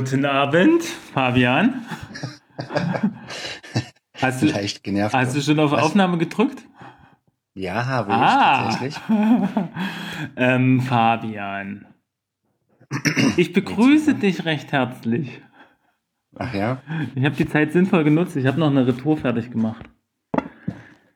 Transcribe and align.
Guten 0.00 0.24
Abend. 0.24 0.82
Fabian. 0.82 1.84
Hast 4.18 4.40
du, 4.40 4.46
Leicht 4.46 4.82
genervt. 4.82 5.14
hast 5.14 5.36
du 5.36 5.42
schon 5.42 5.60
auf 5.60 5.72
Was? 5.72 5.82
Aufnahme 5.82 6.16
gedrückt? 6.16 6.62
Ja, 7.52 7.84
habe 7.84 8.10
ich 8.12 8.16
Ah. 8.16 8.62
tatsächlich. 8.70 8.96
ähm, 10.36 10.80
Fabian. 10.80 11.84
Ich 13.36 13.52
begrüße 13.52 14.14
dich 14.14 14.46
recht 14.46 14.72
herzlich. 14.72 15.42
Ach 16.34 16.54
ja. 16.54 16.78
Ich 17.14 17.22
habe 17.26 17.36
die 17.36 17.46
Zeit 17.46 17.72
sinnvoll 17.74 18.02
genutzt. 18.04 18.36
Ich 18.36 18.46
habe 18.46 18.58
noch 18.58 18.70
eine 18.70 18.86
Retour 18.86 19.18
fertig 19.18 19.50
gemacht. 19.50 19.84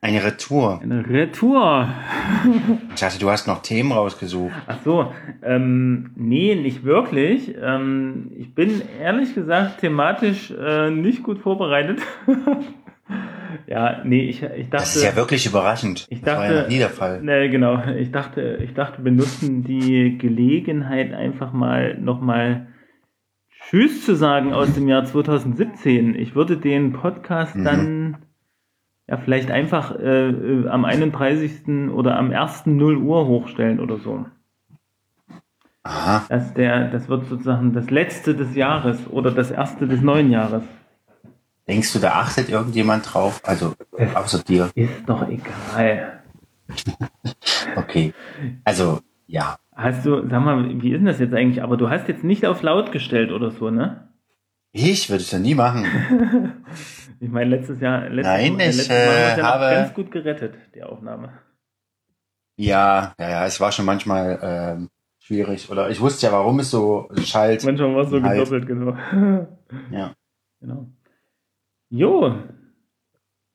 Eine 0.05 0.23
Retour. 0.23 0.81
Eine 0.83 1.09
Retour. 1.09 1.87
Ich 2.93 3.01
dachte, 3.01 3.17
du 3.19 3.29
hast 3.29 3.47
noch 3.47 3.61
Themen 3.63 3.91
rausgesucht. 3.91 4.53
Ach 4.67 4.77
so, 4.85 5.11
ähm, 5.43 6.11
nee, 6.15 6.53
nicht 6.55 6.83
wirklich. 6.83 7.53
Ähm, 7.61 8.31
ich 8.37 8.53
bin 8.53 8.81
ehrlich 9.01 9.33
gesagt 9.33 9.79
thematisch 9.81 10.51
äh, 10.51 10.91
nicht 10.91 11.23
gut 11.23 11.39
vorbereitet. 11.39 11.99
ja, 13.67 14.01
nee, 14.05 14.29
ich, 14.29 14.43
ich 14.43 14.69
dachte. 14.69 14.83
Das 14.83 14.95
ist 14.95 15.03
ja 15.03 15.15
wirklich 15.15 15.45
überraschend. 15.47 16.05
Ich 16.09 16.21
das 16.21 16.37
war 16.37 16.45
ja 16.45 16.51
dachte- 16.51 16.61
noch 16.63 16.69
nie 16.69 16.77
der 16.77 16.89
Fall. 16.89 17.21
Nee, 17.23 17.49
genau. 17.49 17.81
Ich 17.97 18.11
dachte, 18.11 18.59
ich 18.63 18.73
dachte, 18.75 19.03
wir 19.03 19.11
nutzen 19.11 19.63
die 19.63 20.17
Gelegenheit 20.19 21.13
einfach 21.13 21.51
mal 21.51 21.97
nochmal 21.99 22.67
Tschüss 23.69 24.05
zu 24.05 24.15
sagen 24.15 24.53
aus 24.53 24.71
dem 24.73 24.87
Jahr 24.87 25.03
2017. 25.03 26.13
Ich 26.15 26.35
würde 26.35 26.57
den 26.57 26.93
Podcast 26.93 27.55
Mhm. 27.55 27.63
dann 27.65 28.17
ja 29.07 29.17
vielleicht 29.17 29.51
einfach 29.51 29.97
äh, 29.97 30.29
äh, 30.29 30.67
am 30.67 30.85
31. 30.85 31.91
oder 31.91 32.17
am 32.17 32.31
1. 32.31 32.65
0 32.65 32.97
Uhr 32.97 33.27
hochstellen 33.27 33.79
oder 33.79 33.97
so. 33.97 34.25
Aha. 35.83 36.25
Das, 36.29 36.53
der, 36.55 36.89
das 36.89 37.07
wird 37.09 37.27
sozusagen 37.27 37.73
das 37.73 37.91
letzte 37.91 38.35
des 38.35 38.55
Jahres 38.55 39.07
oder 39.09 39.31
das 39.31 39.51
erste 39.51 39.87
des 39.87 40.01
neuen 40.01 40.31
Jahres. 40.31 40.63
Denkst 41.67 41.93
du, 41.93 41.99
da 41.99 42.13
achtet 42.13 42.49
irgendjemand 42.49 43.13
drauf? 43.13 43.41
Also, 43.43 43.73
außer 44.13 44.43
dir. 44.43 44.69
Ist 44.75 45.07
doch 45.07 45.27
egal. 45.27 46.21
Okay. 47.75 48.13
Also, 48.63 49.01
ja. 49.27 49.57
Hast 49.75 50.05
du, 50.05 50.27
sag 50.29 50.43
mal, 50.43 50.81
wie 50.81 50.91
ist 50.91 50.99
denn 50.99 51.05
das 51.05 51.19
jetzt 51.19 51.33
eigentlich? 51.33 51.61
Aber 51.61 51.77
du 51.77 51.89
hast 51.89 52.07
jetzt 52.07 52.23
nicht 52.23 52.45
auf 52.45 52.61
laut 52.61 52.91
gestellt 52.91 53.31
oder 53.31 53.51
so, 53.51 53.69
ne? 53.69 54.07
Ich 54.71 55.09
würde 55.09 55.21
es 55.21 55.31
ja 55.31 55.39
nie 55.39 55.55
machen. 55.55 55.85
Ich 57.19 57.29
meine, 57.29 57.49
letztes 57.55 57.79
Jahr, 57.79 58.09
letztes, 58.09 58.25
Nein, 58.33 58.51
ich, 58.53 58.57
letztes 58.57 58.89
Mal 58.89 58.95
haben 58.97 59.05
wir 59.05 59.25
es 59.27 59.37
äh, 59.37 59.39
ja 59.39 59.43
habe- 59.45 59.75
ganz 59.75 59.93
gut 59.93 60.11
gerettet, 60.11 60.55
die 60.73 60.83
Aufnahme. 60.83 61.33
Ja, 62.57 63.13
ja, 63.19 63.29
ja, 63.29 63.45
es 63.45 63.59
war 63.59 63.71
schon 63.71 63.85
manchmal 63.85 64.39
ähm, 64.41 64.89
schwierig. 65.19 65.69
Oder 65.69 65.89
ich 65.89 65.99
wusste 65.99 66.27
ja, 66.27 66.31
warum 66.31 66.59
es 66.59 66.71
so 66.71 67.09
schallt. 67.23 67.63
Manchmal 67.65 67.95
war 67.95 68.03
es 68.03 68.09
so 68.09 68.21
Halt. 68.21 68.37
gedoppelt, 68.37 68.67
genau. 68.67 68.97
Ja. 69.91 70.13
genau. 70.61 70.87
Jo. 71.89 72.35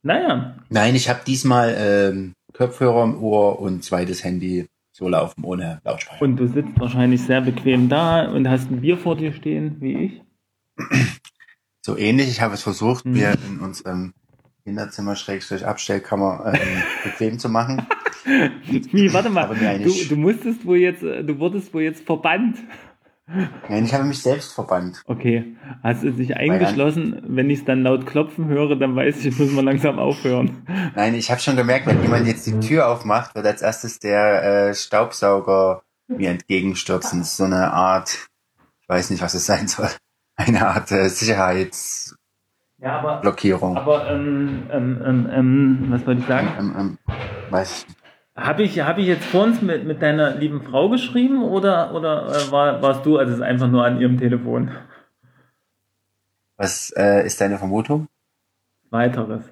Naja, 0.02 0.56
Nein, 0.70 0.94
ich 0.94 1.08
habe 1.08 1.20
diesmal 1.26 1.74
ähm, 1.78 2.32
Kopfhörer 2.54 3.04
im 3.04 3.22
Ohr 3.22 3.58
und 3.60 3.84
zweites 3.84 4.24
Handy 4.24 4.66
so 4.92 5.08
laufen 5.08 5.44
ohne 5.44 5.80
Lautsprecher. 5.84 6.22
und 6.22 6.36
du 6.36 6.46
sitzt 6.46 6.78
wahrscheinlich 6.80 7.22
sehr 7.22 7.40
bequem 7.42 7.88
da 7.88 8.28
und 8.30 8.48
hast 8.48 8.70
ein 8.70 8.80
Bier 8.80 8.96
vor 8.98 9.16
dir 9.16 9.32
stehen, 9.32 9.80
wie 9.80 9.94
ich. 10.04 10.22
So 11.82 11.96
ähnlich, 11.96 12.28
ich 12.28 12.40
habe 12.40 12.54
es 12.54 12.62
versucht, 12.62 13.04
Mhm. 13.06 13.12
mir 13.12 13.36
in 13.48 13.58
unserem 13.60 14.12
Kinderzimmer 14.64 15.16
Schrägstrich 15.16 15.66
Abstellkammer 15.66 16.52
ähm, 16.54 16.82
bequem 17.04 17.38
zu 17.38 17.48
machen. 17.48 17.86
Wie, 18.92 19.12
warte 19.12 19.30
mal, 19.30 19.48
du, 19.82 19.90
du 20.08 20.16
musstest 20.16 20.66
wohl 20.66 20.76
jetzt, 20.78 21.02
äh, 21.02 21.24
du 21.24 21.38
wurdest 21.38 21.72
wohl 21.72 21.82
jetzt 21.82 22.04
verbannt. 22.04 22.58
Nein, 23.68 23.84
ich 23.84 23.94
habe 23.94 24.04
mich 24.04 24.20
selbst 24.20 24.52
verbannt. 24.52 25.02
Okay, 25.06 25.56
hast 25.84 26.02
du 26.02 26.10
dich 26.10 26.36
eingeschlossen? 26.36 27.22
Wenn 27.28 27.48
ich 27.48 27.60
es 27.60 27.64
dann 27.64 27.84
laut 27.84 28.04
klopfen 28.04 28.48
höre, 28.48 28.74
dann 28.76 28.96
weiß 28.96 29.18
ich, 29.18 29.24
jetzt 29.26 29.38
müssen 29.38 29.54
wir 29.54 29.62
langsam 29.62 30.00
aufhören. 30.00 30.66
Nein, 30.96 31.14
ich 31.14 31.30
habe 31.30 31.40
schon 31.40 31.54
gemerkt, 31.56 31.86
wenn 31.86 32.02
jemand 32.02 32.26
jetzt 32.26 32.44
die 32.46 32.58
Tür 32.58 32.88
aufmacht, 32.88 33.34
wird 33.36 33.46
als 33.46 33.62
erstes 33.62 34.00
der 34.00 34.68
äh, 34.70 34.74
Staubsauger 34.74 35.82
mir 36.08 36.30
entgegenstürzen. 36.30 37.20
Das 37.20 37.28
ist 37.30 37.36
so 37.36 37.44
eine 37.44 37.72
Art, 37.72 38.28
ich 38.82 38.88
weiß 38.88 39.10
nicht, 39.10 39.22
was 39.22 39.34
es 39.34 39.46
sein 39.46 39.68
soll, 39.68 39.88
eine 40.40 40.66
Art 40.66 40.90
äh, 40.90 41.08
Sicherheitsblockierung. 41.08 43.74
Ja, 43.74 43.80
aber, 43.80 44.02
aber 44.02 44.10
ähm, 44.10 44.64
ähm, 44.70 45.02
ähm, 45.04 45.30
ähm, 45.32 45.86
was 45.90 46.06
wollte 46.06 46.22
ich 46.22 46.26
sagen? 46.26 46.48
Ähm, 46.58 46.74
ähm, 46.78 46.98
weiß 47.50 47.86
ich. 47.88 47.94
Habe 48.36 48.62
ich, 48.62 48.80
hab 48.80 48.98
ich 48.98 49.06
jetzt 49.06 49.24
vor 49.24 49.44
uns 49.44 49.60
mit, 49.60 49.84
mit 49.84 50.00
deiner 50.00 50.34
lieben 50.34 50.62
Frau 50.62 50.88
geschrieben 50.88 51.42
oder, 51.42 51.92
oder 51.94 52.28
äh, 52.28 52.50
war, 52.50 52.80
warst 52.80 53.04
du 53.04 53.18
also 53.18 53.42
einfach 53.42 53.68
nur 53.68 53.84
an 53.84 54.00
ihrem 54.00 54.18
Telefon? 54.18 54.70
Was 56.56 56.90
äh, 56.96 57.26
ist 57.26 57.40
deine 57.40 57.58
Vermutung? 57.58 58.08
Weiteres. 58.90 59.42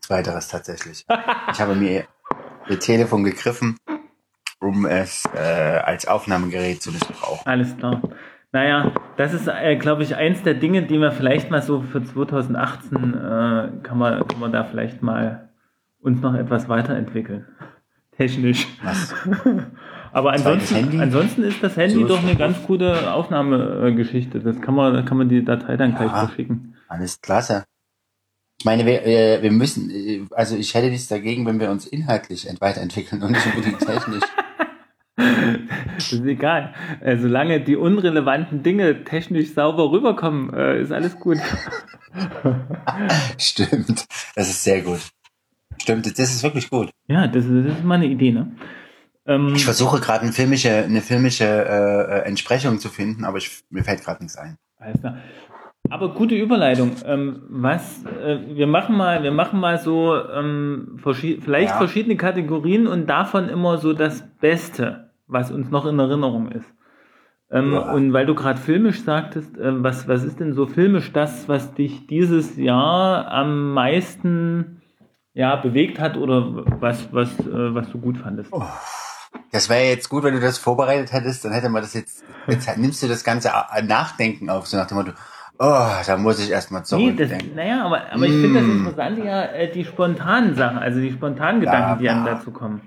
Zweiteres 0.00 0.48
tatsächlich. 0.48 1.04
Ich 1.52 1.60
habe 1.60 1.74
mir 1.74 2.04
ihr 2.68 2.80
Telefon 2.80 3.24
gegriffen, 3.24 3.78
um 4.60 4.86
es 4.86 5.24
äh, 5.34 5.80
als 5.84 6.06
Aufnahmegerät 6.06 6.82
zu 6.82 6.92
missbrauchen. 6.92 7.46
Alles 7.46 7.76
klar. 7.76 8.00
Naja, 8.56 8.90
das 9.18 9.34
ist, 9.34 9.48
äh, 9.48 9.76
glaube 9.76 10.02
ich, 10.02 10.16
eins 10.16 10.42
der 10.42 10.54
Dinge, 10.54 10.80
die 10.82 10.98
wir 10.98 11.12
vielleicht 11.12 11.50
mal 11.50 11.60
so 11.60 11.82
für 11.82 12.02
2018 12.02 12.96
äh, 12.96 13.68
kann, 13.82 13.98
man, 13.98 14.26
kann 14.26 14.40
man 14.40 14.50
da 14.50 14.64
vielleicht 14.64 15.02
mal 15.02 15.50
uns 16.00 16.22
noch 16.22 16.32
etwas 16.32 16.66
weiterentwickeln. 16.66 17.44
Technisch. 18.16 18.66
Was? 18.82 19.14
Aber 20.12 20.32
ansonsten, 20.32 20.98
ansonsten 21.02 21.42
ist 21.42 21.62
das 21.62 21.76
Handy 21.76 21.96
So 21.96 22.06
doch 22.06 22.22
eine 22.22 22.34
ganz 22.34 22.62
gute 22.62 23.12
Aufnahmegeschichte. 23.12 24.40
Das 24.40 24.58
kann 24.62 24.74
man, 24.74 24.94
da 24.94 25.02
kann 25.02 25.18
man 25.18 25.28
die 25.28 25.44
Datei 25.44 25.76
dann 25.76 25.94
gleich 25.94 26.10
Ja. 26.10 26.26
verschicken. 26.26 26.76
Alles 26.88 27.20
klasse. 27.20 27.64
Ich 28.58 28.64
meine, 28.64 28.86
wir, 28.86 29.04
äh, 29.04 29.42
wir 29.42 29.52
müssen, 29.52 29.90
äh, 29.90 30.22
also 30.30 30.56
ich 30.56 30.74
hätte 30.74 30.88
nichts 30.88 31.08
dagegen, 31.08 31.44
wenn 31.44 31.60
wir 31.60 31.70
uns 31.70 31.86
inhaltlich 31.86 32.48
ent- 32.48 32.62
weiterentwickeln 32.62 33.22
und 33.22 33.32
nicht 33.32 33.46
unbedingt 33.54 33.80
technisch. 33.80 34.22
Das 35.96 36.12
ist 36.12 36.24
egal. 36.24 36.74
Äh, 37.00 37.16
solange 37.16 37.60
die 37.60 37.76
unrelevanten 37.76 38.62
Dinge 38.62 39.04
technisch 39.04 39.52
sauber 39.54 39.90
rüberkommen, 39.90 40.52
äh, 40.54 40.80
ist 40.80 40.92
alles 40.92 41.18
gut. 41.18 41.38
Stimmt. 43.38 44.06
Das 44.34 44.48
ist 44.48 44.62
sehr 44.64 44.82
gut. 44.82 45.00
Stimmt, 45.80 46.06
das 46.06 46.18
ist 46.18 46.42
wirklich 46.42 46.70
gut. 46.70 46.90
Ja, 47.08 47.26
das 47.26 47.44
ist, 47.44 47.66
das 47.68 47.78
ist 47.78 47.84
mal 47.84 47.96
eine 47.96 48.06
Idee, 48.06 48.32
ne? 48.32 48.52
Ähm, 49.26 49.52
Ich 49.54 49.64
versuche 49.64 50.00
gerade 50.00 50.22
eine 50.22 50.32
filmische, 50.32 50.70
eine 50.70 51.00
filmische 51.00 51.44
äh, 51.44 52.18
äh, 52.18 52.22
Entsprechung 52.22 52.78
zu 52.78 52.88
finden, 52.88 53.24
aber 53.24 53.38
ich, 53.38 53.62
mir 53.70 53.84
fällt 53.84 54.02
gerade 54.04 54.22
nichts 54.22 54.36
ein. 54.38 54.56
Alles 54.78 55.00
klar. 55.00 55.18
Aber 55.90 56.14
gute 56.14 56.34
Überleitung. 56.34 56.92
Ähm, 57.04 57.42
was, 57.48 58.04
äh, 58.06 58.38
wir 58.56 58.66
machen 58.66 58.96
mal, 58.96 59.22
wir 59.22 59.30
machen 59.30 59.60
mal 59.60 59.78
so 59.78 60.16
ähm, 60.16 60.96
verschi 61.00 61.38
vielleicht 61.40 61.70
Ja. 61.74 61.76
verschiedene 61.78 62.16
Kategorien 62.16 62.86
und 62.88 63.06
davon 63.06 63.48
immer 63.48 63.78
so 63.78 63.92
das 63.92 64.24
Beste, 64.40 65.05
was 65.26 65.50
uns 65.50 65.70
noch 65.70 65.86
in 65.86 65.98
Erinnerung 65.98 66.50
ist. 66.52 66.72
Ähm, 67.50 67.72
Ja. 67.74 67.92
Und 67.92 68.12
weil 68.12 68.26
du 68.26 68.34
gerade 68.34 68.58
filmisch 68.60 69.02
sagtest, 69.02 69.56
äh, 69.56 69.82
was, 69.82 70.08
was 70.08 70.24
ist 70.24 70.40
denn 70.40 70.52
so 70.52 70.66
filmisch 70.66 71.12
das, 71.12 71.48
was 71.48 71.74
dich 71.74 72.06
dieses 72.06 72.56
Jahr 72.56 73.28
am 73.30 73.72
meisten 73.72 74.82
ja, 75.34 75.54
bewegt 75.56 75.98
hat 76.00 76.16
oder 76.16 76.64
was, 76.80 77.12
was, 77.12 77.38
äh, 77.40 77.74
was 77.74 77.90
du 77.90 77.98
gut 78.00 78.18
fandest? 78.18 78.52
Das 79.52 79.68
wäre 79.68 79.84
jetzt 79.84 80.08
gut, 80.08 80.24
wenn 80.24 80.34
du 80.34 80.40
das 80.40 80.58
vorbereitet 80.58 81.12
hättest, 81.12 81.44
dann 81.44 81.52
hätte 81.52 81.68
man 81.68 81.82
das 81.82 81.94
jetzt, 81.94 82.24
jetzt 82.48 82.68
nimmst 82.78 83.02
du 83.02 83.06
das 83.06 83.22
ganze 83.22 83.54
A- 83.54 83.82
Nachdenken 83.82 84.48
auf, 84.50 84.66
so 84.66 84.76
nach 84.76 84.86
dem 84.86 84.96
Motto, 84.96 85.12
oh, 85.58 85.86
da 86.06 86.16
muss 86.16 86.42
ich 86.42 86.50
erstmal 86.50 86.80
Nee, 86.80 87.12
das, 87.12 87.28
zurückdenken. 87.28 87.54
naja, 87.54 87.84
aber, 87.84 88.12
aber 88.12 88.24
ich 88.26 88.32
finde 88.34 88.58
das 88.60 88.66
Mm. 88.66 88.78
Interessante 88.78 89.24
ja 89.24 89.42
äh, 89.44 89.70
die 89.70 89.84
spontanen 89.84 90.54
Sachen, 90.54 90.78
also 90.78 91.00
die 91.00 91.12
spontanen 91.12 91.60
Gedanken, 91.60 91.88
Ja, 91.90 91.96
die 91.96 92.08
einem 92.08 92.26
ja. 92.26 92.34
dazu 92.34 92.50
kommen. 92.50 92.80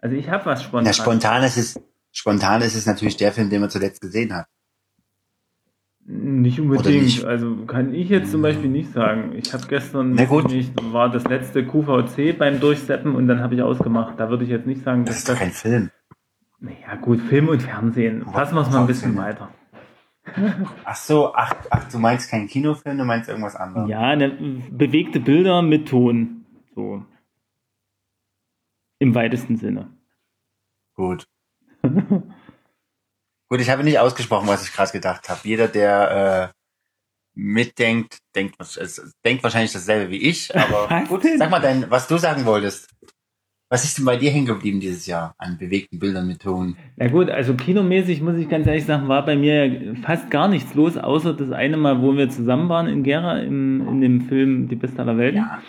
Also 0.00 0.16
ich 0.16 0.28
habe 0.30 0.46
was 0.46 0.60
Ja, 0.62 0.66
spontan. 0.68 0.92
spontan 0.94 1.42
ist 1.44 1.56
es, 1.56 1.80
spontan 2.12 2.62
ist 2.62 2.74
es 2.74 2.86
natürlich 2.86 3.16
der 3.16 3.32
Film, 3.32 3.50
den 3.50 3.60
man 3.60 3.70
zuletzt 3.70 4.00
gesehen 4.00 4.34
hat. 4.34 4.46
Nicht 6.06 6.58
unbedingt. 6.58 7.02
nicht? 7.04 7.24
Also 7.24 7.54
kann 7.66 7.94
ich 7.94 8.08
jetzt 8.08 8.30
zum 8.32 8.42
Beispiel 8.42 8.68
nicht 8.70 8.92
sagen. 8.92 9.32
Ich 9.36 9.52
habe 9.52 9.66
gestern 9.68 10.12
nicht, 10.14 10.72
war 10.92 11.08
das 11.10 11.24
letzte 11.24 11.64
QVC 11.64 12.36
beim 12.36 12.58
Durchseppen 12.58 13.14
und 13.14 13.28
dann 13.28 13.40
habe 13.40 13.54
ich 13.54 13.62
ausgemacht. 13.62 14.18
Da 14.18 14.28
würde 14.30 14.44
ich 14.44 14.50
jetzt 14.50 14.66
nicht 14.66 14.82
sagen, 14.82 15.04
Das 15.04 15.16
dass 15.16 15.18
ist 15.18 15.28
doch 15.28 15.34
das. 15.34 15.40
kein 15.42 15.50
Film. 15.52 15.90
Naja, 16.58 16.96
gut, 17.00 17.20
Film 17.20 17.48
und 17.48 17.62
Fernsehen. 17.62 18.24
Fassen 18.32 18.54
wir 18.56 18.62
es 18.62 18.70
mal 18.70 18.80
ein 18.80 18.86
bisschen 18.86 19.16
weiter. 19.16 19.50
Ach 20.84 20.96
so, 20.96 21.32
ach, 21.34 21.54
ach, 21.70 21.84
du 21.90 21.98
meinst 21.98 22.30
keinen 22.30 22.48
Kinofilm, 22.48 22.98
du 22.98 23.04
meinst 23.04 23.28
irgendwas 23.28 23.56
anderes. 23.56 23.88
Ja, 23.88 24.14
ne, 24.16 24.30
bewegte 24.70 25.20
Bilder 25.20 25.62
mit 25.62 25.88
Ton. 25.88 26.44
So. 26.74 27.04
Im 29.00 29.14
weitesten 29.14 29.56
Sinne. 29.56 29.90
Gut. 30.94 31.26
Gut, 31.82 33.60
ich 33.60 33.68
habe 33.68 33.82
nicht 33.82 33.98
ausgesprochen, 33.98 34.46
was 34.46 34.64
ich 34.64 34.72
gerade 34.72 34.92
gedacht 34.92 35.28
habe. 35.28 35.40
Jeder, 35.42 35.66
der 35.66 36.52
äh, 36.52 36.60
mitdenkt, 37.34 38.18
denkt, 38.36 38.56
denkt 39.24 39.42
wahrscheinlich 39.42 39.72
dasselbe 39.72 40.12
wie 40.12 40.22
ich, 40.22 40.56
aber 40.56 41.04
gut, 41.08 41.24
sag 41.36 41.50
mal 41.50 41.58
dein, 41.58 41.90
was 41.90 42.06
du 42.06 42.16
sagen 42.16 42.44
wolltest. 42.44 42.88
Was 43.68 43.84
ist 43.84 43.98
denn 43.98 44.04
bei 44.04 44.16
dir 44.16 44.30
hängen 44.30 44.46
geblieben 44.46 44.80
dieses 44.80 45.06
Jahr 45.06 45.34
an 45.38 45.56
bewegten 45.56 45.98
Bildern 45.98 46.26
mit 46.26 46.42
Ton? 46.42 46.76
Na 46.96 47.08
gut, 47.08 47.30
also 47.30 47.54
kinomäßig 47.54 48.20
muss 48.20 48.36
ich 48.36 48.48
ganz 48.48 48.66
ehrlich 48.66 48.84
sagen, 48.84 49.08
war 49.08 49.24
bei 49.24 49.36
mir 49.36 49.96
fast 50.02 50.30
gar 50.30 50.48
nichts 50.48 50.74
los, 50.74 50.96
außer 50.96 51.34
das 51.34 51.52
eine 51.52 51.76
Mal, 51.76 52.02
wo 52.02 52.16
wir 52.16 52.28
zusammen 52.28 52.68
waren 52.68 52.88
in 52.88 53.04
Gera 53.04 53.38
im, 53.38 53.86
in 53.88 54.00
dem 54.00 54.20
Film 54.22 54.68
Die 54.68 54.76
Beste 54.76 55.00
aller 55.00 55.18
Welten. 55.18 55.38
Ja. 55.38 55.62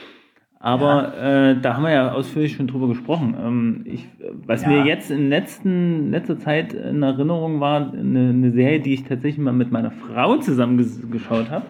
Aber 0.63 1.17
äh, 1.17 1.59
da 1.59 1.73
haben 1.75 1.83
wir 1.83 1.91
ja 1.91 2.11
ausführlich 2.11 2.53
schon 2.55 2.67
drüber 2.67 2.87
gesprochen. 2.87 3.35
Ähm, 3.39 3.81
ich, 3.85 4.07
was 4.45 4.61
Ja. 4.61 4.69
mir 4.69 4.85
jetzt 4.85 5.09
in 5.09 5.29
letzten, 5.29 6.11
letzter 6.11 6.37
Zeit 6.37 6.73
in 6.73 7.01
Erinnerung 7.01 7.59
war, 7.59 7.91
eine, 7.91 8.29
eine 8.29 8.51
Serie, 8.51 8.79
die 8.79 8.93
ich 8.93 9.03
tatsächlich 9.03 9.39
mal 9.43 9.53
mit 9.53 9.71
meiner 9.71 9.89
Frau 9.91 10.37
zusammen 10.37 10.77
ges 10.77 11.01
geschaut 11.09 11.49
habe. 11.49 11.65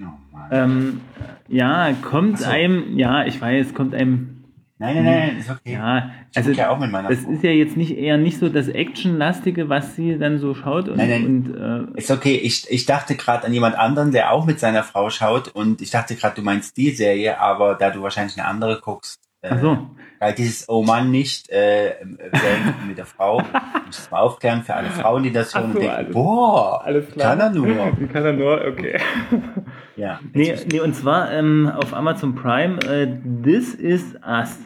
Oh. 0.00 0.04
Ähm, 0.50 1.00
ja, 1.48 1.92
kommt 2.02 2.38
so. 2.40 2.50
einem, 2.50 2.98
ja, 2.98 3.24
ich 3.24 3.40
weiß, 3.40 3.74
kommt 3.74 3.94
einem, 3.94 4.35
nein, 4.78 4.94
nein, 4.96 5.04
nein, 5.04 5.36
ist 5.38 5.50
okay. 5.50 5.72
ja, 5.72 6.10
ich 6.30 6.36
also 6.36 6.50
ja 6.50 6.70
auch 6.70 6.78
mit 6.78 6.90
meiner 6.90 7.08
das 7.08 7.20
Frau. 7.20 7.30
ist 7.30 7.42
ja 7.42 7.50
jetzt 7.50 7.76
nicht 7.76 7.96
eher 7.96 8.18
nicht 8.18 8.38
so 8.38 8.48
das 8.48 8.68
Actionlastige, 8.68 9.68
was 9.68 9.96
sie 9.96 10.18
dann 10.18 10.38
so 10.38 10.54
schaut 10.54 10.88
und, 10.88 10.96
Nein, 10.96 11.08
nein. 11.08 11.24
und 11.24 11.94
äh, 11.94 11.98
Ist 11.98 12.10
okay, 12.10 12.34
ich, 12.36 12.70
ich 12.70 12.84
dachte 12.86 13.16
gerade 13.16 13.46
an 13.46 13.52
jemand 13.52 13.76
anderen, 13.76 14.12
der 14.12 14.32
auch 14.32 14.44
mit 14.46 14.60
seiner 14.60 14.82
Frau 14.82 15.10
schaut 15.10 15.48
und 15.48 15.80
ich 15.82 15.90
dachte 15.90 16.14
gerade, 16.16 16.34
du 16.36 16.42
meinst 16.42 16.76
die 16.76 16.90
Serie, 16.90 17.40
aber 17.40 17.74
da 17.74 17.90
du 17.90 18.02
wahrscheinlich 18.02 18.38
eine 18.38 18.46
andere 18.48 18.80
guckst, 18.80 19.20
äh, 19.42 19.48
ach 19.52 19.60
so. 19.60 19.90
Weil 20.18 20.34
dieses 20.34 20.68
Oh 20.68 20.82
Mann 20.82 21.10
nicht 21.10 21.48
äh, 21.50 21.94
mit 22.86 22.98
der 22.98 23.06
Frau, 23.06 23.42
muss 23.86 24.10
mal 24.10 24.20
aufklären 24.20 24.62
für 24.62 24.74
alle 24.74 24.88
Frauen, 24.90 25.22
die 25.22 25.32
das 25.32 25.54
hören 25.54 25.72
so, 25.72 25.78
und 25.78 25.82
denken, 25.82 25.96
alles- 25.96 26.12
boah, 26.12 26.82
alles 26.84 27.10
klar. 27.10 27.30
kann 27.36 27.40
er 27.40 27.50
nur. 27.50 27.66
Kann 28.12 28.24
er 28.24 28.32
nur? 28.32 28.64
Okay. 28.66 28.98
Ja, 29.96 30.20
Nee, 30.34 30.54
nee, 30.70 30.80
und 30.80 30.94
zwar 30.94 31.32
ähm, 31.32 31.70
auf 31.74 31.94
Amazon 31.94 32.34
Prime, 32.34 32.78
äh, 32.82 33.08
This 33.42 33.74
is 33.74 34.14
Us. 34.16 34.58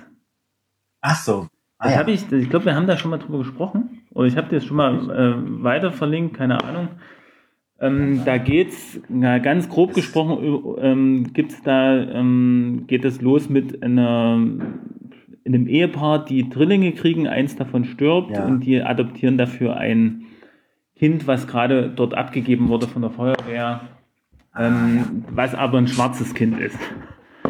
Ach 1.00 1.14
so. 1.14 1.46
Ah, 1.78 1.84
Das 1.84 1.92
ja. 1.92 1.98
habe 2.00 2.10
ich, 2.10 2.32
ich 2.32 2.50
glaube, 2.50 2.64
wir 2.64 2.74
haben 2.74 2.88
da 2.88 2.96
schon 2.96 3.12
mal 3.12 3.18
drüber 3.18 3.38
gesprochen. 3.38 4.00
Oder 4.12 4.26
ich 4.26 4.36
habe 4.36 4.48
dir 4.48 4.56
das 4.56 4.64
schon 4.64 4.76
mal 4.76 4.92
äh, 5.10 5.62
weiter 5.62 5.92
verlinkt, 5.92 6.36
keine 6.36 6.64
Ahnung. 6.64 6.88
Ähm, 7.78 8.22
da 8.24 8.38
geht's, 8.38 9.00
na, 9.08 9.38
ganz 9.38 9.68
grob 9.68 9.94
gesprochen, 9.94 10.42
ü- 10.44 10.76
ähm, 10.80 11.32
gibt's 11.32 11.62
da, 11.62 11.96
ähm, 11.96 12.84
geht 12.88 13.04
es 13.04 13.20
los 13.22 13.48
mit 13.48 13.82
einer, 13.84 14.36
in 15.50 15.56
einem 15.56 15.66
Ehepaar, 15.66 16.24
die 16.24 16.48
Drillinge 16.48 16.92
kriegen, 16.92 17.26
eins 17.26 17.56
davon 17.56 17.84
stirbt 17.84 18.36
Ja. 18.36 18.44
und 18.46 18.60
die 18.60 18.80
adoptieren 18.82 19.36
dafür 19.36 19.76
ein 19.76 20.22
Kind, 20.96 21.26
was 21.26 21.46
gerade 21.48 21.88
dort 21.90 22.14
abgegeben 22.14 22.68
wurde 22.68 22.86
von 22.86 23.02
der 23.02 23.10
Feuerwehr, 23.10 23.80
ähm, 24.56 25.24
was 25.30 25.54
aber 25.54 25.78
ein 25.78 25.88
schwarzes 25.88 26.34
Kind 26.34 26.60
ist. 26.60 26.78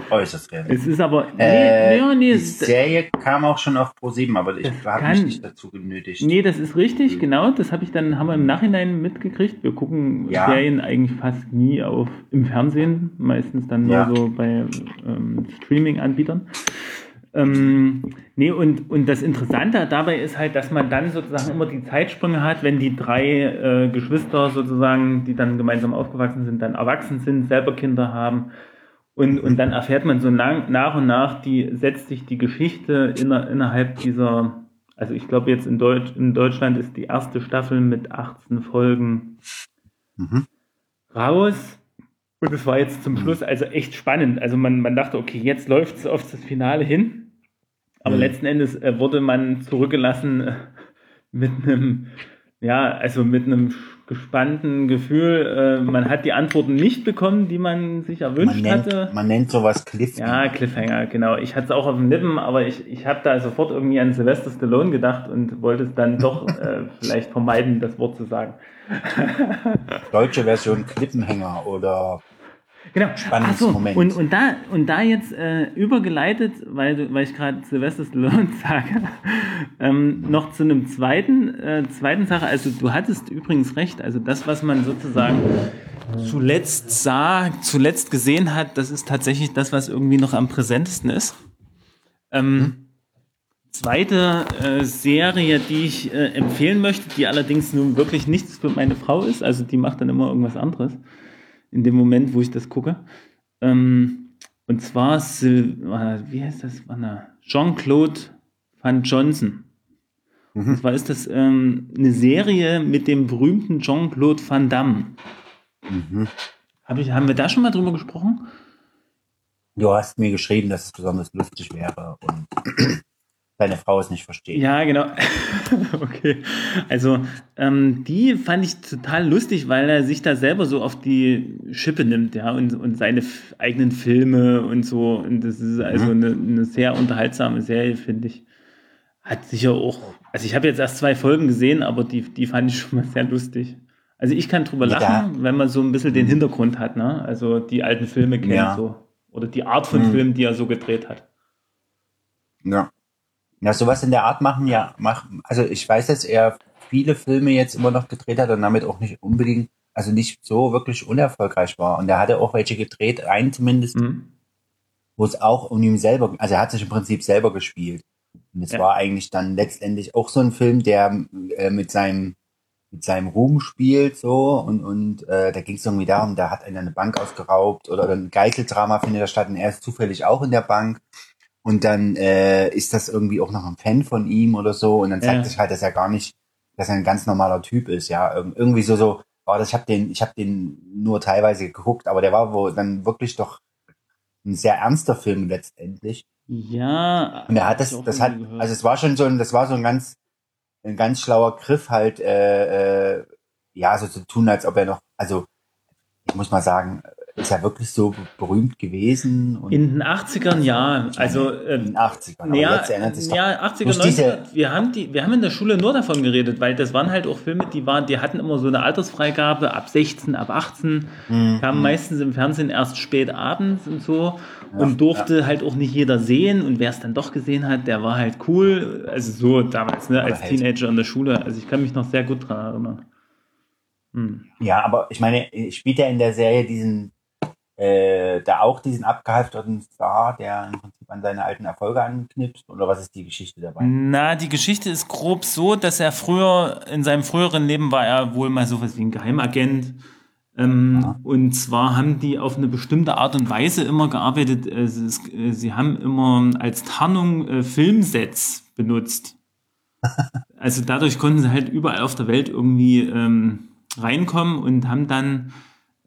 äußerst 0.08 0.50
realistisch. 0.50 0.80
Es 0.80 0.86
ist 0.86 1.00
aber, 1.00 1.26
nee, 1.36 1.44
Äh, 1.44 2.00
nee, 2.00 2.14
nee, 2.14 2.32
die 2.32 2.38
Serie 2.38 3.04
kam 3.22 3.44
auch 3.44 3.58
schon 3.58 3.76
auf 3.76 3.92
Pro7, 4.00 4.36
aber 4.36 4.56
ich 4.56 4.66
Das 4.66 4.84
habe 4.86 5.08
mich 5.10 5.24
nicht 5.24 5.44
dazu 5.44 5.70
genötigt. 5.70 6.22
Nee, 6.24 6.42
das 6.42 6.58
ist 6.58 6.74
richtig, 6.74 7.18
genau. 7.20 7.50
Das 7.52 7.70
habe 7.70 7.84
ich 7.84 7.92
dann, 7.92 8.18
haben 8.18 8.26
wir 8.28 8.34
im 8.34 8.46
Nachhinein 8.46 9.02
mitgekriegt. 9.02 9.62
Wir 9.62 9.72
gucken 9.72 10.28
Ja. 10.30 10.46
Serien 10.46 10.80
eigentlich 10.80 11.16
fast 11.20 11.52
nie 11.52 11.82
auf 11.82 12.08
im 12.30 12.46
Fernsehen, 12.46 13.10
meistens 13.18 13.68
dann 13.68 13.86
nur 13.86 13.94
Ja. 13.94 14.10
so 14.14 14.28
bei 14.30 14.64
ähm, 15.06 15.46
Streaming-Anbietern. 15.62 16.46
Ähm, 17.32 18.02
nee, 18.34 18.50
und, 18.50 18.90
und 18.90 19.08
das 19.08 19.22
Interessante 19.22 19.86
dabei 19.88 20.18
ist 20.20 20.36
halt, 20.36 20.56
dass 20.56 20.70
man 20.70 20.90
dann 20.90 21.10
sozusagen 21.10 21.50
immer 21.50 21.66
die 21.66 21.84
Zeitsprünge 21.84 22.42
hat, 22.42 22.62
wenn 22.62 22.78
die 22.78 22.96
drei 22.96 23.42
äh, 23.42 23.88
Geschwister 23.88 24.50
sozusagen, 24.50 25.24
die 25.24 25.34
dann 25.34 25.56
gemeinsam 25.56 25.94
aufgewachsen 25.94 26.44
sind, 26.44 26.60
dann 26.60 26.74
erwachsen 26.74 27.20
sind, 27.20 27.48
selber 27.48 27.76
Kinder 27.76 28.12
haben. 28.12 28.50
Und, 29.14 29.38
und 29.38 29.56
dann 29.58 29.72
erfährt 29.72 30.04
man 30.04 30.20
so 30.20 30.30
lang, 30.30 30.70
nach 30.70 30.94
und 30.96 31.06
nach, 31.06 31.42
die 31.42 31.70
setzt 31.74 32.08
sich 32.08 32.26
die 32.26 32.38
Geschichte 32.38 33.14
inner, 33.20 33.48
innerhalb 33.48 33.96
dieser, 33.96 34.64
also 34.96 35.14
ich 35.14 35.28
glaube 35.28 35.50
jetzt 35.50 35.66
in, 35.66 35.78
Deutsch, 35.78 36.12
in 36.16 36.34
Deutschland 36.34 36.78
ist 36.78 36.96
die 36.96 37.04
erste 37.04 37.40
Staffel 37.40 37.80
mit 37.80 38.12
18 38.12 38.62
Folgen 38.62 39.38
Mhm. 40.20 40.46
raus. 41.14 41.78
Und 42.40 42.52
es 42.52 42.64
war 42.66 42.78
jetzt 42.78 43.02
zum 43.02 43.16
Schluss 43.18 43.42
also 43.42 43.66
echt 43.66 43.94
spannend. 43.94 44.40
Also 44.40 44.56
man, 44.56 44.80
man 44.80 44.96
dachte, 44.96 45.18
okay, 45.18 45.38
jetzt 45.38 45.68
läuft 45.68 45.96
es 45.96 46.06
auf 46.06 46.30
das 46.30 46.42
Finale 46.44 46.84
hin. 46.84 47.19
Aber 48.02 48.14
Mhm. 48.16 48.20
letzten 48.20 48.46
Endes 48.46 48.74
äh, 48.76 48.98
wurde 48.98 49.20
man 49.20 49.60
zurückgelassen 49.62 50.40
äh, 50.40 50.52
mit 51.32 51.50
einem, 51.64 52.06
ja, 52.60 52.90
also 52.92 53.24
mit 53.24 53.44
einem 53.46 53.74
gespannten 54.06 54.88
Gefühl. 54.88 55.78
Äh, 55.80 55.82
man 55.82 56.08
hat 56.10 56.24
die 56.24 56.32
Antworten 56.32 56.74
nicht 56.74 57.04
bekommen, 57.04 57.46
die 57.46 57.58
man 57.58 58.02
sich 58.02 58.22
erwünscht 58.22 58.56
Man 58.56 58.62
nennt, 58.62 58.86
hatte. 58.86 59.10
man 59.14 59.28
nennt 59.28 59.50
sowas 59.50 59.84
Cliffhanger. 59.84 60.44
Ja, 60.44 60.48
Cliffhanger, 60.48 61.06
genau. 61.06 61.36
Ich 61.36 61.54
hatte 61.54 61.66
es 61.66 61.70
auch 61.70 61.86
auf 61.86 61.94
dem 61.94 62.10
Lippen, 62.10 62.38
aber 62.38 62.66
ich, 62.66 62.84
ich 62.88 63.06
habe 63.06 63.20
da 63.22 63.38
sofort 63.38 63.70
irgendwie 63.70 64.00
an 64.00 64.12
Sylvester 64.12 64.50
Stallone 64.50 64.90
gedacht 64.90 65.30
und 65.30 65.62
wollte 65.62 65.84
es 65.84 65.94
dann 65.94 66.18
doch 66.18 66.48
äh, 66.48 66.86
vielleicht 67.00 67.30
vermeiden, 67.30 67.78
das 67.78 67.98
Wort 68.00 68.16
zu 68.16 68.24
sagen. 68.24 68.54
Deutsche 70.10 70.42
Version 70.44 70.84
Cliffhanger 70.86 71.64
oder 71.66 72.20
Genau. 72.92 73.16
Spannendes 73.16 73.58
so, 73.58 73.70
Moment. 73.70 73.96
Und, 73.96 74.12
und, 74.14 74.32
da, 74.32 74.56
und 74.70 74.86
da 74.86 75.00
jetzt 75.02 75.32
äh, 75.32 75.64
übergeleitet, 75.74 76.52
weil, 76.66 77.12
weil 77.12 77.24
ich 77.24 77.34
gerade 77.34 77.62
Sylvester 77.68 78.04
Stallone 78.04 78.48
sage, 78.62 79.02
ähm, 79.78 80.22
noch 80.28 80.52
zu 80.52 80.64
einem 80.64 80.86
zweiten, 80.88 81.54
äh, 81.60 81.84
zweiten 81.88 82.26
Sache. 82.26 82.46
Also 82.46 82.70
du 82.70 82.92
hattest 82.92 83.28
übrigens 83.28 83.76
recht. 83.76 84.02
Also 84.02 84.18
das, 84.18 84.46
was 84.46 84.62
man 84.62 84.84
sozusagen 84.84 85.38
zuletzt 86.28 87.02
sah, 87.02 87.50
zuletzt 87.62 88.10
gesehen 88.10 88.54
hat, 88.54 88.76
das 88.76 88.90
ist 88.90 89.06
tatsächlich 89.06 89.52
das, 89.52 89.72
was 89.72 89.88
irgendwie 89.88 90.18
noch 90.18 90.34
am 90.34 90.48
präsentesten 90.48 91.10
ist. 91.10 91.36
Ähm, 92.32 92.86
Zweite 93.72 94.46
äh, 94.60 94.84
Serie, 94.84 95.60
die 95.60 95.84
ich 95.84 96.12
äh, 96.12 96.32
empfehlen 96.32 96.80
möchte, 96.80 97.08
die 97.16 97.28
allerdings 97.28 97.72
nun 97.72 97.96
wirklich 97.96 98.26
nichts 98.26 98.58
für 98.58 98.68
meine 98.68 98.96
Frau 98.96 99.22
ist, 99.22 99.44
also 99.44 99.62
die 99.62 99.76
macht 99.76 100.00
dann 100.00 100.08
immer 100.08 100.26
irgendwas 100.26 100.56
anderes 100.56 100.92
in 101.70 101.84
dem 101.84 101.94
Moment, 101.94 102.34
wo 102.34 102.40
ich 102.40 102.50
das 102.50 102.68
gucke. 102.68 103.04
Ähm, 103.60 104.36
und 104.66 104.80
zwar, 104.80 105.20
Sil 105.20 105.82
äh, 105.82 106.20
wie 106.30 106.42
heißt 106.42 106.64
das? 106.64 106.82
Jean-Claude 107.42 108.20
Van 108.80 109.02
Johnson. 109.02 109.64
Mhm. 110.54 110.68
Und 110.68 110.76
zwar 110.78 110.92
ist 110.92 111.08
das 111.08 111.26
ähm, 111.26 111.90
eine 111.96 112.12
Serie 112.12 112.80
mit 112.80 113.08
dem 113.08 113.26
berühmten 113.26 113.80
Jean-Claude 113.80 114.42
Van 114.48 114.68
Damme. 114.68 115.06
Mhm. 115.88 116.28
Hab 116.84 116.98
ich, 116.98 117.10
haben 117.10 117.28
wir 117.28 117.34
da 117.34 117.48
schon 117.48 117.62
mal 117.62 117.70
drüber 117.70 117.92
gesprochen? 117.92 118.46
Du 119.76 119.92
hast 119.92 120.18
mir 120.18 120.30
geschrieben, 120.30 120.68
dass 120.68 120.86
es 120.86 120.92
besonders 120.92 121.32
lustig 121.32 121.72
wäre 121.72 122.16
und 122.20 123.02
deine 123.60 123.76
Frau 123.76 124.00
es 124.00 124.10
nicht 124.10 124.24
versteht. 124.24 124.58
Ja, 124.58 124.82
genau. 124.84 125.06
okay. 126.00 126.42
Also, 126.88 127.20
ähm, 127.56 128.04
die 128.04 128.34
fand 128.36 128.64
ich 128.64 128.80
total 128.80 129.28
lustig, 129.28 129.68
weil 129.68 129.88
er 129.88 130.02
sich 130.02 130.22
da 130.22 130.34
selber 130.36 130.66
so 130.66 130.82
auf 130.82 130.98
die 131.00 131.58
Schippe 131.72 132.04
nimmt, 132.04 132.34
ja, 132.34 132.50
und, 132.52 132.74
und 132.74 132.96
seine 132.96 133.22
eigenen 133.58 133.92
Filme 133.92 134.62
und 134.62 134.84
so. 134.84 135.16
Und 135.16 135.42
das 135.42 135.60
ist 135.60 135.80
also 135.80 136.06
Mhm. 136.06 136.10
eine, 136.24 136.26
eine 136.32 136.64
sehr 136.64 136.94
unterhaltsame 136.96 137.60
Serie, 137.62 137.96
finde 137.96 138.28
ich. 138.28 138.44
Hat 139.22 139.44
sicher 139.44 139.72
auch, 139.72 140.00
also 140.32 140.46
ich 140.46 140.54
habe 140.54 140.66
jetzt 140.66 140.80
erst 140.80 140.96
zwei 140.96 141.14
Folgen 141.14 141.46
gesehen, 141.46 141.82
aber 141.82 142.04
die, 142.04 142.22
die 142.22 142.46
fand 142.46 142.70
ich 142.70 142.78
schon 142.78 142.98
mal 143.00 143.04
sehr 143.04 143.24
lustig. 143.24 143.76
Also 144.16 144.34
ich 144.34 144.48
kann 144.48 144.64
drüber 144.64 144.86
Ja. 144.86 144.98
lachen, 144.98 145.42
wenn 145.42 145.56
man 145.56 145.68
so 145.68 145.80
ein 145.82 145.92
bisschen 145.92 146.14
den 146.14 146.26
Hintergrund 146.26 146.78
hat, 146.78 146.96
ne? 146.96 147.22
Also 147.22 147.60
die 147.60 147.84
alten 147.84 148.06
Filme 148.06 148.38
kennt 148.38 148.52
Ja. 148.54 148.74
so. 148.76 148.96
Oder 149.30 149.46
die 149.46 149.64
Art 149.64 149.86
von 149.86 150.00
Mhm. 150.00 150.10
Filmen, 150.10 150.34
die 150.34 150.44
er 150.44 150.54
so 150.54 150.66
gedreht 150.66 151.08
hat. 151.08 151.28
Ja. 152.64 152.90
Ja, 153.60 153.72
sowas 153.74 154.02
in 154.02 154.10
der 154.10 154.24
Art 154.24 154.40
machen 154.40 154.66
ja, 154.66 154.94
machen, 154.98 155.40
also 155.44 155.62
ich 155.62 155.86
weiß, 155.86 156.06
dass 156.06 156.24
er 156.24 156.58
viele 156.88 157.14
Filme 157.14 157.50
jetzt 157.50 157.74
immer 157.74 157.90
noch 157.90 158.08
gedreht 158.08 158.38
hat 158.38 158.50
und 158.50 158.62
damit 158.62 158.84
auch 158.84 159.00
nicht 159.00 159.22
unbedingt, 159.22 159.70
also 159.94 160.12
nicht 160.12 160.44
so 160.44 160.72
wirklich 160.72 161.06
unerfolgreich 161.06 161.78
war. 161.78 161.98
Und 161.98 162.08
er 162.08 162.18
hatte 162.18 162.38
auch 162.40 162.54
welche 162.54 162.76
gedreht, 162.76 163.24
einen 163.24 163.52
zumindest, 163.52 163.96
Mhm. 163.96 164.32
wo 165.16 165.24
es 165.26 165.40
auch 165.40 165.70
um 165.70 165.82
ihn 165.82 165.98
selber, 165.98 166.34
also 166.38 166.54
er 166.54 166.60
hat 166.60 166.70
sich 166.70 166.82
im 166.82 166.88
Prinzip 166.88 167.22
selber 167.22 167.52
gespielt. 167.52 168.02
Und 168.54 168.62
es 168.62 168.72
Ja. 168.72 168.78
war 168.78 168.94
eigentlich 168.94 169.30
dann 169.30 169.56
letztendlich 169.56 170.14
auch 170.14 170.28
so 170.30 170.40
ein 170.40 170.52
Film, 170.52 170.82
der 170.82 171.24
äh, 171.56 171.70
mit 171.70 171.90
seinem 171.90 172.36
mit 172.92 173.04
seinem 173.04 173.28
Ruhm 173.28 173.60
spielt 173.60 174.16
so 174.16 174.58
und 174.58 174.84
und 174.84 175.22
äh, 175.28 175.52
da 175.52 175.60
ging 175.60 175.76
es 175.76 175.86
irgendwie 175.86 176.06
darum, 176.06 176.34
da 176.34 176.50
hat 176.50 176.64
einer 176.64 176.80
eine 176.80 176.90
Bank 176.90 177.20
ausgeraubt 177.20 177.88
oder 177.88 178.08
ein 178.08 178.30
Geiseldrama 178.32 178.98
findet 178.98 179.22
da 179.22 179.26
statt 179.28 179.48
und 179.48 179.54
er 179.54 179.68
ist 179.68 179.84
zufällig 179.84 180.24
auch 180.24 180.42
in 180.42 180.50
der 180.50 180.62
Bank 180.62 181.00
und 181.62 181.84
dann 181.84 182.16
äh, 182.16 182.68
ist 182.68 182.94
das 182.94 183.08
irgendwie 183.08 183.40
auch 183.40 183.50
noch 183.52 183.64
ein 183.64 183.76
Fan 183.76 184.02
von 184.04 184.26
ihm 184.26 184.54
oder 184.54 184.72
so 184.74 185.00
und 185.02 185.10
dann 185.10 185.20
zeigt 185.22 185.38
Ja. 185.38 185.44
sich 185.44 185.58
halt, 185.58 185.70
dass 185.70 185.82
er 185.82 185.92
gar 185.92 186.08
nicht, 186.08 186.32
dass 186.76 186.88
er 186.88 186.94
ein 186.96 187.04
ganz 187.04 187.26
normaler 187.26 187.60
Typ 187.62 187.88
ist, 187.88 188.08
ja 188.08 188.34
Ir 188.36 188.52
irgendwie 188.56 188.82
so 188.82 188.96
so. 188.96 189.22
Oh, 189.46 189.54
das, 189.58 189.68
ich 189.68 189.74
habe 189.74 189.84
den, 189.86 190.10
ich 190.10 190.22
habe 190.22 190.32
den 190.36 190.80
nur 190.94 191.20
teilweise 191.20 191.66
geguckt, 191.66 192.06
aber 192.06 192.20
der 192.20 192.30
war 192.32 192.52
wohl 192.52 192.72
dann 192.74 193.04
wirklich 193.04 193.34
doch 193.36 193.58
ein 194.46 194.54
sehr 194.54 194.76
ernster 194.76 195.16
Film 195.16 195.48
letztendlich. 195.48 196.24
Ja. 196.46 197.46
Und 197.48 197.56
er 197.56 197.68
hat 197.68 197.80
das, 197.80 197.90
das 198.04 198.20
hat, 198.20 198.38
gehört. 198.38 198.60
also 198.60 198.72
es 198.72 198.84
war 198.84 198.96
schon 198.96 199.16
so 199.16 199.24
ein, 199.24 199.38
das 199.38 199.52
war 199.52 199.66
so 199.66 199.74
ein 199.74 199.82
ganz, 199.82 200.14
ein 200.84 200.96
ganz 200.96 201.20
schlauer 201.20 201.56
Griff 201.56 201.90
halt, 201.90 202.20
äh, 202.20 203.18
äh, 203.18 203.26
ja, 203.74 203.98
so 203.98 204.06
zu 204.06 204.24
tun, 204.26 204.48
als 204.48 204.66
ob 204.66 204.76
er 204.76 204.84
noch, 204.86 205.00
also 205.16 205.46
ich 206.28 206.34
muss 206.34 206.50
mal 206.50 206.62
sagen, 206.62 207.02
ist 207.36 207.50
er 207.50 207.62
wirklich 207.62 207.90
so 207.90 208.14
berühmt 208.38 208.78
gewesen? 208.78 209.62
In 209.70 209.90
den 209.90 210.02
80ern 210.02 210.60
ja. 210.60 211.08
Also, 211.16 211.50
äh, 211.50 211.76
in 211.76 211.84
den 211.86 211.96
80ern. 211.96 212.54
Ja, 212.54 212.82
ja 213.34 213.66
80er, 213.66 214.00
90er. 214.00 214.38
Wir 214.52 214.72
haben, 214.72 214.92
die, 214.92 215.12
wir 215.12 215.22
haben 215.24 215.32
in 215.32 215.40
der 215.40 215.50
Schule 215.50 215.76
nur 215.76 215.92
davon 215.92 216.22
geredet, 216.22 216.60
weil 216.60 216.74
das 216.74 216.92
waren 216.92 217.10
halt 217.10 217.26
auch 217.26 217.38
Filme, 217.38 217.66
die 217.72 217.86
waren, 217.86 218.06
die 218.06 218.18
hatten 218.18 218.38
immer 218.40 218.58
so 218.58 218.68
eine 218.68 218.82
Altersfreigabe 218.82 219.72
ab 219.72 219.88
16, 219.88 220.34
ab 220.34 220.50
18, 220.50 221.08
mhm. 221.28 221.58
kamen 221.60 221.82
meistens 221.82 222.20
im 222.20 222.32
Fernsehen 222.32 222.70
erst 222.70 222.98
spät 222.98 223.30
abends 223.30 223.86
und 223.86 224.02
so 224.02 224.38
ja, 224.72 224.78
und 224.78 225.00
durfte 225.00 225.40
ja. 225.40 225.46
halt 225.46 225.62
auch 225.62 225.74
nicht 225.74 225.94
jeder 225.94 226.18
sehen 226.18 226.62
und 226.62 226.78
wer 226.78 226.90
es 226.90 227.00
dann 227.00 227.14
doch 227.14 227.32
gesehen 227.32 227.66
hat, 227.68 227.86
der 227.86 228.02
war 228.02 228.16
halt 228.16 228.36
cool. 228.48 229.08
Also 229.10 229.32
so 229.32 229.62
damals, 229.62 230.10
ne, 230.10 230.22
als 230.22 230.40
Teenager 230.42 230.88
in 230.88 230.96
der 230.96 231.04
Schule. 231.04 231.44
Also 231.44 231.58
ich 231.58 231.68
kann 231.68 231.82
mich 231.82 231.94
noch 231.94 232.04
sehr 232.04 232.24
gut 232.24 232.48
dran 232.48 232.66
erinnern. 232.66 233.04
Hm. 234.14 234.44
Ja, 234.60 234.84
aber 234.84 235.06
ich 235.10 235.20
meine, 235.20 235.48
spielt 235.70 235.98
er 235.98 236.10
in 236.10 236.18
der 236.18 236.32
Serie 236.32 236.64
diesen, 236.64 237.12
äh, 237.80 238.42
da 238.42 238.60
auch 238.60 238.80
diesen 238.80 239.04
abgehalfterten 239.04 239.80
Star, 239.80 240.36
der 240.36 240.66
im 240.66 240.80
Prinzip 240.80 241.08
an 241.10 241.22
seine 241.22 241.42
alten 241.42 241.64
Erfolge 241.64 242.02
anknipst? 242.02 242.68
Oder 242.68 242.86
was 242.86 243.00
ist 243.00 243.14
die 243.14 243.24
Geschichte 243.24 243.62
dabei? 243.62 243.82
Na, 243.86 244.34
die 244.34 244.50
Geschichte 244.50 244.90
ist 244.90 245.08
grob 245.08 245.46
so, 245.46 245.76
dass 245.76 245.98
er 245.98 246.12
früher, 246.12 246.82
in 246.92 247.04
seinem 247.04 247.22
früheren 247.22 247.66
Leben 247.66 247.90
war 247.90 248.04
er 248.04 248.34
wohl 248.34 248.50
mal 248.50 248.66
sowas 248.66 248.98
wie 248.98 249.04
ein 249.06 249.10
Geheimagent. 249.10 249.94
Ähm, 250.58 251.00
ja. 251.02 251.20
Und 251.22 251.52
zwar 251.52 251.96
haben 251.96 252.20
die 252.20 252.38
auf 252.38 252.58
eine 252.58 252.68
bestimmte 252.68 253.16
Art 253.16 253.34
und 253.34 253.48
Weise 253.48 253.82
immer 253.82 254.10
gearbeitet. 254.10 254.66
Äh, 254.66 254.82
äh, 254.82 255.52
sie 255.52 255.72
haben 255.72 255.96
immer 256.02 256.50
als 256.60 256.84
Tarnung 256.84 257.48
äh, 257.48 257.62
Filmsets 257.62 258.70
benutzt. 258.76 259.38
also 260.58 260.84
dadurch 260.84 261.18
konnten 261.18 261.38
sie 261.38 261.50
halt 261.50 261.70
überall 261.70 262.02
auf 262.02 262.14
der 262.14 262.26
Welt 262.26 262.50
irgendwie 262.50 263.08
ähm, 263.08 263.68
reinkommen 263.96 264.58
und 264.58 264.86
haben 264.86 265.06
dann 265.06 265.54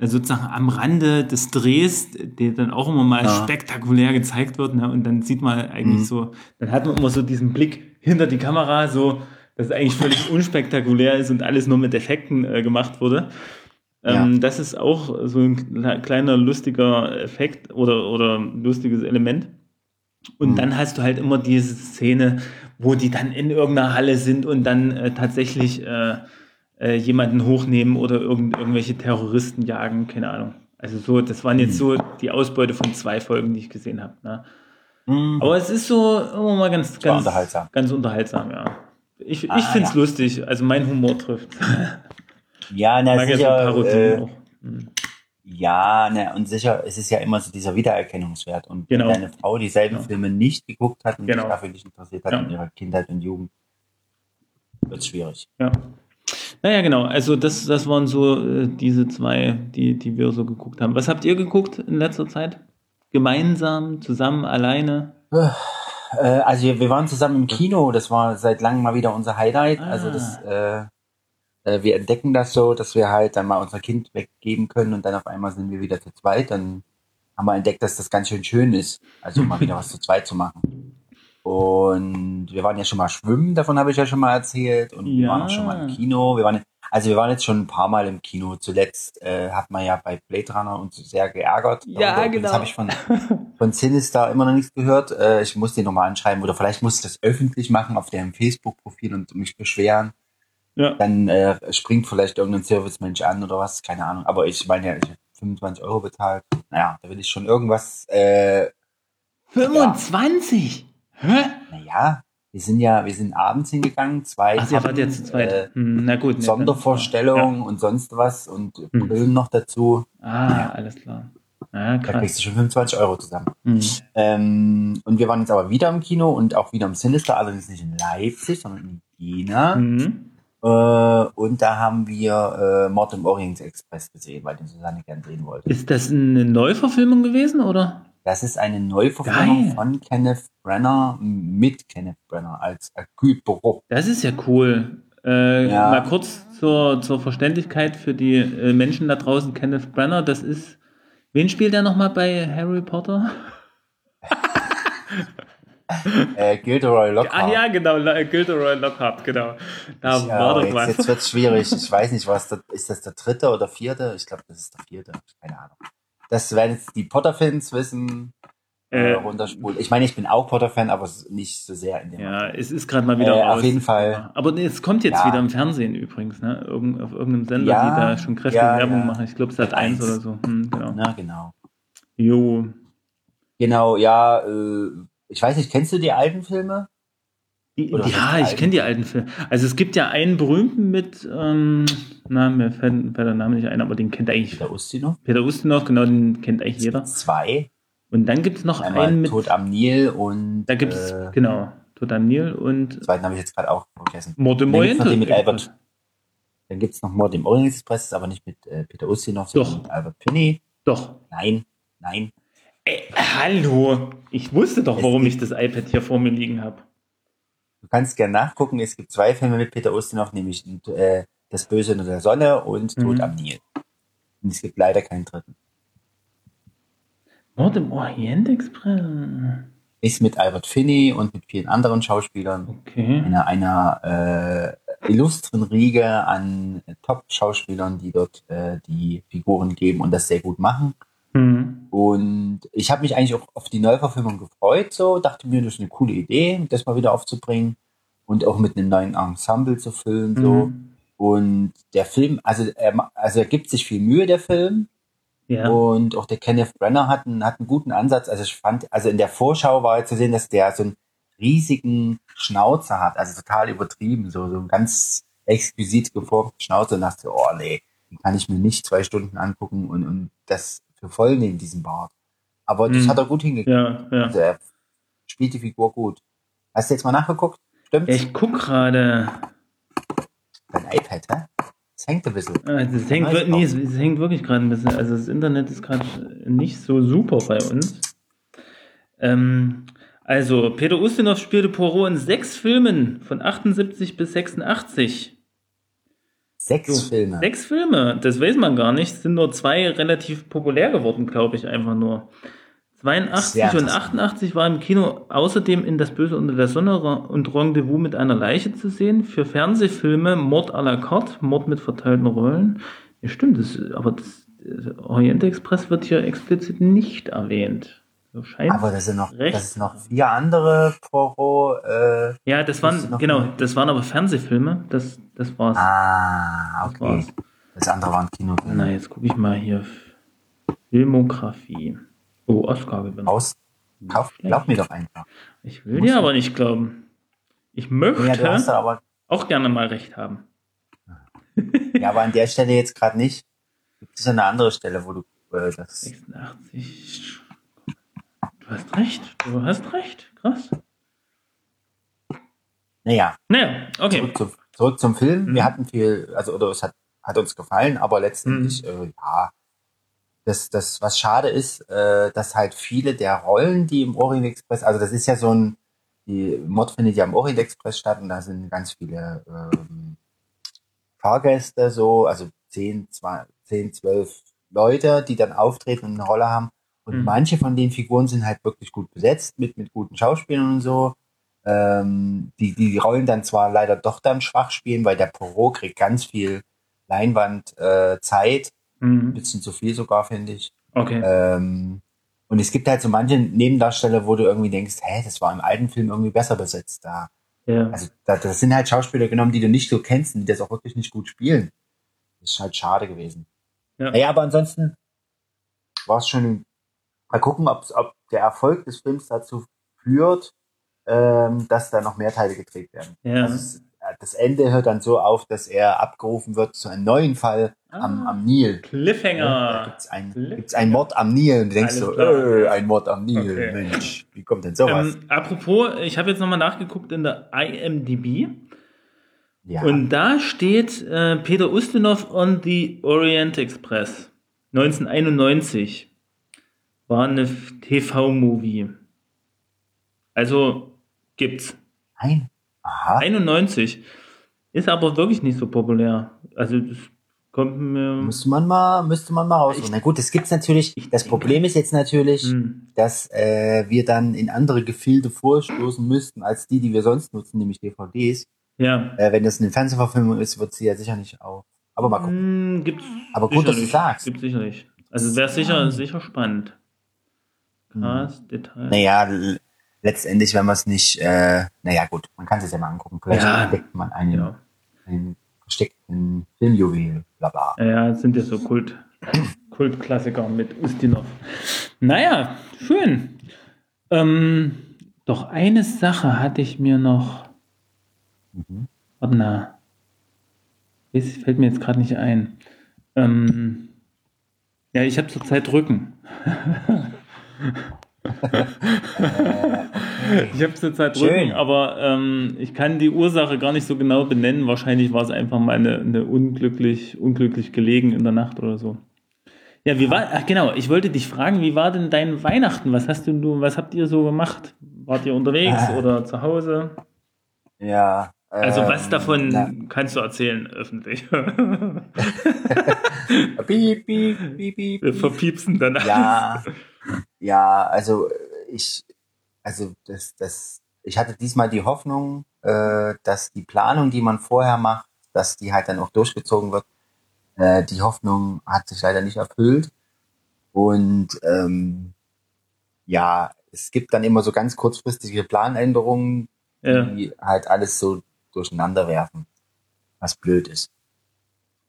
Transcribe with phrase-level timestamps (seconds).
[0.08, 3.44] sozusagen am Rande des Drehs, der dann auch immer mal ja.
[3.44, 4.90] spektakulär gezeigt wird, ne?
[4.90, 6.06] und dann sieht man eigentlich mhm.
[6.06, 9.22] so, dann hat man immer so diesen Blick hinter die Kamera, so,
[9.56, 13.30] dass es eigentlich völlig unspektakulär ist und alles nur mit Effekten äh, gemacht wurde.
[14.04, 14.40] Ähm, ja.
[14.40, 19.48] Das ist auch so ein kleiner lustiger Effekt oder, oder lustiges Element.
[20.38, 20.56] Und mhm.
[20.56, 22.42] dann hast du halt immer diese Szene,
[22.78, 26.18] wo die dann in irgendeiner Halle sind und dann äh, tatsächlich äh,
[26.84, 30.56] äh, jemanden hochnehmen oder irgend, irgendwelche Terroristen jagen, keine Ahnung.
[30.78, 34.16] Also so, das waren jetzt so die Ausbeute von zwei Folgen, die ich gesehen habe.
[34.22, 34.44] Ne?
[35.06, 35.40] Mhm.
[35.42, 37.70] Aber es ist so immer mal ganz, ganz unterhaltsam.
[37.72, 38.66] Ganz unterhaltsam, ja.
[39.18, 40.00] Ich, ah, ich finde es ja.
[40.02, 41.50] lustig, also mein Humor trifft.
[42.74, 43.74] Ja, na sicher.
[43.74, 44.26] So äh,
[44.62, 44.88] mhm.
[45.44, 48.68] Ja, ne, und sicher, es ist ja immer so dieser Wiedererkennungswert.
[48.68, 49.08] Und genau.
[49.08, 50.08] wenn deine Frau dieselben genau.
[50.08, 51.44] Filme nicht geguckt hat und genau.
[51.44, 52.40] sich dafür nicht interessiert hat ja.
[52.40, 53.52] in ihrer Kindheit und Jugend,
[54.88, 55.50] wird es schwierig.
[55.60, 55.74] Ja.
[56.64, 57.04] Naja, genau.
[57.04, 60.96] Also das, das waren so äh, diese zwei, die, die wir so geguckt haben.
[60.96, 62.60] Was habt ihr geguckt in letzter Zeit?
[63.12, 65.14] Gemeinsam, zusammen, alleine?
[66.18, 67.92] Äh, also wir, wir waren zusammen im Kino.
[67.92, 69.82] Das war seit langem mal wieder unser Highlight.
[69.82, 69.90] Ah.
[69.90, 70.86] Also das, äh,
[71.66, 75.04] äh, wir entdecken das so, dass wir halt dann mal unser Kind weggeben können und
[75.04, 76.50] dann auf einmal sind wir wieder zu zweit.
[76.52, 76.84] Dann
[77.38, 79.02] haben wir entdeckt, dass das ganz schön schön ist.
[79.22, 80.62] Also mal wieder was zu zweit zu machen.
[81.44, 84.94] Und wir waren ja schon mal schwimmen, davon habe ich ja schon mal erzählt.
[84.94, 85.22] Und ja.
[85.22, 86.38] wir waren auch schon mal im Kino.
[86.38, 88.56] Wir waren, also wir waren jetzt schon ein paar Mal im Kino.
[88.56, 91.84] Zuletzt äh, hat man ja bei Blade Runner uns sehr geärgert.
[91.86, 92.30] Ja, darüber.
[92.30, 92.44] genau.
[92.44, 92.90] Das habe ich von,
[93.58, 95.12] von Sinister immer noch nichts gehört.
[95.12, 98.34] Äh, ich muss den nochmal anschreiben oder vielleicht muss ich das öffentlich machen auf deren
[98.34, 100.14] Facebook-Profil und mich beschweren.
[100.76, 100.94] Ja.
[100.94, 104.26] Dann äh, springt vielleicht irgendein Servicemensch an oder was, keine Ahnung.
[104.26, 106.44] Aber ich meine ja, ich habe 25 Euro bezahlt.
[106.70, 108.06] Naja, da will ich schon irgendwas.
[108.08, 108.70] Äh,
[109.50, 110.82] 25?
[110.82, 110.93] Ja.
[111.14, 111.44] Hä?
[111.72, 115.52] Naja, wir sind ja, wir sind abends hingegangen, zwei Ach, ihr wart jetzt zweit.
[115.52, 117.64] Äh, hm, Na gut, Sondervorstellung ja.
[117.64, 119.08] und sonst was und hm.
[119.08, 120.06] Brillen noch dazu.
[120.22, 120.70] Ah, ja.
[120.70, 121.32] alles klar.
[121.74, 123.48] Ja, da kriegst du schon 25 Euro zusammen.
[123.64, 123.82] Mhm.
[124.14, 127.68] Ähm, und wir waren jetzt aber wieder im Kino und auch wieder im Sinister, allerdings
[127.68, 129.76] nicht in Leipzig, sondern in Jena.
[129.76, 130.34] Mhm.
[130.62, 135.24] Äh, und da haben wir äh, Mord im Orient Express gesehen, weil den Susanne gern
[135.24, 135.68] sehen wollte.
[135.68, 138.06] Ist das eine Neuverfilmung gewesen, oder?
[138.24, 139.76] Das ist eine Neuverfilmung Geil.
[139.76, 142.92] von Kenneth Brenner mit Kenneth Brenner als
[143.44, 143.84] Poirot.
[143.90, 145.04] Das ist ja cool.
[145.26, 145.90] Äh, ja.
[145.90, 149.54] Mal kurz zur, zur Verständlichkeit für die äh, Menschen da draußen.
[149.54, 150.78] Kenneth Brenner, das ist.
[151.34, 153.32] Wen spielt er nochmal bei Harry Potter?
[156.36, 157.44] äh, Gilderoy Lockhart.
[157.44, 159.56] Ah ja, genau, Gilderoy Lockhart, genau.
[160.00, 160.88] Da ich, war doch jetzt, was.
[160.90, 161.72] Jetzt wird schwierig.
[161.72, 164.14] Ich weiß nicht, was das, ist das der dritte oder vierte?
[164.16, 165.12] Ich glaube, das ist der vierte.
[165.42, 165.78] Keine Ahnung.
[166.34, 168.34] Das werden jetzt die Potter-Fans wissen.
[168.90, 169.80] Äh, äh, runterspulen.
[169.80, 172.22] Ich meine, ich bin auch Potter-Fan, aber nicht so sehr in dem.
[172.22, 172.56] Ja, Moment.
[172.58, 173.38] es ist gerade mal wieder.
[173.38, 174.32] Äh, auf jeden Fall.
[174.34, 175.28] Aber es kommt jetzt ja.
[175.28, 176.64] wieder im Fernsehen übrigens, ne?
[176.68, 179.26] Irgend, auf irgendeinem Sender, ja, die da schon kräftige ja, Werbung machen.
[179.26, 180.40] Ich glaube, es hat eins oder so.
[180.44, 180.94] Hm, genau.
[180.96, 181.52] Na, genau.
[182.18, 182.66] Jo.
[183.60, 184.90] Genau, ja, äh,
[185.28, 186.88] ich weiß nicht, kennst du die alten Filme?
[187.76, 189.28] Die, ja, ich kenne die alten Filme.
[189.50, 191.86] Also es gibt ja einen berühmten mit, ähm,
[192.30, 194.60] na, mir fällt, der Name nicht ein, aber den kennt eigentlich.
[194.60, 195.24] Peter Ustinov?
[195.24, 197.04] Peter Ustinov, genau, den kennt eigentlich jeder.
[197.06, 197.72] Zwei.
[198.12, 199.32] Und dann gibt es noch Einmal einen mit.
[199.32, 200.66] Tod am Nil und.
[200.68, 202.90] Da gibt es, äh, genau, Tod am Nil und.
[202.96, 204.36] Den zweiten habe ich jetzt gerade auch vergessen.
[204.38, 205.00] Mord im Orient.
[205.00, 209.82] Dann gibt es noch Mord im Orient Express, aber nicht mit äh, Peter Ustinov, sondern
[209.82, 210.62] mit Albert Finney.
[210.86, 211.16] Doch.
[211.32, 211.66] Nein,
[212.00, 212.30] nein.
[212.86, 214.12] Ey, hallo!
[214.30, 216.84] Ich wusste doch, warum ich das iPad hier vor mir liegen habe.
[217.84, 218.80] Du kannst gerne nachgucken.
[218.80, 222.96] Es gibt zwei Filme mit Peter Ustinov, nämlich äh, Das Böse unter der Sonne und
[222.96, 223.22] Tod mhm.
[223.22, 223.60] am Nil.
[224.42, 225.56] Und es gibt leider keinen dritten.
[227.56, 229.02] Mord im Orient Express?
[230.00, 232.82] Ist mit Albert Finney und mit vielen anderen Schauspielern.
[232.88, 233.22] Okay.
[233.26, 240.30] Einer, einer äh, illustren Riege an Top-Schauspielern, die dort äh, die Figuren geben und das
[240.30, 240.96] sehr gut machen.
[241.34, 241.88] Mhm.
[241.90, 245.80] Und ich habe mich eigentlich auch auf die Neuverfilmung gefreut, so dachte mir, das ist
[245.80, 247.76] eine coole Idee, das mal wieder aufzubringen
[248.26, 250.66] und auch mit einem neuen Ensemble zu füllen, so.
[250.68, 250.90] Mhm.
[251.18, 254.88] Und der Film, also er, also er gibt sich viel Mühe, der Film.
[255.48, 255.70] Ja.
[255.70, 258.28] Und auch der Kenneth Brenner hat einen, hat einen guten Ansatz.
[258.28, 260.96] Also ich fand, also in der Vorschau war zu sehen, dass der so einen
[261.40, 267.30] riesigen Schnauzer hat, also total übertrieben, so, so ein ganz exquisit geformten Schnauzer und dachte,
[267.30, 271.58] oh nee, den kann ich mir nicht zwei Stunden angucken und, und das voll nehmen,
[271.58, 272.12] diesen Bart.
[272.66, 273.10] Aber das hm.
[273.10, 273.68] hat er gut hingekriegt.
[273.68, 274.24] Ja, ja.
[274.24, 274.60] Also er
[275.26, 276.20] spielt die Figur gut.
[276.74, 277.60] Hast du jetzt mal nachgeguckt?
[277.86, 278.10] Stimmt?
[278.10, 279.30] Ich guck gerade.
[280.72, 281.66] Dein iPad, hä?
[281.96, 282.58] Es hängt ein bisschen.
[282.68, 284.96] Ah, das, hängt, wir, nee, es, es hängt wirklich gerade ein bisschen.
[284.96, 286.06] Also das Internet ist gerade
[286.46, 288.02] nicht so super bei uns.
[289.20, 289.86] Ähm,
[290.26, 295.38] also, Peter Ustinov spielte Poirot in sechs Filmen von 78 bis 86.
[296.66, 297.40] Sechs Filme?
[297.40, 299.12] Sechs Filme, das weiß man gar nicht.
[299.12, 302.30] Es sind nur zwei relativ populär geworden, glaube ich, einfach nur.
[303.02, 308.00] 82 und 88 war im Kino außerdem in Das Böse unter der Sonne und Rendezvous
[308.00, 309.26] mit einer Leiche zu sehen.
[309.26, 312.80] Für Fernsehfilme Mord à la carte, Mord mit verteilten Rollen.
[313.22, 318.03] Ja, stimmt, das, aber das, das Orient Express wird hier explizit nicht erwähnt.
[318.34, 321.84] So aber das sind noch, das sind noch vier andere Poirot.
[321.86, 323.54] Äh, ja, das waren, genau, mehr?
[323.58, 324.86] das waren aber Fernsehfilme.
[324.90, 325.78] Das, das war's.
[325.78, 327.28] Ah, okay.
[327.28, 328.76] Das, das andere waren Kinofilme.
[328.76, 329.86] Na, jetzt gucke ich mal hier.
[330.90, 332.00] Filmografie.
[332.48, 333.28] Oh, Oscar gewinnt.
[333.28, 333.54] Aus.
[334.08, 335.26] Kauf, glaub mir doch einfach.
[335.62, 337.12] Ich will dir aber nicht glauben.
[337.72, 340.48] Ich möchte ja, auch gerne mal recht haben.
[341.94, 343.46] ja, aber an der Stelle jetzt gerade nicht.
[344.00, 345.24] Gibt es eine andere Stelle, wo du
[345.56, 346.02] äh, das.
[346.02, 347.43] 86.
[348.66, 349.22] Du hast recht.
[349.46, 350.32] Du hast recht.
[350.36, 350.70] Krass.
[353.04, 353.36] Naja.
[353.50, 354.20] Naja, okay.
[354.20, 355.46] Zurück, zu, zurück zum Film.
[355.46, 355.56] Mhm.
[355.56, 358.90] Wir hatten viel, also, oder es hat, hat uns gefallen, aber letztendlich, mhm.
[358.90, 359.52] äh, ja,
[360.46, 364.84] das, das, was schade ist, äh, dass halt viele der Rollen, die im Orient Express,
[364.84, 365.78] also das ist ja so ein,
[366.26, 370.18] die Mod findet ja im Orient Express statt und da sind ganz viele ähm,
[371.18, 376.70] Fahrgäste so, also 10, 20, 10, 12 Leute, die dann auftreten und eine Rolle haben.
[377.06, 377.24] Und mhm.
[377.26, 381.14] manche von den Figuren sind halt wirklich gut besetzt, mit, mit guten Schauspielern und so.
[381.66, 385.98] Ähm, die, die Rollen dann zwar leider doch dann schwach spielen, weil der Poirot kriegt
[385.98, 386.62] ganz viel
[387.08, 388.72] Leinwandzeit, äh, Zeit,
[389.04, 389.30] Mhm.
[389.30, 390.72] Ein bisschen zu viel sogar, finde ich.
[390.94, 391.22] Okay.
[391.24, 392.02] Ähm,
[392.48, 395.60] und es gibt halt so manche Nebendarsteller, wo du irgendwie denkst, hä, das war im
[395.60, 397.30] alten Film irgendwie besser besetzt da.
[397.66, 397.90] Ja.
[397.90, 400.62] Also da, das sind halt Schauspieler genommen, die du nicht so kennst und die das
[400.62, 401.70] auch wirklich nicht gut spielen.
[402.40, 403.46] Das ist halt schade gewesen.
[403.98, 404.12] Ja.
[404.12, 404.96] Naja, aber ansonsten
[406.08, 406.64] war es schon.
[407.34, 409.66] Mal gucken, ob der Erfolg des Films dazu
[410.04, 410.54] führt,
[411.08, 413.18] ähm, dass da noch mehr Teile gedreht werden.
[413.24, 413.42] Ja.
[413.46, 413.80] Also
[414.20, 418.02] das Ende hört dann so auf, dass er abgerufen wird zu einem neuen Fall ah,
[418.02, 418.82] am, am Nil.
[418.82, 419.38] Cliffhanger.
[419.40, 422.68] Ja, da gibt's ein, gibt's einen Mord am Nil und du denkst Alles so, äh,
[422.68, 423.72] ein Mord am Nil, okay.
[423.72, 425.16] Mensch, wie kommt denn sowas?
[425.16, 428.50] Ähm, apropos, ich habe jetzt nochmal nachgeguckt in der IMDb.
[429.64, 429.82] Ja.
[429.82, 434.30] Und da steht äh, Peter Ustinov on the Orient Express.
[434.74, 436.13] 1991
[437.14, 437.48] war eine
[437.82, 438.90] TV-Movie.
[440.34, 440.98] Also
[441.38, 441.78] gibt's.
[442.20, 442.50] Nein.
[442.82, 443.20] Aha.
[443.20, 444.04] 91.
[444.72, 446.32] Ist aber wirklich nicht so populär.
[446.56, 446.98] Also das
[447.52, 448.16] kommt mir.
[448.16, 449.92] Müsste man mal, müsste man mal rausholen.
[449.92, 450.96] Na gut, das gibt's natürlich.
[451.12, 452.88] Das Problem ist jetzt natürlich, hm.
[452.96, 457.60] dass äh, wir dann in andere Gefilde vorstoßen müssten als die, die wir sonst nutzen,
[457.60, 458.48] nämlich DVDs.
[458.80, 459.14] Ja.
[459.18, 461.64] Äh, wenn das eine Fernsehverfilmung ist, wird sie ja sicher nicht auf.
[461.94, 462.78] Aber mal gucken.
[462.78, 464.26] Hm, gibt's aber gut, dass du sagst.
[464.26, 464.90] Gibt sicherlich.
[465.12, 466.76] Also wäre sicher, sicher spannend.
[467.94, 468.48] Krass, hm.
[468.48, 468.90] Detail.
[468.90, 469.58] Naja,
[470.02, 473.20] letztendlich, wenn man es nicht, äh, naja gut, man kann es ja mal angucken.
[473.24, 473.64] Vielleicht ja.
[473.64, 474.60] entdeckt man einen, ja.
[475.06, 477.76] einen versteckten Filmjuwel, bla bla.
[477.78, 478.96] Ja, sind ja so Kult,
[479.72, 481.26] Kultklassiker mit Ustinov.
[482.00, 483.40] Naja, schön.
[484.12, 484.76] Ähm,
[485.26, 487.50] doch eine Sache hatte ich mir noch.
[488.52, 488.88] Mhm.
[489.20, 489.74] Warte mal.
[491.14, 492.58] Das fällt mir jetzt gerade nicht ein.
[493.16, 493.90] Ähm,
[494.94, 496.14] ja, ich habe zurzeit Rücken.
[500.54, 504.68] ich habe zurzeit Rücken, aber ähm, ich kann die Ursache gar nicht so genau benennen.
[504.68, 508.96] Wahrscheinlich war es einfach mal eine, eine unglücklich, unglücklich gelegen in der Nacht oder so.
[509.86, 512.94] Ja, wie war, ach genau, ich wollte dich fragen, wie war denn dein Weihnachten?
[512.94, 514.76] Was hast du, was habt ihr so gemacht?
[515.06, 516.92] Wart ihr unterwegs äh, oder zu Hause?
[517.80, 518.32] Ja.
[518.50, 519.70] Also was ähm, davon na.
[519.90, 521.28] kannst du erzählen öffentlich?
[523.68, 525.02] piep, piep, piep, piep.
[525.02, 525.98] Wir verpiepsen dann.
[526.06, 526.64] Ja,
[527.40, 528.30] ja, also
[528.70, 529.04] ich,
[529.64, 534.78] also das, das, ich hatte diesmal die Hoffnung, äh, dass die Planung, die man vorher
[534.78, 536.86] macht, dass die halt dann auch durchgezogen wird.
[537.56, 539.90] Äh, die Hoffnung hat sich leider nicht erfüllt.
[540.72, 542.14] Und ähm,
[543.06, 546.48] ja, es gibt dann immer so ganz kurzfristige Planänderungen,
[546.82, 547.04] Ja.
[547.04, 549.46] die halt alles so durcheinander werfen,
[550.20, 550.90] was blöd ist.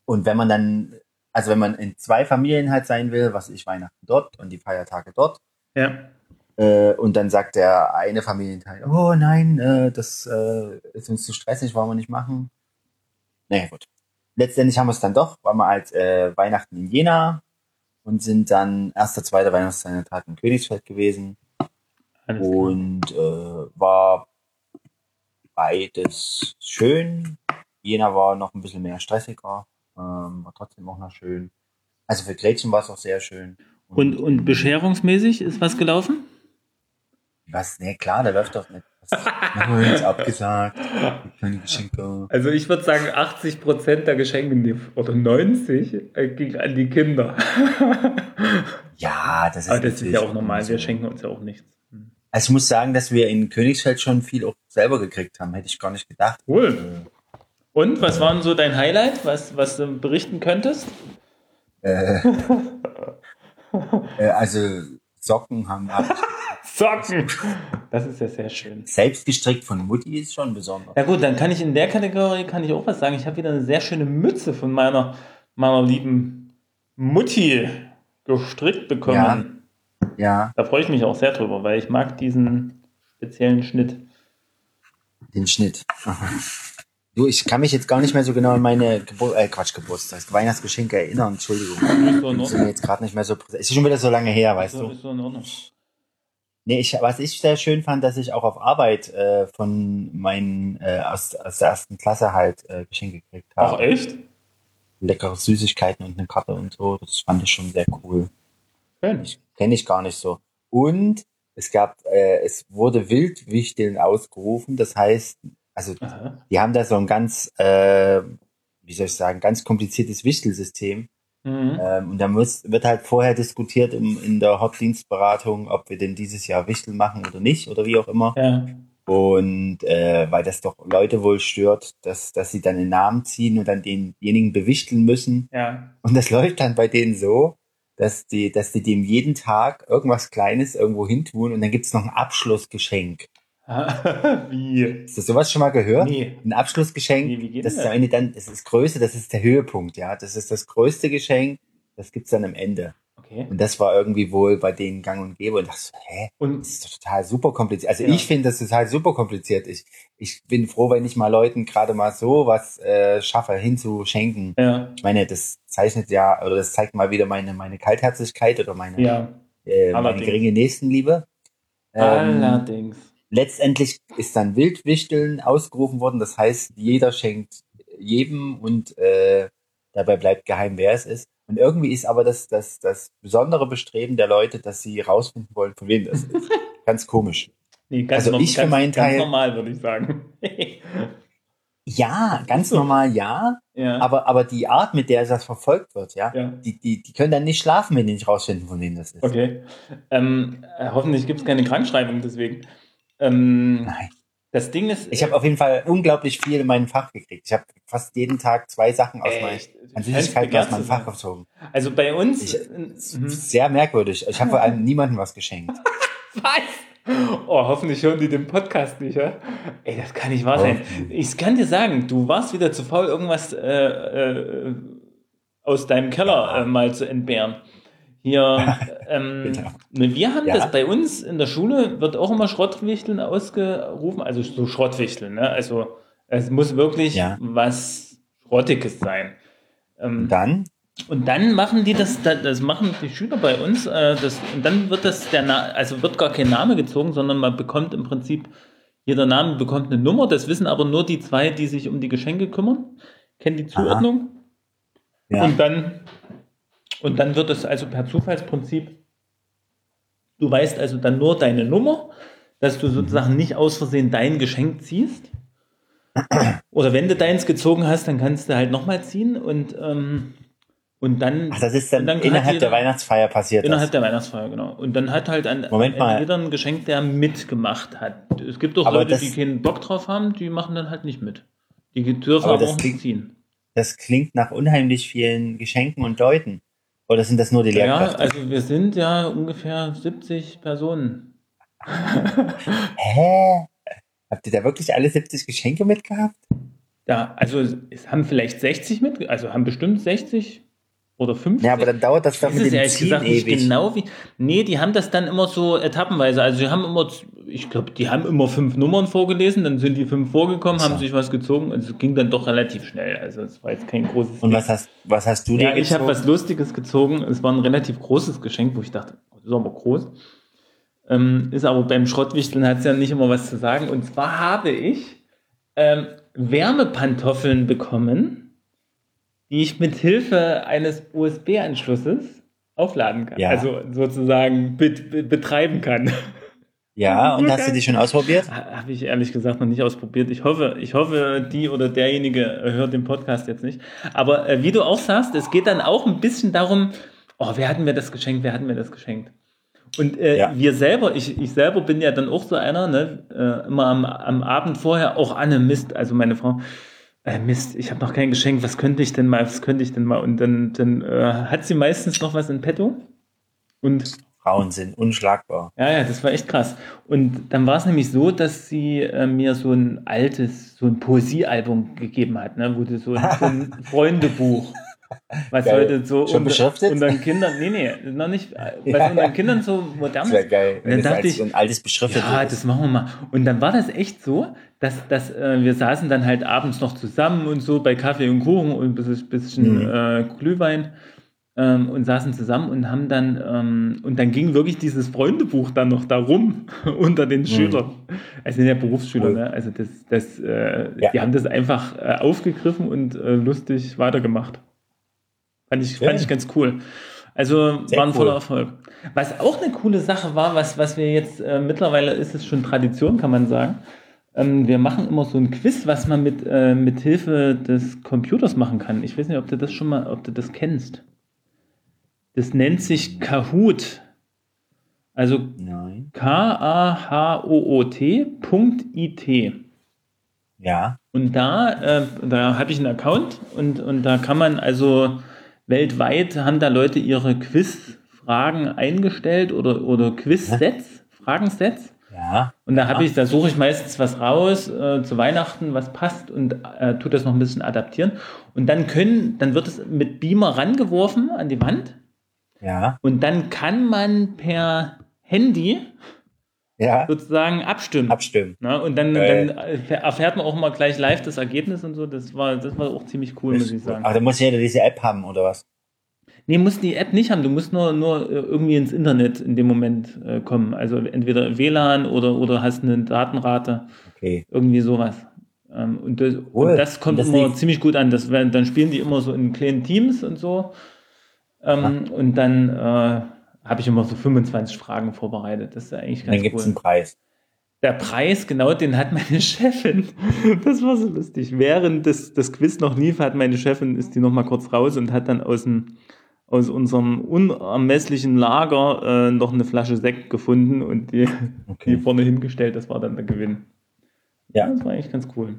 [0.06, 0.94] Und wenn man dann,
[1.34, 4.58] also wenn man in zwei Familien halt sein will, was ich Weihnachten dort und die
[4.58, 5.38] Feiertage dort,
[5.74, 6.08] Ja.
[6.56, 11.32] äh, und dann sagt der eine Familienteil, oh nein, äh, das äh, ist uns zu
[11.34, 12.50] stressig, wollen wir nicht machen.
[13.48, 13.84] Naja, gut.
[14.36, 17.42] Letztendlich haben wir es dann doch, waren wir halt äh, Weihnachten in Jena
[18.04, 21.36] und sind dann erster, zweiter Weihnachtstag in Königsfeld gewesen
[22.26, 24.28] Alles und äh, war
[25.54, 27.38] beides schön.
[27.82, 31.50] Jena war noch ein bisschen mehr stressiger, ähm, war trotzdem auch noch schön.
[32.06, 33.56] Also für Gretchen war es auch sehr schön.
[33.88, 36.24] Und, und bescherungsmäßig ist was gelaufen?
[37.46, 37.78] Was?
[37.78, 38.84] Nee, klar, da läuft doch nicht.
[39.10, 40.78] Was abgesagt?
[41.38, 42.26] Keine Geschenke.
[42.30, 46.88] Also ich würde sagen, 80 Prozent der Geschenke die- oder 90 äh, ging an die
[46.88, 47.36] Kinder.
[48.96, 50.62] Ja, das ist Aber das ist ja auch normal.
[50.62, 50.70] so.
[50.70, 51.64] Wir schenken uns ja auch nichts.
[52.30, 55.52] Also ich muss sagen, dass wir in Königsfeld schon viel auch selber gekriegt haben.
[55.54, 56.40] Hätte ich gar nicht gedacht.
[56.48, 57.06] Cool.
[57.74, 60.86] Und was war denn so dein Highlight, was, was du berichten könntest?
[61.82, 62.20] Äh,
[64.18, 64.60] äh, also
[65.18, 66.06] Socken haben wir
[66.62, 67.26] Socken.
[67.90, 68.86] Das ist ja sehr schön.
[68.86, 70.94] selbst gestrickt von Mutti ist schon besonders.
[70.96, 73.16] Ja gut, dann kann ich in der Kategorie kann ich auch was sagen.
[73.16, 75.16] Ich habe wieder eine sehr schöne Mütze von meiner,
[75.56, 76.56] meiner lieben
[76.94, 77.68] Mutti
[78.24, 79.68] gestrickt bekommen.
[80.16, 82.84] Ja, Da freue ich mich auch sehr drüber, weil ich mag diesen
[83.16, 83.96] speziellen Schnitt.
[85.34, 85.82] den Schnitt.
[87.14, 89.72] Du, ich kann mich jetzt gar nicht mehr so genau an meine Gebur äh, Quatsch,
[89.72, 91.34] Geburtstags, Weihnachtsgeschenke erinnern.
[91.34, 91.76] Entschuldigung.
[91.76, 93.60] Ist ist mir jetzt gerade nicht mehr so präsent.
[93.60, 94.90] Ist schon wieder so lange her, weißt So, du?
[94.90, 95.44] ist so in Ordnung.
[96.64, 100.80] Nee, ich, was ich sehr schön fand, dass ich auch auf Arbeit äh, von meinen
[100.80, 103.82] äh, aus, aus der ersten Klasse halt äh, Geschenke gekriegt Ach habe.
[103.84, 104.16] echt?
[105.00, 106.96] Leckere Süßigkeiten und eine Karte und so.
[106.98, 108.28] Das fand ich schon sehr cool.
[109.04, 109.24] Schön.
[109.56, 110.40] Kenne ich gar nicht so.
[110.70, 114.76] Und es gab, äh, es wurde Wildwichteln ausgerufen.
[114.76, 115.38] Das heißt,
[115.74, 116.44] also Aha.
[116.50, 118.22] die haben da so ein ganz, äh,
[118.82, 121.08] wie soll ich sagen, ganz kompliziertes Wichtelsystem.
[121.44, 121.78] Mhm.
[121.80, 126.14] Ähm, und da muss, wird halt vorher diskutiert im, in der Hauptdienstberatung, ob wir denn
[126.14, 128.34] dieses Jahr Wichtel machen oder nicht oder wie auch immer.
[128.36, 128.66] Ja.
[129.06, 133.58] Und äh, weil das doch Leute wohl stört, dass, dass sie dann den Namen ziehen
[133.58, 135.48] und dann denjenigen bewichteln müssen.
[135.52, 135.90] Ja.
[136.00, 137.56] Und das läuft dann bei denen so,
[137.96, 142.04] dass die, dass die dem jeden Tag irgendwas Kleines irgendwo hintun und dann gibt's noch
[142.04, 143.28] ein Abschlussgeschenk.
[144.50, 145.04] wie?
[145.04, 146.08] Hast du sowas schon mal gehört?
[146.08, 146.36] Nee.
[146.44, 147.92] Ein Abschlussgeschenk, Wie- wie geht das ist das?
[147.94, 150.16] Ende dann, das ist Größe, das ist der Höhepunkt, ja.
[150.16, 151.58] Das ist das größte Geschenk,
[151.96, 152.94] das gibt's dann am Ende.
[153.16, 153.46] Okay.
[153.48, 156.28] Und das war irgendwie wohl bei denen gang und gäbe und dachte so, hä?
[156.36, 157.88] Und Das ist total super kompliziert.
[157.88, 158.10] Also Ja.
[158.14, 159.66] ich finde das total super kompliziert.
[159.66, 159.84] Ich,
[160.18, 164.54] ich bin froh, wenn ich mal Leuten gerade mal so was äh, schaffe, hinzuschenken.
[164.58, 164.92] ja.
[164.96, 169.00] Ich meine, das zeichnet ja, oder das zeigt mal wieder meine, meine Kaltherzigkeit oder meine,
[169.00, 169.32] Ja.
[169.64, 171.24] äh, meine geringe Nächstenliebe.
[171.94, 172.02] Ähm,
[172.42, 172.96] Allerdings.
[173.30, 176.20] Letztendlich ist dann Wildwichteln ausgerufen worden.
[176.20, 177.60] Das heißt, jeder schenkt
[177.98, 179.48] jedem und äh,
[179.92, 181.28] dabei bleibt geheim, wer es ist.
[181.46, 185.74] Und irgendwie ist aber das, das, das besondere Bestreben der Leute, dass sie rausfinden wollen,
[185.76, 186.50] von wem das ist.
[186.86, 187.50] Ganz komisch.
[187.90, 190.24] Nee, ganz also norm- ich für ganz, meinen ganz Teil- normal, würde ich sagen.
[191.86, 193.98] Ja, ganz normal ja, ja.
[193.98, 196.48] aber, aber die Art, mit der das verfolgt wird, ja, ja.
[196.48, 199.22] die, die, die können dann nicht schlafen, wenn die nicht rausfinden, von wem das ist.
[199.22, 199.64] Okay.
[200.10, 202.66] Ähm, äh, hoffentlich gibt es keine Krankschreibung deswegen.
[203.20, 204.08] Ähm, Nein.
[204.50, 205.08] das Ding ist.
[205.12, 207.46] Ich habe auf jeden Fall unglaublich viel in meinem Fach gekriegt.
[207.46, 209.32] Ich habe fast jeden Tag zwei Sachen aus
[210.00, 211.46] Süßigkeiten aus meinem Fach gezogen.
[211.72, 212.42] Also bei uns.
[212.54, 213.28] Ich- Mhm.
[213.28, 214.26] Sehr merkwürdig.
[214.28, 215.76] Ich habe vor allem niemandem was geschenkt.
[216.34, 216.62] Was?
[217.46, 219.34] Oh, hoffentlich hören die den Podcast nicht, ja?
[219.84, 220.80] Ey, das kann nicht wahr sein.
[221.10, 224.74] Ich kann dir sagen, du warst wieder zu faul, irgendwas äh, äh,
[225.62, 227.56] aus deinem Keller äh, mal zu entbehren.
[228.24, 229.70] Hier, ähm, Genau.
[229.92, 230.54] ne, wir haben Ja.
[230.54, 235.50] das bei uns in der Schule, wird auch immer Schrottwichteln ausgerufen, also so Schrottwichteln, ne?
[235.50, 237.36] Also es muss wirklich Ja.
[237.38, 239.34] was Schrottiges sein.
[240.00, 240.64] Ähm, Und dann?
[241.08, 244.64] und dann machen die das, das das machen die Schüler bei uns, äh, das, und
[244.64, 248.04] dann wird das der Na also wird gar kein Name gezogen, sondern man bekommt im
[248.04, 248.48] Prinzip,
[249.04, 252.08] jeder Name bekommt eine Nummer, das wissen aber nur die zwei, die sich um die
[252.08, 252.96] Geschenke kümmern,
[253.38, 254.30] kennen die Zuordnung.
[255.28, 255.44] Ja.
[255.44, 256.00] Und dann,
[257.04, 258.96] und dann wird es also per Zufallsprinzip,
[260.38, 262.10] du weißt also dann nur deine Nummer,
[262.60, 265.30] dass du sozusagen nicht aus Versehen dein Geschenk ziehst.
[266.70, 270.34] Oder wenn du deins gezogen hast, dann kannst du halt nochmal ziehen und, ähm,
[271.00, 271.50] und dann.
[271.52, 273.90] Ach, das ist dann, dann innerhalb jeder- der Weihnachtsfeier passiert Innerhalb das.
[273.90, 274.72] der Weihnachtsfeier, genau.
[274.74, 276.20] Und dann hat halt ein, Moment mal.
[276.20, 278.40] jeder ein Geschenk, der mitgemacht hat.
[278.40, 281.04] Es gibt auch Aber Leute, das- die keinen Bock drauf haben, die machen dann halt
[281.04, 281.44] nicht mit.
[281.94, 283.36] Die dürfen Aber aber, das auch nicht klingt- ziehen.
[283.74, 286.62] Das klingt nach unheimlich vielen Geschenken und Leuten.
[287.08, 288.18] Oder sind das nur die Ja, Lehrkräfte?
[288.20, 291.38] also wir sind ja ungefähr 70 Personen.
[292.96, 293.66] Hä?
[294.30, 296.36] Habt ihr da wirklich alle 70 Geschenke mitgehabt?
[297.06, 300.63] Ja, also es haben vielleicht 60 mit, also haben bestimmt 60
[301.16, 301.64] oder 50.
[301.64, 303.58] Ja, aber dann dauert das Das mit dem ehrlich gesagt nicht ewig.
[303.60, 304.04] genau wie.
[304.38, 306.42] Nee, die haben das dann immer so etappenweise.
[306.42, 307.08] Also sie haben immer,
[307.46, 310.84] ich glaube, die haben immer fünf Nummern vorgelesen, dann sind die fünf vorgekommen, so.
[310.88, 313.16] haben sich was gezogen und es ging dann doch relativ schnell.
[313.16, 314.58] Also es war jetzt kein großes Und Ding.
[314.58, 317.22] was hast, was hast du dir Ja, ich habe was Lustiges gezogen.
[317.22, 320.08] Es war ein relativ großes Geschenk, wo ich dachte, oh, das ist aber groß.
[321.08, 323.88] Ähm, ist aber beim Schrottwichteln hat es ja nicht immer was zu sagen.
[323.88, 325.22] Und zwar habe ich
[325.76, 328.43] ähm, Wärmepantoffeln bekommen,
[329.50, 332.42] die ich mit Hilfe eines USB-Anschlusses
[332.76, 333.38] aufladen kann.
[333.38, 333.50] Ja.
[333.50, 336.10] Also sozusagen bet be betreiben kann.
[336.96, 338.48] Ja, und hast du die schon ausprobiert?
[338.50, 340.30] Habe ich ehrlich gesagt noch nicht ausprobiert.
[340.30, 343.80] Ich hoffe, ich hoffe, die oder derjenige hört den Podcast jetzt nicht.
[344.12, 346.90] Aber äh, wie du auch sagst, es geht dann auch ein bisschen darum,
[347.38, 349.32] oh, wer hat mir das geschenkt, wer hat mir das geschenkt?
[349.98, 350.52] Und äh, Ja.
[350.54, 354.04] wir selber, ich, ich selber bin ja dann auch so einer, ne, äh, immer am,
[354.04, 356.60] am Abend vorher, auch Anne Mist, also meine Frau,
[357.24, 359.92] äh, Mist, ich habe noch kein Geschenk, was könnte ich denn mal, was könnte ich
[359.92, 360.18] denn mal?
[360.20, 362.96] Und dann, dann äh, hat sie meistens noch was in petto.
[363.80, 365.72] Und Frauen sind unschlagbar.
[365.78, 366.76] ja, ja, das war echt krass.
[367.06, 371.00] Und dann war es nämlich so, dass sie äh, mir so ein altes, so ein
[371.00, 374.74] Poesiealbum gegeben hat, ne, wo du so, ein- so ein Freundebuch,
[375.50, 375.74] was Geil.
[375.80, 376.92] heute so Schon beschriftet?
[376.92, 379.10] unseren Kindern, nee, nee, noch nicht, was Ja.
[379.10, 382.28] unseren Kindern so modern Das wäre geil, Und dann dachte als ich, ein altes beschriftetes
[382.30, 382.52] ja, ist.
[382.52, 383.06] das machen wir mal.
[383.32, 386.94] Und dann war das echt so, dass, dass äh, wir saßen dann halt abends noch
[386.94, 389.90] zusammen und so bei Kaffee und Kuchen und ein bisschen, bisschen Mhm.
[389.90, 390.92] äh, Glühwein
[391.56, 395.88] ähm, und saßen zusammen und haben dann, ähm, und dann ging wirklich dieses Freundebuch dann
[395.88, 396.66] noch darum
[396.98, 397.92] unter den Schülern.
[398.42, 399.34] Also sind ja Berufsschüler, Mhm.
[399.36, 399.50] Ne?
[399.52, 401.10] Also das, das, äh, Ja.
[401.12, 404.58] die haben das einfach äh, aufgegriffen und äh, lustig weitergemacht.
[405.74, 406.78] Fand ich, fand ich ganz cool.
[407.34, 408.14] Also Sehr war ein cool.
[408.14, 408.74] voller Erfolg.
[409.14, 412.62] Was auch eine coole Sache war, was, was wir jetzt äh, mittlerweile ist es schon
[412.62, 413.80] Tradition, kann man sagen.
[414.36, 418.54] Ähm, wir machen immer so ein Quiz, was man mit, äh, mit Hilfe des Computers
[418.54, 419.02] machen kann.
[419.02, 421.02] Ich weiß nicht, ob du das schon mal, ob du das kennst.
[422.34, 424.00] Das nennt sich Kahoot.
[425.12, 425.40] Also.
[426.12, 427.14] K-A-H-O-O-T.it.
[430.58, 430.98] Ja.
[431.12, 435.18] Und da, äh, da habe ich einen Account und, und da kann man also
[435.66, 441.92] weltweit haben da Leute ihre Quizfragen eingestellt oder, oder Quiz-Sets, Fragensets.
[442.12, 442.54] Ja.
[442.64, 446.30] Und da habe ich, da suche ich meistens was raus äh, zu Weihnachten, was passt
[446.30, 448.12] und äh, tue das noch ein bisschen adaptieren.
[448.54, 451.96] Und dann können, dann wird es mit Beamer rangeworfen an die Wand
[452.60, 452.98] Ja.
[453.02, 455.80] und dann kann man per Handy
[456.78, 457.06] Ja.
[457.06, 458.10] sozusagen abstimmen.
[458.10, 458.56] Abstimmen.
[458.58, 462.06] Na, und dann, dann erfährt man auch mal gleich live das Ergebnis und so.
[462.06, 464.04] Das war, das war auch ziemlich cool, muss ich sagen.
[464.04, 465.66] Aber da muss jeder diese App haben, oder was?
[466.46, 467.42] Nee, musst die App nicht haben.
[467.42, 470.74] Du musst nur, nur äh, irgendwie ins Internet in dem Moment äh, kommen.
[470.74, 474.44] Also entweder WLAN oder, oder hast eine Datenrate, Okay.
[474.50, 475.26] irgendwie sowas.
[475.72, 476.72] Ähm, und, das, Cool.
[476.72, 478.10] und das kommt Und das immer ziemlich gut an.
[478.10, 480.72] Das, dann spielen die immer so in kleinen Teams und so.
[481.62, 483.20] Ähm, und dann äh,
[483.64, 485.74] habe ich immer so 25 Fragen vorbereitet.
[485.76, 486.66] Das ist eigentlich Und dann ganz gibt es cool.
[486.66, 487.18] einen Preis.
[487.82, 490.08] Der Preis, genau, den hat meine Chefin.
[490.64, 491.58] Das war so lustig.
[491.58, 494.96] Während das, das Quiz noch lief, hat meine Chefin, ist die noch mal kurz raus
[494.96, 495.96] und hat dann aus, dem,
[496.46, 501.28] aus unserem unermesslichen Lager äh, noch eine Flasche Sekt gefunden und die,
[501.66, 501.90] Okay.
[501.90, 502.74] die vorne hingestellt.
[502.76, 503.64] Das war dann der Gewinn.
[504.52, 504.68] Ja.
[504.68, 505.56] Das war eigentlich ganz cool.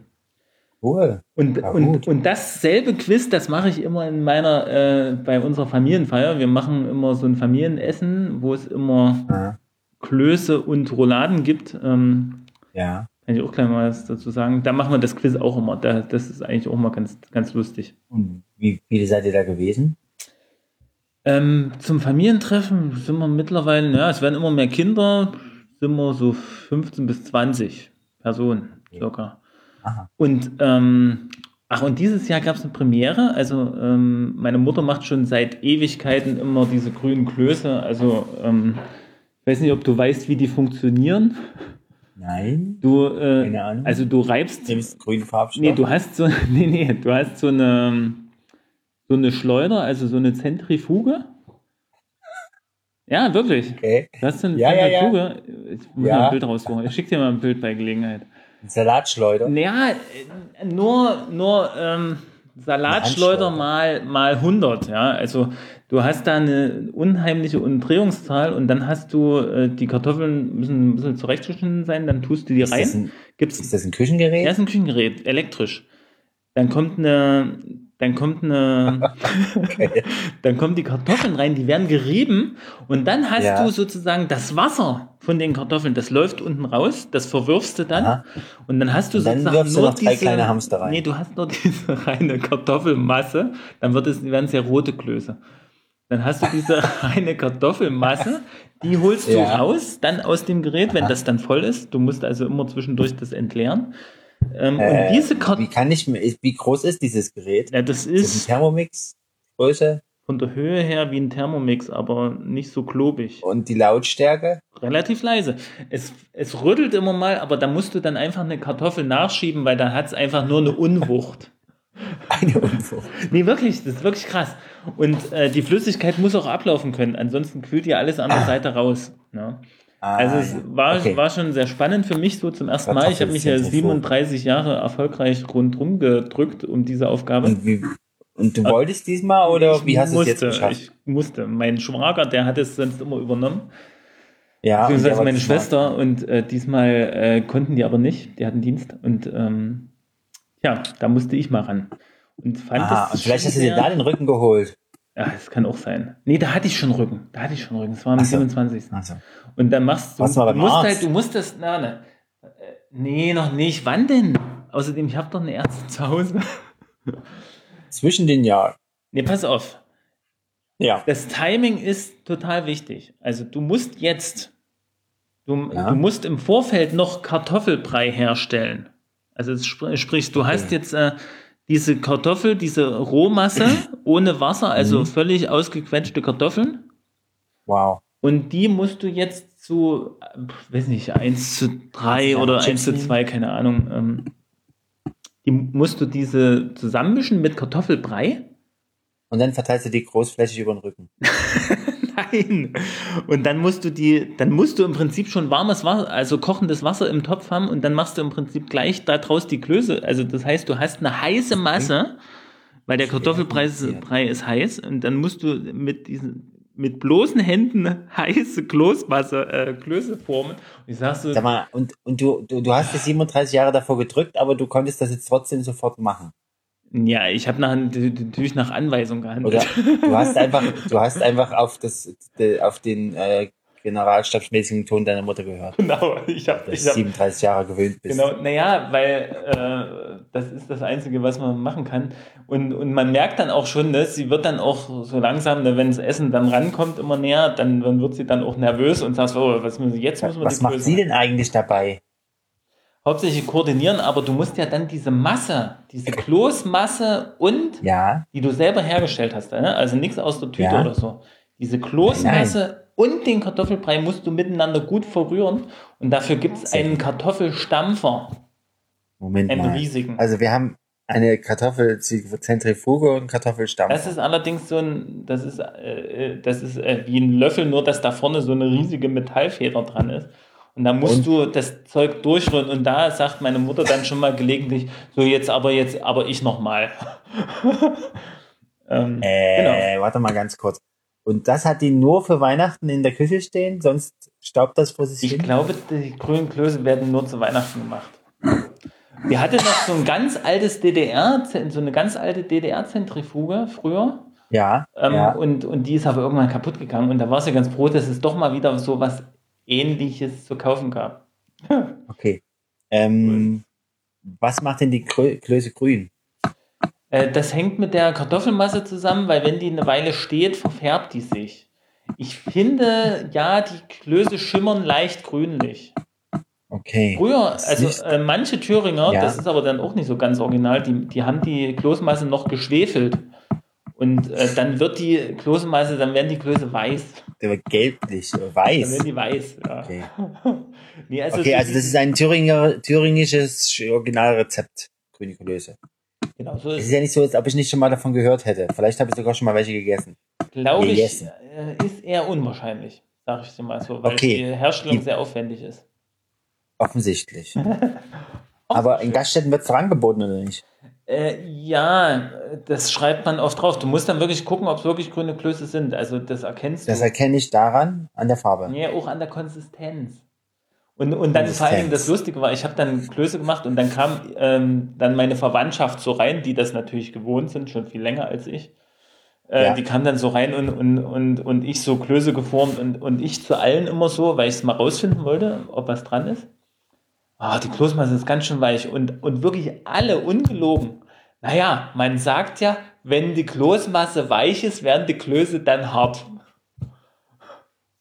[0.86, 1.22] Cool.
[1.34, 5.66] Und, Ja, und, und dasselbe Quiz, das mache ich immer in meiner, äh, bei unserer
[5.66, 6.38] Familienfeier.
[6.38, 9.60] Wir machen immer so ein Familienessen, wo es immer Ja.
[10.00, 11.76] Klöße und Rouladen gibt.
[11.84, 13.08] Ähm, ja.
[13.26, 14.62] kann ich auch gleich mal was dazu sagen.
[14.62, 15.76] Da machen wir das Quiz auch immer.
[15.76, 17.96] Da, das ist eigentlich auch mal ganz, ganz lustig.
[18.08, 19.98] Und wie viele seid ihr da gewesen?
[21.24, 25.32] Ähm, zum Familientreffen sind wir mittlerweile, ja, es werden immer mehr Kinder,
[25.80, 29.42] sind wir so 15 bis 20 Personen circa.
[29.86, 30.10] Aha.
[30.18, 31.30] Und ähm,
[31.70, 33.34] ach, und dieses Jahr gab es eine Premiere.
[33.36, 37.82] Also ähm, meine Mutter macht schon seit Ewigkeiten immer diese grünen Klöße.
[37.84, 38.76] Also ähm,
[39.42, 41.38] ich weiß nicht, ob du weißt, wie die funktionieren.
[42.16, 42.78] Nein.
[42.82, 43.86] Du, äh, Keine Ahnung.
[43.86, 45.62] also du reibst Nimmst grünen Farbstoff?
[45.62, 48.14] Nee, du hast so, nee, nee, du hast so eine,
[49.08, 51.26] so eine Schleuder, also so eine Zentrifuge.
[53.08, 53.72] Ja, wirklich.
[53.78, 54.10] Okay.
[54.20, 55.00] So eine Ja, ja, ja.
[55.02, 55.42] Zentrifuge.
[55.74, 56.18] Ich muss Ja.
[56.18, 56.86] mal ein Bild raussuchen.
[56.86, 58.22] Ich schick dir mal ein Bild bei Gelegenheit.
[58.68, 59.50] Salatschleuder.
[59.50, 59.92] Naja,
[60.62, 62.18] äh, nur, nur ähm,
[62.58, 64.88] Salatschleuder mal, mal 100.
[64.88, 65.50] Ja, also
[65.90, 70.96] du hast da eine unheimliche Umdrehungszahl und dann hast du, äh, die Kartoffeln müssen ein
[70.96, 73.04] bisschen zurechtgeschnitten sein, dann tust du die Ist das, rein.
[73.06, 74.46] ein, Gibt's ist das ein Küchengerät?
[74.46, 75.86] ja, ist ein Küchengerät, elektrisch.
[76.54, 77.58] Dann kommt eine,
[77.98, 79.14] dann kommt eine,
[80.42, 83.64] dann kommen die Kartoffeln rein, die werden gerieben und dann hast Ja.
[83.64, 88.06] du sozusagen das Wasser von den Kartoffeln, das läuft unten raus, das verwirfst du dann
[88.06, 88.26] Aha.
[88.68, 90.92] und dann hast du dann sozusagen du nur noch drei diese, kleine Hamster rein.
[90.92, 95.38] Nee, du hast nur diese reine Kartoffelmasse, dann wird es, werden es ja rote Klöße.
[96.08, 98.42] Dann hast du diese reine Kartoffelmasse,
[98.84, 99.56] die holst du Ja.
[99.56, 101.92] raus, dann aus dem Gerät, wenn das dann voll ist.
[101.94, 103.96] Du musst also immer zwischendurch das entleeren.
[104.58, 107.72] Ähm, Äh, diese Wie Kartoffeln, kann ich wie groß ist dieses Gerät?
[107.72, 109.16] ja, das Ist das ein ist Thermomix?
[109.58, 110.02] Größe?
[110.26, 113.44] von der Höhe her wie ein Thermomix, aber nicht so klobig.
[113.44, 114.60] Und die Lautstärke?
[114.82, 115.56] Relativ leise.
[115.92, 119.78] Es, es rüttelt immer mal, aber da musst du dann einfach eine Kartoffel nachschieben, weil
[119.78, 121.52] da hat es einfach nur eine Unwucht.
[122.28, 123.04] Eine Unfug.
[123.32, 124.54] Nee, wirklich, das ist wirklich krass.
[124.98, 128.74] Und äh, die Flüssigkeit muss auch ablaufen können, ansonsten kühlt ja alles an der Seite
[128.74, 129.14] raus.
[129.32, 129.62] Ne?
[130.06, 130.60] Ah, Also es ja.
[130.66, 131.18] war, Okay.
[131.18, 133.12] war schon sehr spannend für mich so zum ersten Mal.
[133.12, 133.92] Ich habe mich ja Kartoffelzentrifug.
[134.04, 137.48] 37 Jahre erfolgreich rundrum gedrückt um diese Aufgabe.
[137.48, 137.84] Und, wie,
[138.36, 140.74] und du wolltest diesmal oder wie hast du es jetzt geschafft?
[140.74, 141.48] Ich musste.
[141.48, 143.72] Mein Schwager, der hat es sonst immer übernommen.
[144.62, 148.38] ja, Beziehungsweise meine Schwester und äh, diesmal äh, konnten die aber nicht.
[148.38, 149.90] Die hatten Dienst und ähm,
[150.64, 151.90] ja, da musste ich mal ran.
[152.38, 154.78] Und fand Ah, das und vielleicht hast du dir da den Rücken geholt.
[155.18, 156.18] Ja, das kann auch sein.
[156.26, 157.30] Nee, da hatte ich schon Rücken.
[157.32, 157.94] Da hatte ich schon Rücken.
[157.94, 158.32] Das war am Ach so.
[158.38, 158.92] 27.
[158.92, 159.16] Also,
[159.56, 160.88] Und dann machst du, du mal du musst Arzt?
[160.90, 162.04] halt, du musst das, na, ne.
[162.42, 162.48] Äh,
[162.92, 163.86] Nee, noch nicht.
[163.86, 164.38] Wann denn?
[164.72, 166.40] Außerdem, ich habe doch eine Ärztin zu Hause.
[167.90, 168.76] zwischen den Jahren.
[169.12, 169.82] Nee, pass auf.
[170.78, 171.04] Ja.
[171.06, 173.14] Das Timing ist total wichtig.
[173.22, 174.54] Also du musst jetzt,
[175.46, 175.90] du, Ja.
[175.90, 178.90] du musst im Vorfeld noch Kartoffelbrei herstellen.
[179.34, 181.14] Also es spr- sprich, du hast jetzt äh,
[181.68, 183.66] diese Kartoffel, diese Rohmasse
[184.04, 185.06] ohne Wasser, also Mhm.
[185.06, 186.90] völlig ausgequetschte Kartoffeln.
[187.66, 188.00] Wow.
[188.22, 190.20] Und die musst du jetzt zu,
[190.70, 193.04] weiß nicht, 1 zu 3 Ja, oder Chips 1 zu nehmen.
[193.04, 193.88] 2, keine Ahnung.
[193.92, 194.26] Ähm,
[195.46, 198.50] die musst du diese zusammenmischen mit Kartoffelbrei.
[199.30, 201.10] Und dann verteilst du die großflächig über den Rücken.
[202.16, 202.74] Nein.
[203.28, 206.84] Und dann musst du die, dann musst du im Prinzip schon warmes Wasser, also kochendes
[206.84, 210.04] Wasser im Topf haben und dann machst du im Prinzip gleich da draus die Klöße.
[210.04, 212.18] Also das heißt, du hast eine heiße Masse,
[212.86, 218.66] weil der Kartoffelbrei ist, heiß und dann musst du mit diesen mit bloßen Händen heiße
[218.66, 220.52] Kloßmasse, äh, Klöße formen.
[220.52, 223.72] Und ich sag so, Sag mal, und, und du, du, du hast jetzt 37 Jahre
[223.72, 226.32] davor gedrückt, aber du konntest das jetzt trotzdem sofort machen.
[226.92, 229.56] Ja, ich habe natürlich nach Anweisung gehandelt.
[229.56, 232.16] Oder du hast einfach, du hast einfach auf das,
[232.62, 233.50] auf den äh,
[233.86, 235.78] generalstabsmäßigen Ton deiner Mutter gehört.
[235.78, 238.20] Genau, ich habe Dass ich du hab, 37 Jahre gewöhnt bist.
[238.20, 242.12] Genau, naja, weil äh, das ist das Einzige, was man machen kann.
[242.48, 245.78] Und, und man merkt dann auch schon, ne, sie wird dann auch so langsam, ne,
[245.78, 249.14] wenn das Essen dann rankommt, immer näher, dann, dann wird sie dann auch nervös und
[249.14, 252.02] sagt, so, was müssen wir jetzt müssen wir Was macht sie denn eigentlich dabei?
[253.08, 258.52] Hauptsächlich koordinieren, aber du musst ja dann diese Masse, diese Kloßmasse und Ja, die du
[258.52, 259.76] selber hergestellt hast, ne?
[259.76, 260.82] also nichts aus der Tüte Ja.
[260.82, 261.22] oder so.
[261.60, 265.66] Diese Kloßmasse und den Kartoffelbrei musst du miteinander gut verrühren
[266.00, 268.30] und dafür gibt es einen Kartoffelstampfer,
[269.20, 269.78] Moment einen mal.
[269.78, 270.18] riesigen.
[270.18, 270.76] Also wir haben
[271.08, 273.94] eine Kartoffelzentrifuge und Kartoffelstampf.
[273.94, 277.66] Das ist allerdings so ein, das ist, äh, äh, das ist äh, wie ein Löffel,
[277.66, 280.28] nur dass da vorne so eine riesige Metallfeder dran ist.
[280.76, 281.28] Und da musst Und?
[281.28, 282.70] du das Zeug durchrühren.
[282.70, 286.42] Und da sagt meine Mutter dann schon mal gelegentlich, so jetzt aber jetzt, aber ich
[286.44, 286.92] nochmal.
[288.90, 290.80] ähm, Äh, warte mal ganz kurz.
[291.24, 295.08] Und das hat die nur für Weihnachten in der Küche stehen, sonst staubt das vor
[295.08, 295.42] sich Ich hin?
[295.42, 298.10] glaube, die grünen Klöße werden nur zu Weihnachten gemacht.
[299.24, 304.20] Wir hatten noch so ein ganz altes DDR, so eine ganz alte DDR-Zentrifuge früher.
[304.52, 305.32] Ja, Ähm, ja.
[305.32, 307.10] und, und die ist aber irgendwann kaputt gegangen.
[307.10, 309.24] Und da war sie ganz froh, dass es doch mal wieder so was
[309.68, 311.28] Ähnliches zu kaufen gab.
[312.08, 312.42] Okay.
[312.92, 313.64] Ähm,
[314.40, 316.12] was macht denn die Krö Klöße grün?
[317.10, 321.22] Äh, das hängt mit der Kartoffelmasse zusammen, weil wenn die eine Weile steht, verfärbt die
[321.22, 321.70] sich.
[322.18, 325.94] Ich finde, ja, die Klöße schimmern leicht grünlich.
[326.70, 327.16] Okay.
[327.18, 329.22] Früher, also äh, manche Thüringer, Ja.
[329.22, 332.48] das ist aber dann auch nicht so ganz original, die, die haben die Kloßmasse noch
[332.48, 333.18] geschwefelt.
[333.98, 337.02] Und äh, dann wird die Kloßmasse, dann werden die Klöße weiß.
[337.42, 338.92] Der war gelblich, äh, Dann weiß.
[338.92, 339.84] werden die weiß, ja.
[339.84, 340.04] Okay,
[341.10, 345.78] Nee, also okay also das ist ein Thüringer, thüringisches Originalrezept, grüne Klöße.
[346.38, 348.12] genau so Es ist ist ja nicht so, als ob ich nicht schon mal davon
[348.14, 348.68] gehört hätte.
[348.76, 350.18] Vielleicht habe ich sogar schon mal welche gegessen.
[350.52, 351.30] glaube ich, Gegessen.
[351.56, 354.38] äh, ist eher unwahrscheinlich, sage ich dir mal so, weil Okay.
[354.38, 355.86] die Herstellung Die- sehr aufwendig ist.
[356.78, 357.56] Offensichtlich.
[358.68, 360.66] Aber in Gaststätten wird es angeboten, oder nicht?
[361.08, 362.32] Äh, ja,
[362.66, 363.78] das schreibt man oft drauf.
[363.78, 365.94] Du musst dann wirklich gucken, ob es wirklich grüne Klöße sind.
[365.94, 367.04] Also das erkennst Das du.
[367.06, 368.76] erkenne ich daran, an der Farbe.
[368.76, 370.22] Ja, auch an der Konsistenz.
[370.98, 373.90] Und, und dann vor allem das Lustige war, ich habe dann Klöße gemacht und dann
[373.92, 378.30] kam ähm, dann meine Verwandtschaft so rein, die das natürlich gewohnt sind, schon viel länger
[378.30, 378.74] als ich.
[379.50, 379.74] Äh, ja.
[379.74, 383.22] Die kam dann so rein und, und, und, und ich so Klöße geformt und, und
[383.22, 386.48] ich zu allen immer so, weil ich es mal rausfinden wollte, ob was dran ist.
[387.40, 391.04] Oh, die Kloßmasse ist ganz schön weich und, und wirklich alle ungelogen.
[391.42, 396.26] Naja, man sagt ja, wenn die Kloßmasse weich ist, werden die Klöße dann hart.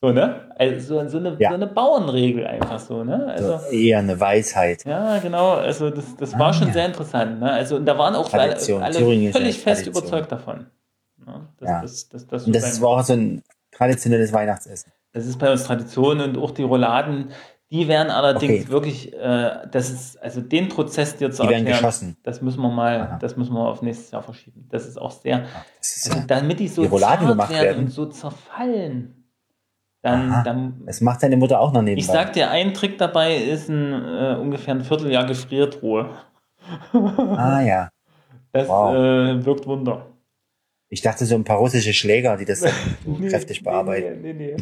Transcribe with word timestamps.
So, 0.01 0.12
ne? 0.12 0.51
Also 0.57 1.01
so, 1.01 1.09
so, 1.09 1.18
eine, 1.18 1.37
ja. 1.39 1.49
so 1.49 1.55
eine 1.55 1.66
Bauernregel 1.66 2.47
einfach 2.47 2.78
so, 2.78 3.05
ne? 3.05 3.26
Also, 3.26 3.59
so 3.59 3.70
eher 3.70 3.99
eine 3.99 4.20
Weisheit. 4.20 4.85
Ja, 4.85 5.18
genau. 5.18 5.55
Also 5.55 5.91
das, 5.91 6.16
das 6.16 6.39
war 6.39 6.49
ah, 6.49 6.53
schon 6.53 6.68
ja. 6.68 6.74
sehr 6.74 6.87
interessant. 6.87 7.41
Ne? 7.41 7.51
Also 7.51 7.76
und 7.76 7.87
da 7.87 7.99
waren 7.99 8.14
auch 8.14 8.32
alle, 8.32 8.55
alle 8.55 9.32
völlig 9.32 9.59
fest 9.59 9.87
überzeugt 9.87 10.30
davon. 10.30 10.66
Ne? 11.16 11.49
Das, 11.59 11.68
ja. 11.68 11.80
das, 11.82 12.09
das, 12.09 12.26
das, 12.26 12.47
und 12.47 12.55
das 12.55 12.80
war 12.80 12.91
auch 12.91 13.03
so 13.03 13.14
ein 13.14 13.43
traditionelles 13.72 14.32
Weihnachtsessen. 14.32 14.93
Das 15.12 15.26
ist 15.26 15.39
bei 15.39 15.51
uns 15.51 15.64
Tradition 15.64 16.20
und 16.20 16.37
auch 16.37 16.51
die 16.51 16.64
Rouladen, 16.64 17.30
die 17.71 17.89
werden 17.89 18.11
allerdings 18.11 18.65
okay. 18.65 18.69
wirklich, 18.69 19.12
äh, 19.12 19.67
das 19.71 19.91
ist, 19.91 20.23
also 20.23 20.41
den 20.41 20.69
Prozess 20.69 21.17
dir 21.17 21.31
zu 21.31 21.43
die 21.43 21.49
erklären, 21.49 21.67
werden 21.67 21.79
geschossen. 21.79 22.17
das 22.23 22.41
müssen 22.43 22.61
wir 22.61 22.71
mal, 22.71 23.01
Aha. 23.01 23.19
das 23.19 23.37
müssen 23.37 23.55
wir 23.55 23.67
auf 23.67 23.83
nächstes 23.83 24.11
Jahr 24.11 24.23
verschieben. 24.23 24.67
Das 24.71 24.87
ist 24.87 25.01
auch 25.01 25.11
sehr, 25.11 25.45
ist 25.81 26.11
also 26.11 26.27
damit 26.27 26.61
die 26.61 26.69
so 26.69 26.83
die 26.83 26.89
gemacht 26.89 27.51
werden, 27.51 27.65
werden 27.65 27.85
und 27.85 27.91
so 27.91 28.07
zerfallen 28.07 29.25
dann, 30.05 30.45
dann. 30.45 30.83
Das 30.85 31.01
macht 31.01 31.23
deine 31.23 31.39
Mutter 31.39 31.59
auch 31.59 31.73
noch 31.73 31.81
nebenbei. 31.81 32.01
Ich 32.01 32.07
sag 32.07 32.35
dir, 32.35 32.51
ein 32.51 32.75
Trick 32.75 32.99
dabei 32.99 33.37
ist 33.37 33.71
ein 33.71 33.93
äh, 33.93 34.37
ungefähr 34.39 34.75
ein 34.75 34.85
Vierteljahr 34.85 35.25
Gefriertruhe. 35.25 36.11
ah 36.93 37.61
ja. 37.62 37.89
Das 38.53 38.69
wow. 38.69 38.95
äh, 38.95 39.45
wirkt 39.45 39.67
Wunder. 39.67 40.07
Ich 40.95 41.03
dachte 41.03 41.26
so 41.26 41.34
ein 41.34 41.42
paar 41.42 41.59
russische 41.59 41.92
Schläger, 41.92 42.36
die 42.36 42.45
das 42.45 42.61
dann 42.61 42.72
nee, 43.05 43.28
kräftig 43.28 43.64
bearbeiten. 43.64 44.22
Nee, 44.22 44.32
nee, 44.32 44.57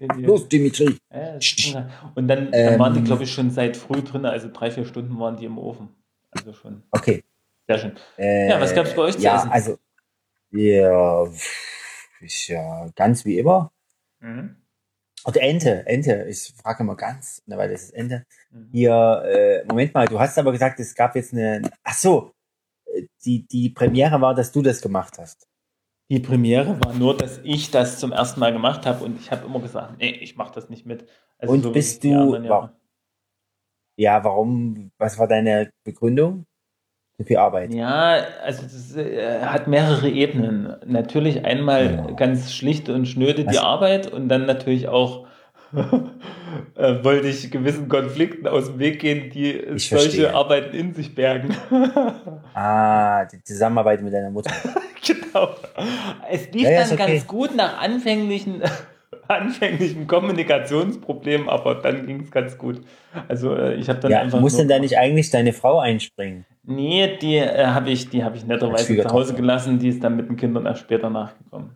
nee. 0.00 0.24
Los, 0.24 0.48
Dimitri. 0.48 0.96
Ja, 1.12 1.90
und 2.14 2.28
dann, 2.28 2.46
ähm, 2.46 2.50
dann 2.52 2.78
waren 2.78 2.94
die, 2.94 3.02
glaube 3.02 3.24
ich, 3.24 3.30
schon 3.30 3.50
seit 3.50 3.76
früh 3.76 4.00
drin, 4.00 4.24
also 4.24 4.48
drei, 4.50 4.70
vier 4.70 4.86
Stunden 4.86 5.20
waren 5.20 5.36
die 5.36 5.44
im 5.44 5.58
Ofen. 5.58 5.90
Also 6.30 6.54
schon. 6.54 6.82
Okay. 6.90 7.24
Sehr 7.68 7.78
schön. 7.78 7.92
Äh, 8.16 8.48
ja, 8.48 8.58
was 8.58 8.74
gab 8.74 8.86
es 8.86 8.94
bei 8.94 9.02
euch 9.02 9.16
zu 9.18 9.22
ja, 9.22 9.36
essen? 9.36 9.50
Also, 9.50 9.78
ja, 10.50 11.26
ist 12.22 12.48
ja 12.48 12.88
ganz 12.96 13.26
wie 13.26 13.38
immer. 13.38 13.70
Mhm. 14.20 14.56
Oder 15.26 15.42
Ente, 15.42 15.86
Ente. 15.86 16.24
Ich 16.26 16.54
frage 16.56 16.84
immer 16.84 16.96
ganz, 16.96 17.42
ne, 17.44 17.58
weil 17.58 17.70
das 17.70 17.82
ist 17.82 17.90
Ente. 17.90 18.24
Mhm. 18.50 18.68
Hier, 18.72 19.22
äh, 19.26 19.64
Moment 19.66 19.92
mal, 19.92 20.06
du 20.06 20.18
hast 20.18 20.38
aber 20.38 20.52
gesagt, 20.52 20.80
es 20.80 20.94
gab 20.94 21.14
jetzt 21.14 21.34
eine. 21.34 21.70
Ach 21.82 21.94
so, 21.94 22.32
die, 23.24 23.46
die 23.46 23.70
Premiere 23.70 24.20
war, 24.20 24.34
dass 24.34 24.52
du 24.52 24.62
das 24.62 24.80
gemacht 24.80 25.18
hast. 25.18 25.46
Die 26.10 26.20
Premiere 26.20 26.78
war 26.84 26.92
nur, 26.92 27.16
dass 27.16 27.40
ich 27.44 27.70
das 27.70 27.98
zum 27.98 28.12
ersten 28.12 28.38
Mal 28.38 28.52
gemacht 28.52 28.84
habe 28.84 29.04
und 29.04 29.18
ich 29.18 29.30
habe 29.30 29.46
immer 29.46 29.60
gesagt, 29.60 29.98
nee, 29.98 30.10
ich 30.10 30.36
mache 30.36 30.54
das 30.54 30.68
nicht 30.68 30.84
mit. 30.84 31.08
Also 31.38 31.54
und 31.54 31.62
so 31.62 31.72
bist 31.72 32.04
du. 32.04 32.32
War, 32.48 32.76
ja, 33.96 34.22
warum? 34.22 34.90
Was 34.98 35.18
war 35.18 35.28
deine 35.28 35.70
Begründung? 35.84 36.46
So 37.16 37.24
viel 37.24 37.36
Arbeit. 37.36 37.72
Ja, 37.72 38.24
also 38.42 38.62
das 38.62 38.96
äh, 38.96 39.40
hat 39.42 39.68
mehrere 39.68 40.08
Ebenen. 40.08 40.76
Natürlich 40.84 41.44
einmal 41.44 41.94
ja. 41.94 42.10
ganz 42.12 42.52
schlicht 42.52 42.88
und 42.88 43.06
schnöde 43.06 43.46
Was? 43.46 43.52
die 43.52 43.58
Arbeit 43.60 44.12
und 44.12 44.28
dann 44.28 44.46
natürlich 44.46 44.88
auch 44.88 45.26
äh, 46.76 47.04
wollte 47.04 47.28
ich 47.28 47.50
gewissen 47.50 47.88
Konflikten 47.88 48.46
aus 48.46 48.66
dem 48.66 48.78
Weg 48.78 49.00
gehen, 49.00 49.30
die 49.30 49.52
ich 49.52 49.88
solche 49.88 50.04
verstehe. 50.04 50.34
Arbeiten 50.34 50.76
in 50.76 50.94
sich 50.94 51.14
bergen. 51.14 51.54
ah, 52.54 53.24
die 53.26 53.42
Zusammenarbeit 53.42 54.02
mit 54.02 54.12
deiner 54.12 54.30
Mutter. 54.30 54.52
genau. 55.06 55.54
Es 56.30 56.50
lief 56.52 56.64
ja, 56.64 56.82
dann 56.82 56.92
okay. 56.92 57.12
ganz 57.12 57.26
gut 57.26 57.54
nach 57.56 57.80
anfänglichen 57.80 58.62
anfänglichen 59.28 60.06
Kommunikationsproblemen, 60.06 61.48
aber 61.48 61.76
dann 61.76 62.06
ging 62.06 62.20
es 62.22 62.30
ganz 62.30 62.58
gut. 62.58 62.82
Also 63.28 63.54
äh, 63.54 63.74
ich 63.74 63.88
habe 63.88 64.00
dann 64.00 64.10
ja, 64.10 64.20
einfach. 64.20 64.40
Muss 64.40 64.56
denn 64.56 64.68
da 64.68 64.78
nicht 64.78 64.98
eigentlich 64.98 65.30
deine 65.30 65.52
Frau 65.52 65.78
einspringen? 65.78 66.44
Nee, 66.62 67.16
die 67.20 67.36
äh, 67.36 67.66
habe 67.66 67.90
ich, 67.90 68.10
die 68.10 68.24
habe 68.24 68.36
ich 68.36 68.44
netterweise 68.44 68.96
zu 68.96 69.08
Hause 69.08 69.34
gelassen, 69.34 69.78
die 69.78 69.88
ist 69.88 70.02
dann 70.02 70.16
mit 70.16 70.28
den 70.28 70.36
Kindern 70.36 70.66
erst 70.66 70.80
später 70.80 71.10
nachgekommen. 71.10 71.70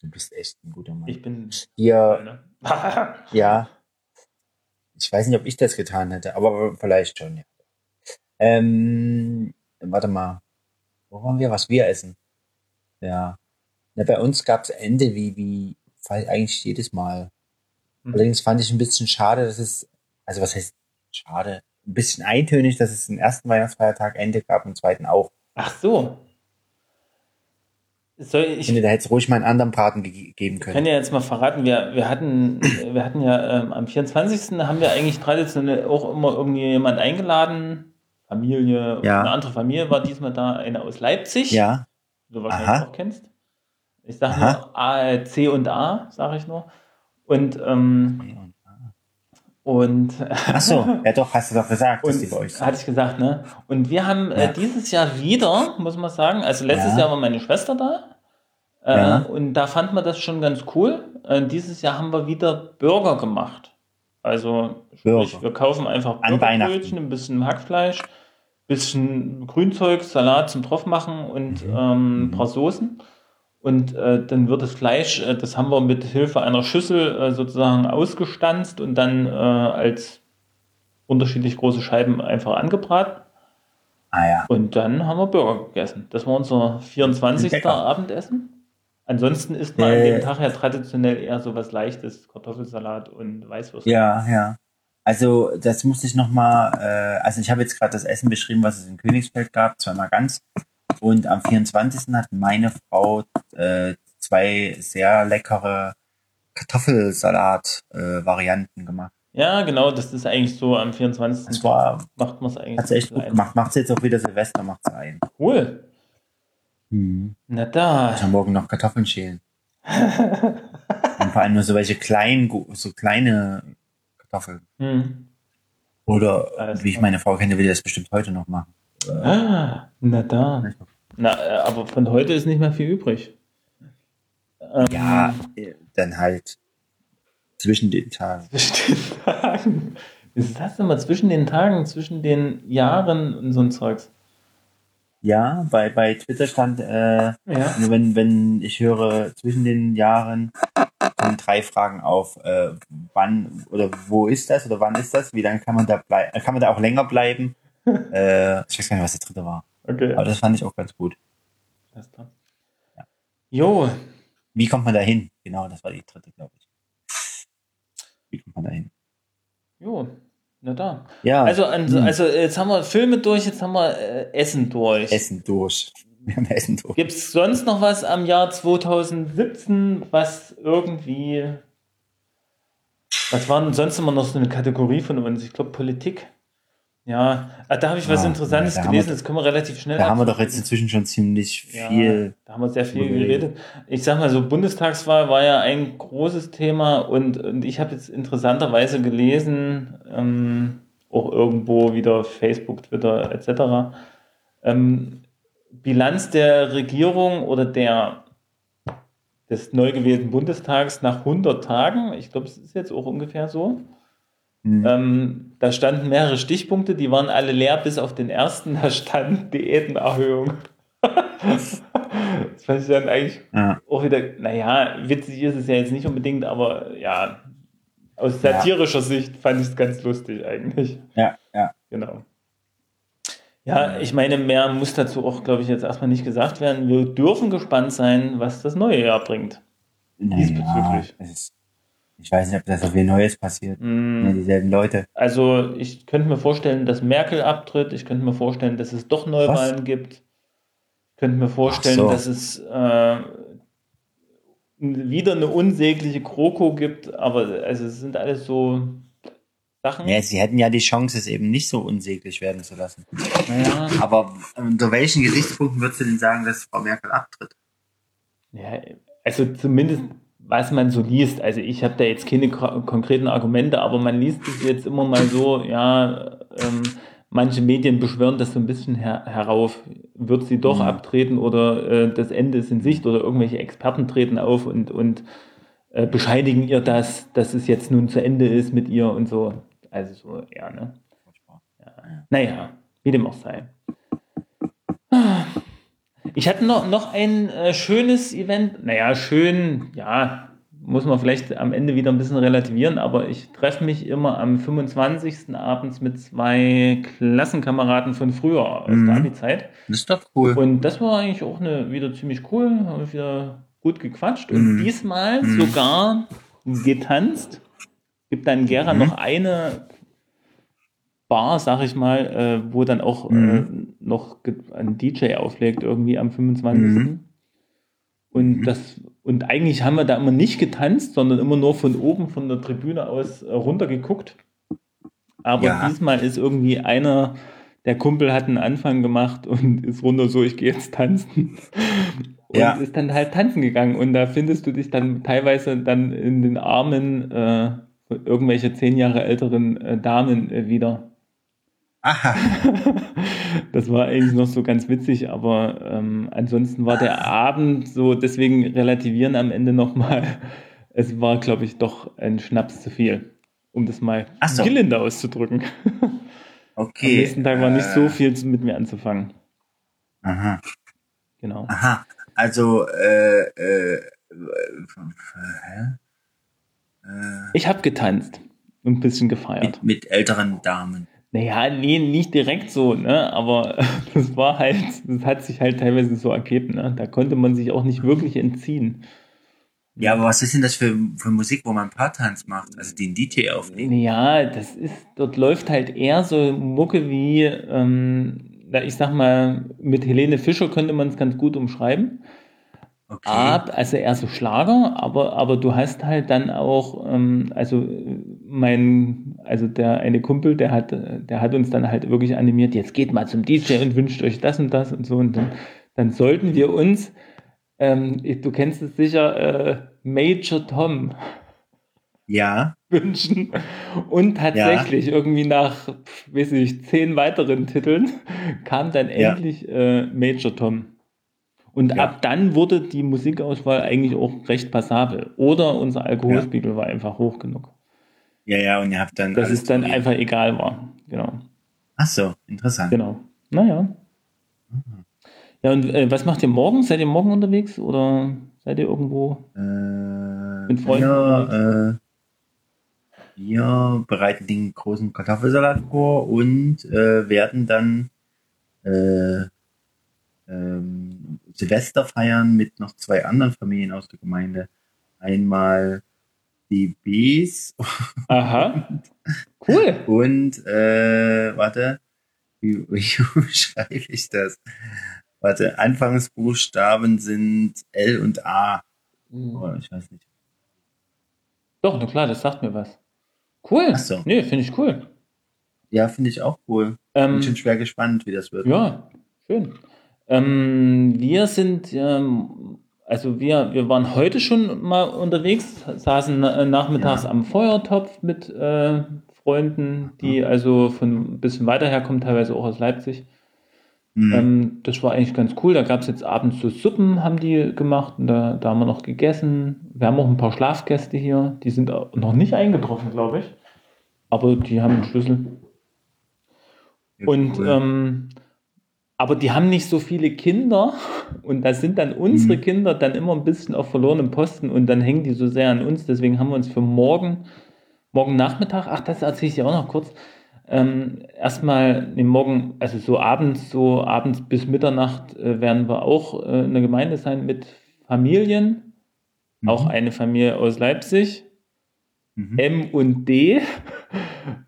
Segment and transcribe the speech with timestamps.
[0.00, 1.08] Du bist echt ein guter Mann.
[1.08, 1.50] Ich bin.
[1.76, 2.43] Hier.
[3.32, 3.68] ja.
[4.98, 7.44] Ich weiß nicht, ob ich das getan hätte, aber vielleicht schon, ja.
[8.38, 10.42] Ähm, warte mal.
[11.10, 11.50] Wo waren wir?
[11.50, 12.16] Was wir essen?
[13.00, 13.38] Ja.
[13.94, 15.76] Na, bei uns gab es Ende wie, wie
[16.10, 17.30] eigentlich jedes Mal.
[18.02, 18.14] Mhm.
[18.14, 19.88] Allerdings fand ich ein bisschen schade, dass es,
[20.26, 20.74] also was heißt
[21.12, 21.62] schade?
[21.86, 25.32] Ein bisschen eintönig, dass es den ersten Weihnachtsfeiertag Ende gab und den zweiten auch.
[25.54, 26.18] Ach so.
[28.24, 30.76] Soll ich, ich finde, da hätte es ruhig mal einen anderen Paten ge geben können.
[30.76, 34.58] Ich kann ja jetzt mal verraten, wir, wir hatten, wir hatten ja ähm, am 24.
[34.58, 37.94] haben wir eigentlich traditionell auch immer irgendwie jemand eingeladen.
[38.26, 39.20] Familie, ja.
[39.20, 41.52] eine andere Familie war diesmal da, eine aus Leipzig.
[41.52, 41.86] Ja.
[42.30, 42.86] Du wahrscheinlich Aha.
[42.86, 43.24] auch kennst.
[44.02, 46.66] Ich sage nur A, C und A, sage ich nur.
[47.26, 48.52] Und, ähm,
[49.62, 52.66] und Ach so, ja doch, hast du doch gesagt, dass die bei euch sind.
[52.66, 53.44] Hatte ich gesagt, ne?
[53.66, 54.50] Und wir haben äh, ja.
[54.50, 57.00] äh, dieses Jahr wieder, muss man sagen, also letztes ja.
[57.00, 58.13] Jahr war meine Schwester da.
[58.84, 59.18] Äh, ja.
[59.18, 61.04] Und da fand man das schon ganz cool.
[61.24, 63.72] Äh, dieses Jahr haben wir wieder Burger gemacht.
[64.22, 68.02] Also sprich, wir kaufen einfach Burgerbrötchen, ein bisschen Hackfleisch,
[68.66, 71.76] bisschen Grünzeug, Salat zum draufmachen und mhm.
[71.76, 73.02] ähm, ein paar Soßen.
[73.60, 77.30] Und äh, dann wird das Fleisch, äh, das haben wir mit Hilfe einer Schüssel äh,
[77.32, 80.20] sozusagen ausgestanzt und dann als
[81.06, 83.22] unterschiedlich große Scheiben einfach angebraten.
[84.10, 84.44] Ah ja.
[84.48, 86.06] Und dann haben wir Burger gegessen.
[86.10, 87.66] Das war unser 24.
[87.66, 88.53] Abendessen.
[89.06, 93.86] Ansonsten isst man an dem Tag ja traditionell eher so was Leichtes, Kartoffelsalat und Weißwurst.
[93.86, 94.56] Ja, ja.
[95.04, 98.78] Also das muss ich nochmal, äh, also ich habe jetzt gerade das Essen beschrieben, was
[98.78, 100.40] es in Königsfeld gab, zweimal ganz.
[101.00, 102.14] Und am 24.
[102.14, 105.92] hat meine Frau äh, zwei sehr leckere
[106.54, 109.12] Kartoffelsalat-Varianten äh, gemacht.
[109.32, 111.46] Ja, genau, das ist eigentlich so am 24.
[111.46, 112.78] Das war, macht man es eigentlich.
[112.78, 113.30] Hat sie echt gut ein.
[113.30, 113.56] gemacht.
[113.56, 115.18] Macht sie jetzt auch wieder Silvester, macht sie ein.
[115.38, 115.84] Cool.
[116.94, 117.34] Hm.
[117.48, 118.14] Na da.
[118.14, 119.40] Ich kann morgen noch Kartoffeln schälen.
[119.82, 123.64] Und vor allem nur so welche kleinen, so kleine
[124.18, 124.60] Kartoffeln.
[124.78, 125.26] Hm.
[126.04, 128.72] Oder Alles wie ich meine Frau kenne, will das bestimmt heute noch machen.
[129.08, 130.62] Ah, na da.
[131.16, 133.36] Na, äh, aber von heute ist nicht mehr viel übrig.
[134.60, 135.34] Ähm, ja,
[135.94, 136.58] dann halt
[137.58, 138.48] zwischen den Tagen.
[138.56, 139.96] Zwischen den Tagen.
[140.36, 144.13] Was ist das denn mal zwischen den Tagen, zwischen den Jahren und so ein Zeugs?
[145.24, 147.36] Ja, bei, bei Twitter stand, äh, ja.
[147.46, 150.52] wenn, wenn ich höre zwischen den Jahren,
[151.16, 152.74] dann drei Fragen auf, äh,
[153.14, 155.32] wann oder wo ist das oder wann ist das?
[155.32, 156.38] Wie lange kann man da bleiben?
[156.42, 157.56] Kann man da auch länger bleiben?
[157.86, 159.64] äh, ich weiß gar nicht, was der dritte war.
[159.84, 160.12] Okay.
[160.12, 161.16] Aber das fand ich auch ganz gut.
[161.94, 162.30] Alles klar.
[163.48, 163.88] Jo,
[164.52, 165.30] Wie kommt man da hin?
[165.42, 166.68] Genau, das war die dritte, glaube ich.
[168.28, 168.90] Wie kommt man da hin?
[169.78, 170.06] jo,
[170.64, 171.04] na da.
[171.22, 172.02] Ja, Also, hm.
[172.02, 175.12] also jetzt haben wir Filme durch, jetzt haben wir äh, Essen durch.
[175.12, 175.92] Essen durch.
[176.26, 176.94] Wir haben Essen durch.
[176.94, 181.52] Gibt es sonst noch was am Jahr 2017, was irgendwie.
[183.30, 185.44] Was war denn sonst immer noch so eine Kategorie von uns?
[185.44, 186.26] Ich glaube Politik.
[187.06, 189.78] Ja, ah, da habe ich was Ja, Interessantes haben gelesen, wir- das können wir relativ
[189.78, 192.34] schnell Da haben wir doch jetzt inzwischen schon ziemlich Ja, viel.
[192.46, 193.56] da haben wir sehr viel drüber geredet.
[193.88, 198.08] Ich sag mal so, Bundestagswahl war ja ein großes Thema und, und ich habe jetzt
[198.08, 200.80] interessanterweise gelesen, ähm,
[201.10, 203.94] auch irgendwo wieder Facebook, Twitter etc.
[204.62, 205.20] Ähm,
[205.70, 208.24] Bilanz der Regierung oder der
[209.50, 213.82] des neu gewählten Bundestags nach 100 Tagen, ich glaube, es ist jetzt auch ungefähr so.
[214.64, 214.86] Hm.
[214.86, 219.52] Ähm, da standen mehrere Stichpunkte, die waren alle leer, bis auf den ersten, da stand
[219.54, 220.54] Diätenerhöhung.
[221.02, 221.82] das
[222.64, 223.80] fand ich dann eigentlich Ja.
[223.88, 227.40] auch wieder, naja, witzig ist es ja jetzt nicht unbedingt, aber ja,
[228.16, 228.52] aus Ja.
[228.54, 230.98] satirischer Sicht fand ich es ganz lustig eigentlich.
[231.14, 231.72] ja, ja.
[231.90, 232.22] Genau.
[233.66, 236.88] Ja, ich meine, mehr muss dazu auch, glaube ich, jetzt erstmal nicht gesagt werden.
[236.88, 239.62] Wir dürfen gespannt sein, was das neue Jahr bringt.
[240.18, 241.14] Diesbezüglich.
[241.18, 241.52] es
[242.18, 243.78] ich weiß nicht, ob da so viel Neues passiert.
[243.80, 244.26] Mm.
[244.26, 245.06] Ja, dieselben Leute.
[245.14, 247.92] Also ich könnte mir vorstellen, dass Merkel abtritt.
[247.92, 250.14] Ich könnte mir vorstellen, dass es doch Neuwahlen gibt.
[250.14, 252.10] Ich könnte mir vorstellen, so.
[252.10, 253.18] dass es äh,
[254.78, 257.14] wieder eine unsägliche Kroko gibt.
[257.14, 258.88] Aber also es sind alles so
[259.82, 260.08] Sachen.
[260.08, 263.04] Ja, sie hätten ja die Chance, es eben nicht so unsäglich werden zu lassen.
[263.48, 267.54] Naja, Aber unter welchen Gesichtspunkten würdest du denn sagen, dass Frau Merkel abtritt?
[268.52, 268.80] ja,
[269.24, 270.02] also zumindest
[270.46, 271.40] was man so liest.
[271.40, 275.04] Also ich habe da jetzt keine ko- konkreten Argumente, aber man liest es jetzt immer
[275.04, 276.82] mal so, ja, ähm,
[277.30, 279.78] manche Medien beschwören das so ein bisschen her herauf.
[280.14, 280.82] Wird sie doch Mhm.
[280.88, 285.24] abtreten oder äh, das Ende ist in Sicht oder irgendwelche Experten treten auf und, und
[285.90, 289.54] äh, bescheidigen ihr das, dass es jetzt nun zu Ende ist mit ihr und so.
[289.90, 290.94] Also so, ja, ne?
[292.30, 292.70] Naja,
[293.02, 293.64] wie dem auch sei.
[296.34, 298.84] Ich hatte noch, noch ein äh, schönes Event.
[298.84, 300.48] Naja, schön, ja,
[300.86, 304.58] muss man vielleicht am Ende wieder ein bisschen relativieren, aber ich treffe mich immer am
[304.58, 305.54] 25.
[305.54, 309.06] abends mit zwei Klassenkameraden von früher aus Mhm.
[309.06, 309.68] der Abi-Zeit.
[309.88, 310.52] Das ist doch cool.
[310.58, 314.78] Und das war eigentlich auch eine, wieder ziemlich cool, haben wieder gut gequatscht und Mhm.
[314.82, 315.60] diesmal Mhm.
[315.60, 316.28] sogar
[316.84, 317.60] getanzt.
[318.30, 318.98] Gibt dann Gera Mhm.
[319.00, 319.86] noch eine
[321.28, 322.26] Bar, sag ich mal,
[322.68, 323.94] äh, wo dann auch äh, Mhm.
[324.00, 326.94] noch ge- ein DJ auflegt, irgendwie am 25.
[327.04, 327.20] Mhm.
[328.30, 328.62] Und Mhm.
[328.64, 332.48] das, und eigentlich haben wir da immer nicht getanzt, sondern immer nur von oben von
[332.48, 334.36] der Tribüne aus äh, runter geguckt.
[335.42, 335.88] Aber Ja.
[335.88, 337.34] diesmal ist irgendwie einer,
[337.84, 341.56] der Kumpel hat einen Anfang gemacht und ist runter so, ich gehe jetzt tanzen.
[342.48, 342.72] Und Ja.
[342.74, 343.96] ist dann halt tanzen gegangen.
[343.96, 347.70] Und da findest du dich dann teilweise dann in den Armen äh,
[348.24, 351.10] irgendwelche zehn Jahre älteren äh, Damen äh, wieder.
[352.04, 352.34] Aha.
[353.72, 358.66] Das war eigentlich noch so ganz witzig, aber ähm, ansonsten war der Abend so, deswegen
[358.72, 360.38] relativieren am Ende nochmal.
[360.90, 363.32] Es war, glaube ich, doch ein Schnaps zu viel,
[363.72, 364.62] um das mal Ach so.
[364.64, 365.62] gelinde auszudrücken.
[366.76, 367.06] Okay.
[367.06, 369.32] Am nächsten Tag war nicht so äh, viel mit mir anzufangen.
[370.22, 370.60] Aha.
[371.40, 371.66] Genau.
[371.68, 372.04] Aha.
[372.34, 374.00] Also, äh, äh, äh?
[377.04, 378.40] Äh, Ich habe getanzt
[378.82, 379.82] und ein bisschen gefeiert.
[379.82, 381.06] mit, mit älteren Damen.
[381.34, 383.32] Naja, nee, nicht direkt so, ne?
[383.32, 383.76] Aber
[384.14, 386.94] das war halt, das hat sich halt teilweise so ergeben, ne?
[386.96, 389.02] Da konnte man sich auch nicht wirklich entziehen.
[389.96, 392.78] Ja, aber was ist denn das für, für Musik, wo man Paartanz macht?
[392.78, 393.90] Also den DJ auflegt?
[393.92, 400.06] Ja, das ist, dort läuft halt eher so Mucke wie, ähm, ich sag mal, mit
[400.06, 402.22] Helene Fischer könnte man es ganz gut umschreiben.
[403.16, 403.30] Okay.
[403.30, 407.86] Ab, also eher so Schlager, aber, aber du hast halt dann auch, ähm, also
[408.46, 412.94] mein, also der eine Kumpel, der hat, der hat uns dann halt wirklich animiert, jetzt
[412.94, 415.52] geht mal zum DJ und wünscht euch das und das und so und dann,
[415.94, 417.12] dann sollten wir uns,
[417.78, 421.12] ähm, du kennst es sicher, äh, Major Tom
[422.26, 422.74] Ja.
[422.90, 423.52] wünschen.
[424.10, 425.88] Und tatsächlich irgendwie nach,
[426.32, 428.10] weiß ich, zehn weiteren Titeln
[428.64, 429.30] kam dann Ja.
[429.34, 430.86] endlich äh, Major Tom.
[431.74, 432.04] Und Ja.
[432.04, 435.30] ab dann wurde die Musikauswahl eigentlich auch recht passabel.
[435.36, 437.68] Oder unser Alkoholspiegel war einfach hoch genug.
[438.44, 439.34] Ja, ja, und ihr habt dann.
[439.34, 439.96] Dass es dann probiert.
[439.96, 440.88] einfach egal war.
[441.08, 441.32] Genau.
[441.96, 442.90] Ach so, interessant.
[442.90, 443.20] Genau.
[443.50, 443.88] Naja.
[445.62, 446.82] Ja, und äh, was macht ihr morgen?
[446.82, 448.30] Seid ihr morgen unterwegs oder
[448.64, 449.44] seid ihr irgendwo?
[449.56, 449.60] Äh,
[450.68, 451.98] Mit Freunden wir,
[453.36, 458.10] äh, wir bereiten den großen Kartoffelsalat vor und äh, werden dann
[458.82, 459.46] äh,
[460.48, 464.68] ähm, Silvester feiern mit noch zwei anderen Familien aus der Gemeinde.
[465.18, 466.02] Einmal
[466.70, 467.74] die Bs
[468.28, 469.00] Aha.
[469.66, 470.02] Cool.
[470.06, 472.00] und äh, warte,
[472.60, 474.58] wie, wie schreibe ich das?
[475.40, 478.82] Warte, Anfangsbuchstaben sind L und A.
[479.30, 480.26] Oh, ich weiß nicht.
[481.82, 482.98] Doch, na klar, das sagt mir was.
[483.70, 483.90] Cool.
[483.92, 484.22] Ach so.
[484.24, 485.06] Nee, finde ich cool.
[485.90, 486.96] Ja, finde ich auch cool.
[487.14, 488.66] Ähm, Bin schon schwer gespannt, wie das wird.
[488.66, 489.08] Ja,
[489.46, 489.74] schön.
[490.26, 497.24] Ähm, wir sind, ähm, also wir, wir waren heute schon mal unterwegs, saßen na- nachmittags
[497.24, 497.30] Ja.
[497.30, 499.02] am Feuertopf mit äh,
[499.42, 503.24] Freunden, die also von ein bisschen weiter herkommen, teilweise auch aus Leipzig.
[504.16, 504.32] Hm.
[504.32, 505.74] Ähm, das war eigentlich ganz cool.
[505.74, 508.86] Da gab es jetzt abends so Suppen, haben die gemacht und da, da haben wir
[508.86, 509.90] noch gegessen.
[509.92, 513.44] Wir haben auch ein paar Schlafgäste hier, die sind noch nicht eingetroffen, glaube ich.
[514.30, 515.46] Aber die haben einen Schlüssel.
[517.18, 517.68] Ja, Und cool.
[517.68, 518.28] ähm,
[519.16, 520.94] aber die haben nicht so viele Kinder
[521.42, 522.60] und da sind dann unsere Mhm.
[522.60, 525.84] Kinder dann immer ein bisschen auf verlorenem Posten und dann hängen die so sehr an
[525.86, 526.06] uns.
[526.06, 527.44] Deswegen haben wir uns für morgen,
[528.12, 530.12] morgen Nachmittag, ach, das erzähle ich dir auch noch kurz,
[530.66, 536.42] ähm, erstmal, nee, morgen, also so abends, so abends bis Mitternacht äh, werden wir auch
[536.44, 537.66] äh, in der Gemeinde sein mit
[538.06, 538.80] Familien,
[539.60, 539.68] Mhm.
[539.68, 541.44] auch eine Familie aus Leipzig,
[542.36, 542.58] Mhm.
[542.58, 543.60] M und D.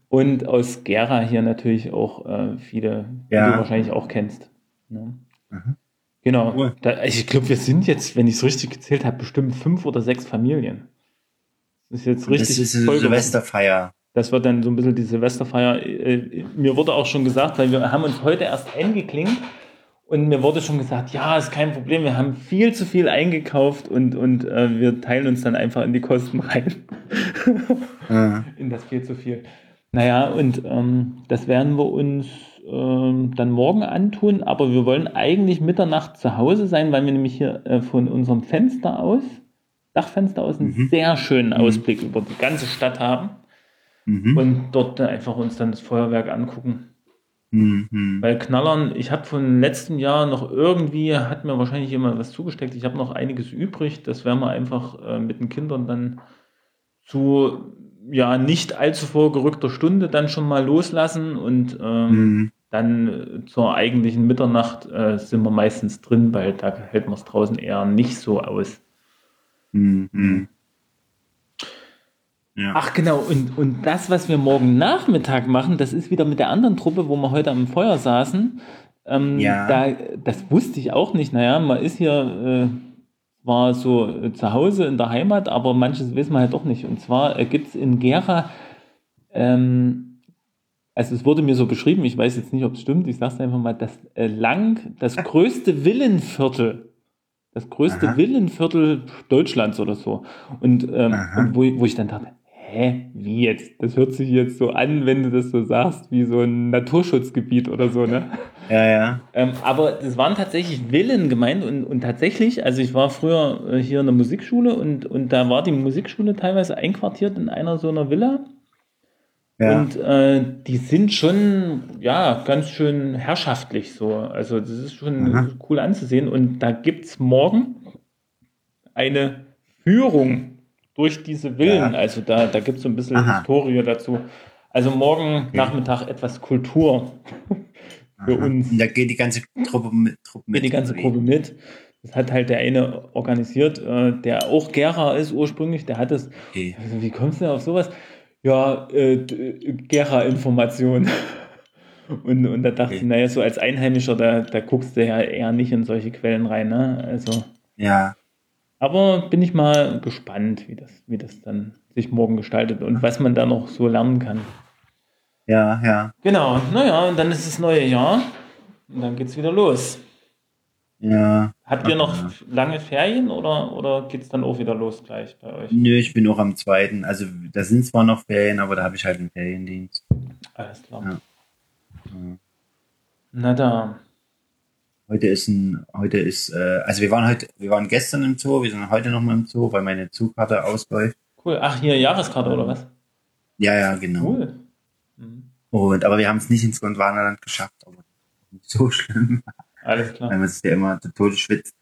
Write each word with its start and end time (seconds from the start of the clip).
Und 0.08 0.46
aus 0.46 0.84
Gera 0.84 1.20
hier 1.20 1.42
natürlich 1.42 1.92
auch 1.92 2.24
äh, 2.26 2.58
viele, 2.58 3.06
die 3.30 3.34
Ja. 3.34 3.52
du 3.52 3.58
wahrscheinlich 3.58 3.90
auch 3.90 4.08
kennst. 4.08 4.50
Ne? 4.88 5.14
Mhm. 5.50 5.76
Genau. 6.22 6.54
Cool. 6.56 6.76
Da, 6.80 7.02
ich 7.04 7.26
glaube, 7.26 7.48
wir 7.48 7.56
sind 7.56 7.86
jetzt, 7.86 8.16
wenn 8.16 8.26
ich 8.26 8.34
es 8.34 8.44
richtig 8.44 8.70
gezählt 8.70 9.04
habe, 9.04 9.18
bestimmt 9.18 9.54
fünf 9.54 9.84
oder 9.84 10.00
sechs 10.00 10.24
Familien. 10.26 10.88
Das 11.90 12.00
ist 12.00 12.06
jetzt 12.06 12.28
richtig 12.30 12.56
das 12.56 12.74
ist 12.74 12.88
eine. 12.88 12.98
Silvesterfeier. 12.98 13.92
Das 14.12 14.32
wird 14.32 14.46
dann 14.46 14.62
so 14.62 14.70
ein 14.70 14.76
bisschen 14.76 14.94
die 14.94 15.02
Silvesterfeier. 15.02 15.84
Äh, 15.84 16.44
Mir 16.56 16.76
wurde 16.76 16.94
auch 16.94 17.06
schon 17.06 17.24
gesagt, 17.24 17.58
weil 17.58 17.70
wir 17.70 17.92
haben 17.92 18.02
uns 18.04 18.22
heute 18.22 18.44
erst 18.44 18.74
eingeklinkt 18.76 19.36
und 20.06 20.28
mir 20.28 20.42
wurde 20.42 20.60
schon 20.60 20.78
gesagt, 20.78 21.10
ja, 21.12 21.36
ist 21.36 21.50
kein 21.52 21.72
Problem, 21.72 22.04
wir 22.04 22.16
haben 22.16 22.34
viel 22.34 22.72
zu 22.72 22.84
viel 22.86 23.08
eingekauft 23.08 23.88
und, 23.88 24.14
und 24.14 24.44
äh, 24.44 24.78
wir 24.80 25.00
teilen 25.00 25.26
uns 25.26 25.42
dann 25.42 25.54
einfach 25.56 25.82
in 25.82 25.92
die 25.92 26.00
Kosten 26.00 26.40
rein. 26.40 26.74
Ja. 28.08 28.44
in 28.56 28.70
das 28.70 28.84
viel 28.84 29.02
zu 29.02 29.14
viel. 29.16 29.42
Naja, 29.92 30.28
und 30.28 30.62
ähm, 30.64 31.22
das 31.28 31.48
werden 31.48 31.76
wir 31.76 31.86
uns 31.86 32.26
ähm, 32.70 33.32
dann 33.34 33.50
morgen 33.50 33.82
antun, 33.82 34.42
aber 34.44 34.70
wir 34.72 34.84
wollen 34.86 35.08
eigentlich 35.08 35.60
Mitternacht 35.60 36.16
zu 36.18 36.36
Hause 36.36 36.66
sein, 36.68 36.92
weil 36.92 37.04
wir 37.04 37.12
nämlich 37.12 37.36
hier 37.36 37.62
äh, 37.64 37.80
von 37.80 38.06
unserem 38.08 38.42
Fenster 38.42 39.00
aus, 39.00 39.22
Dachfenster 39.92 40.42
aus, 40.42 40.60
einen 40.60 40.74
Mhm. 40.76 40.88
sehr 40.88 41.16
schönen 41.16 41.48
Mhm. 41.48 41.54
Ausblick 41.54 42.02
über 42.02 42.20
die 42.20 42.36
ganze 42.38 42.66
Stadt 42.66 43.00
haben 43.00 43.30
Mhm. 44.04 44.36
und 44.36 44.64
dort 44.72 45.00
einfach 45.00 45.36
uns 45.36 45.56
dann 45.56 45.72
das 45.72 45.80
Feuerwerk 45.80 46.28
angucken. 46.30 46.90
Mhm. 47.56 48.18
Weil 48.20 48.38
Knallern, 48.38 48.94
ich 48.94 49.10
habe 49.10 49.24
von 49.24 49.60
letztem 49.60 49.98
Jahr 49.98 50.26
noch 50.26 50.50
irgendwie, 50.50 51.16
hat 51.16 51.44
mir 51.44 51.58
wahrscheinlich 51.58 51.90
jemand 51.90 52.18
was 52.18 52.32
zugesteckt, 52.32 52.74
ich 52.74 52.84
habe 52.84 52.96
noch 52.96 53.12
einiges 53.12 53.50
übrig, 53.52 54.02
das 54.02 54.24
werden 54.24 54.40
wir 54.40 54.50
einfach 54.50 54.98
äh, 55.06 55.18
mit 55.18 55.40
den 55.40 55.48
Kindern 55.48 55.86
dann 55.86 56.20
zu 57.04 57.72
ja 58.10 58.38
nicht 58.38 58.76
allzu 58.76 59.06
vorgerückter 59.06 59.70
Stunde 59.70 60.08
dann 60.08 60.28
schon 60.28 60.46
mal 60.46 60.64
loslassen 60.64 61.36
und 61.36 61.78
ähm, 61.80 62.10
Mhm. 62.10 62.52
dann 62.70 63.08
äh, 63.08 63.44
zur 63.46 63.74
eigentlichen 63.74 64.26
Mitternacht 64.26 64.86
äh, 64.86 65.18
sind 65.18 65.42
wir 65.42 65.50
meistens 65.50 66.00
drin, 66.02 66.32
weil 66.34 66.52
da 66.52 66.76
hält 66.76 67.06
man 67.06 67.14
es 67.14 67.24
draußen 67.24 67.58
eher 67.58 67.84
nicht 67.84 68.18
so 68.18 68.40
aus. 68.40 68.80
Mhm. 69.72 70.48
Ja. 72.56 72.72
Ach 72.74 72.94
genau, 72.94 73.18
und, 73.18 73.56
und 73.58 73.84
das, 73.84 74.08
was 74.08 74.28
wir 74.30 74.38
morgen 74.38 74.78
Nachmittag 74.78 75.46
machen, 75.46 75.76
das 75.76 75.92
ist 75.92 76.10
wieder 76.10 76.24
mit 76.24 76.38
der 76.38 76.48
anderen 76.48 76.76
Truppe, 76.76 77.06
wo 77.08 77.16
wir 77.16 77.30
heute 77.30 77.50
am 77.50 77.66
Feuer 77.66 77.98
saßen. 77.98 78.60
Ähm, 79.04 79.38
Ja. 79.38 79.68
da, 79.68 79.92
das 80.24 80.50
wusste 80.50 80.80
ich 80.80 80.92
auch 80.92 81.12
nicht. 81.12 81.32
Naja, 81.34 81.58
man 81.60 81.78
ist 81.82 81.98
hier, 81.98 82.70
äh, 82.72 83.46
war 83.46 83.74
so 83.74 84.08
äh, 84.08 84.32
zu 84.32 84.52
Hause 84.54 84.86
in 84.86 84.96
der 84.96 85.10
Heimat, 85.10 85.48
aber 85.50 85.74
manches 85.74 86.14
wissen 86.16 86.32
wir 86.32 86.40
halt 86.40 86.54
doch 86.54 86.64
nicht. 86.64 86.86
Und 86.86 86.98
zwar 87.00 87.38
äh, 87.38 87.44
gibt 87.44 87.68
es 87.68 87.74
in 87.74 87.98
Gera, 87.98 88.48
ähm, 89.32 90.22
also 90.94 91.14
es 91.14 91.26
wurde 91.26 91.42
mir 91.42 91.54
so 91.54 91.66
beschrieben, 91.66 92.06
ich 92.06 92.16
weiß 92.16 92.36
jetzt 92.36 92.54
nicht, 92.54 92.64
ob 92.64 92.72
es 92.72 92.80
stimmt, 92.80 93.06
ich 93.06 93.18
sage 93.18 93.34
es 93.34 93.40
einfach 93.40 93.58
mal, 93.58 93.74
das 93.74 93.98
äh, 94.14 94.28
lang, 94.28 94.94
das 94.98 95.14
größte 95.22 95.84
Villenviertel 95.84 96.90
das 97.52 97.70
größte 97.70 98.08
Aha. 98.10 98.16
Villenviertel 98.18 99.04
Deutschlands 99.30 99.80
oder 99.80 99.94
so. 99.94 100.24
Und, 100.60 100.86
ähm, 100.92 101.14
und 101.38 101.54
wo, 101.54 101.60
wo 101.80 101.86
ich 101.86 101.94
dann 101.94 102.06
dachte, 102.08 102.32
hä, 102.68 103.10
wie 103.14 103.44
jetzt? 103.44 103.72
Das 103.78 103.96
hört 103.96 104.12
sich 104.12 104.28
jetzt 104.28 104.58
so 104.58 104.70
an, 104.70 105.06
wenn 105.06 105.22
du 105.22 105.30
das 105.30 105.50
so 105.50 105.64
sagst, 105.64 106.10
wie 106.10 106.24
so 106.24 106.40
ein 106.40 106.70
Naturschutzgebiet 106.70 107.68
oder 107.68 107.88
so, 107.88 108.06
ne? 108.06 108.30
ja, 108.70 108.86
ja. 108.86 109.20
Ähm, 109.32 109.52
aber 109.62 109.92
das 109.92 110.16
waren 110.16 110.34
tatsächlich 110.34 110.82
Villen 110.90 111.28
gemeint 111.28 111.64
und, 111.64 111.84
und 111.84 112.00
tatsächlich, 112.00 112.64
also 112.64 112.82
ich 112.82 112.92
war 112.92 113.10
früher 113.10 113.60
äh, 113.72 113.82
hier 113.82 114.00
in 114.00 114.06
der 114.06 114.14
Musikschule 114.14 114.74
und, 114.74 115.06
und 115.06 115.32
da 115.32 115.48
war 115.48 115.62
die 115.62 115.72
Musikschule 115.72 116.34
teilweise 116.34 116.76
einquartiert 116.76 117.38
in 117.38 117.48
einer 117.48 117.78
so 117.78 117.88
einer 117.88 118.10
Villa. 118.10 118.40
ja. 119.58 119.80
Und 119.80 119.96
äh, 119.96 120.44
die 120.66 120.78
sind 120.78 121.12
schon, 121.12 121.82
ja, 122.00 122.42
ganz 122.44 122.68
schön 122.68 123.14
herrschaftlich 123.14 123.94
so. 123.94 124.16
Also 124.16 124.58
das 124.60 124.70
ist 124.70 124.94
schon 124.94 125.34
Aha. 125.34 125.48
cool 125.68 125.78
anzusehen. 125.78 126.28
Und 126.28 126.58
da 126.58 126.72
gibt 126.72 127.04
es 127.04 127.20
morgen 127.20 127.76
eine 128.92 129.46
Führung 129.84 130.55
durch 130.96 131.22
diese 131.22 131.54
Villen. 131.54 131.92
Ja. 131.92 131.98
Also 131.98 132.20
da, 132.22 132.46
da 132.46 132.60
gibt 132.60 132.78
es 132.78 132.82
so 132.82 132.88
ein 132.88 132.96
bisschen 132.96 133.16
Aha. 133.16 133.38
Historie 133.38 133.82
dazu. 133.82 134.18
Also 134.70 134.90
morgen 134.90 135.48
Nachmittag 135.52 136.08
etwas 136.08 136.40
Kultur 136.40 137.12
für 138.24 138.32
Aha. 138.38 138.44
uns. 138.46 138.70
Und 138.70 138.78
da 138.78 138.86
geht 138.86 139.10
die 139.10 139.16
ganze 139.16 139.42
Truppe 139.68 139.90
mit. 139.94 140.16
Truppe 140.24 140.44
Mit 140.50 140.64
die 140.64 140.70
ganze? 140.70 140.94
Gruppe 140.94 141.20
mit. 141.20 141.54
Das 142.02 142.14
hat 142.14 142.30
halt 142.30 142.50
der 142.50 142.58
eine 142.58 143.14
organisiert, 143.14 143.78
äh, 143.80 144.12
der 144.12 144.46
auch 144.48 144.70
Gera 144.72 145.16
ist 145.16 145.32
ursprünglich. 145.32 145.86
Der 145.86 145.98
hat 145.98 146.12
es 146.12 146.30
Okay. 146.50 146.76
also, 146.82 147.02
wie 147.02 147.10
kommst 147.10 147.40
du 147.40 147.46
denn 147.46 147.54
auf 147.54 147.62
sowas? 147.62 147.90
Ja, 148.42 148.86
äh, 148.92 149.16
d- 149.16 149.54
Gera-Information. 149.88 151.08
Und, 152.22 152.46
und 152.46 152.62
da 152.62 152.70
dachte 152.70 152.84
Okay. 152.94 152.96
ich, 152.98 153.02
naja, 153.02 153.28
so 153.28 153.40
als 153.42 153.58
Einheimischer, 153.58 154.14
da, 154.14 154.42
da 154.42 154.60
guckst 154.60 154.96
du 154.96 155.04
ja 155.04 155.20
eher 155.20 155.50
nicht 155.50 155.72
in 155.72 155.82
solche 155.82 156.12
Quellen 156.12 156.46
rein. 156.46 156.68
Ne? 156.68 157.02
Also, 157.04 157.42
Ja. 157.76 158.14
Aber 158.78 159.28
bin 159.28 159.42
ich 159.42 159.54
mal 159.54 160.00
gespannt, 160.00 160.68
wie 160.68 160.76
das, 160.76 160.90
wie 161.06 161.18
das 161.18 161.40
dann 161.42 161.74
sich 161.94 162.10
morgen 162.10 162.36
gestaltet 162.36 162.82
und 162.82 163.02
was 163.02 163.18
man 163.20 163.34
da 163.34 163.46
noch 163.46 163.68
so 163.68 163.88
lernen 163.88 164.18
kann. 164.18 164.40
Ja, 165.46 165.80
ja. 165.84 166.12
Genau, 166.22 166.60
naja, 166.72 167.08
und 167.08 167.18
dann 167.18 167.30
ist 167.30 167.46
das 167.46 167.58
neue 167.58 167.84
Jahr 167.86 168.20
und 168.88 169.00
dann 169.00 169.16
geht's 169.16 169.36
wieder 169.36 169.52
los. 169.52 169.98
Ja. 170.98 171.52
Habt 171.64 171.86
ihr 171.88 171.94
noch 171.94 172.14
Ja. 172.16 172.30
lange 172.50 172.80
Ferien 172.80 173.30
oder, 173.30 173.72
oder 173.72 174.08
geht's 174.08 174.28
dann 174.28 174.42
auch 174.44 174.58
wieder 174.58 174.74
los 174.74 175.04
gleich 175.04 175.36
bei 175.38 175.52
euch? 175.52 175.70
Nö, 175.70 175.94
ich 175.96 176.14
bin 176.14 176.26
auch 176.26 176.38
am 176.38 176.56
zweiten. 176.56 177.04
Also 177.04 177.26
da 177.52 177.64
sind 177.64 177.84
zwar 177.84 178.02
noch 178.02 178.24
Ferien, 178.24 178.60
aber 178.60 178.76
da 178.76 178.82
habe 178.84 178.96
ich 178.96 179.04
halt 179.04 179.18
einen 179.18 179.30
Feriendienst. 179.30 180.04
Alles 180.54 180.82
klar. 180.82 181.02
Ja. 181.04 181.10
Ja. 182.06 182.36
Na 183.32 183.52
da. 183.54 183.98
Heute 185.08 185.28
ist 185.28 185.46
ein, 185.46 185.86
heute 185.94 186.18
ist, 186.18 186.50
äh, 186.50 186.80
also 186.84 187.00
wir 187.00 187.10
waren 187.12 187.28
heute, 187.28 187.46
wir 187.58 187.70
waren 187.70 187.86
gestern 187.86 188.24
im 188.24 188.36
Zoo, 188.38 188.62
wir 188.62 188.70
sind 188.70 188.90
heute 188.90 189.10
nochmal 189.10 189.36
im 189.36 189.46
Zoo, 189.46 189.70
weil 189.70 189.82
meine 189.82 190.10
Zugkarte 190.10 190.64
ausläuft. 190.64 191.16
Cool. 191.44 191.58
Ach, 191.60 191.80
hier 191.80 191.96
Jahreskarte 191.96 192.50
oder 192.50 192.66
was? 192.66 192.86
Ja, 193.58 193.74
ja, 193.74 193.94
genau. 193.96 194.24
Cool. 194.24 194.54
Mhm. 195.16 195.44
Und 195.70 196.04
aber 196.04 196.18
wir 196.18 196.28
haben 196.28 196.38
es 196.38 196.50
nicht 196.50 196.64
ins 196.64 196.80
Gondwanaland 196.80 197.40
geschafft, 197.40 197.74
aber 197.86 197.98
nicht 198.50 198.68
so 198.68 198.90
schlimm, 198.90 199.44
Alles 199.82 200.12
klar. 200.14 200.30
weil 200.30 200.38
man 200.38 200.48
sich 200.48 200.62
ja 200.64 200.72
immer 200.72 201.00
zu 201.00 201.12
Tode 201.12 201.36
schwitzt. 201.36 201.74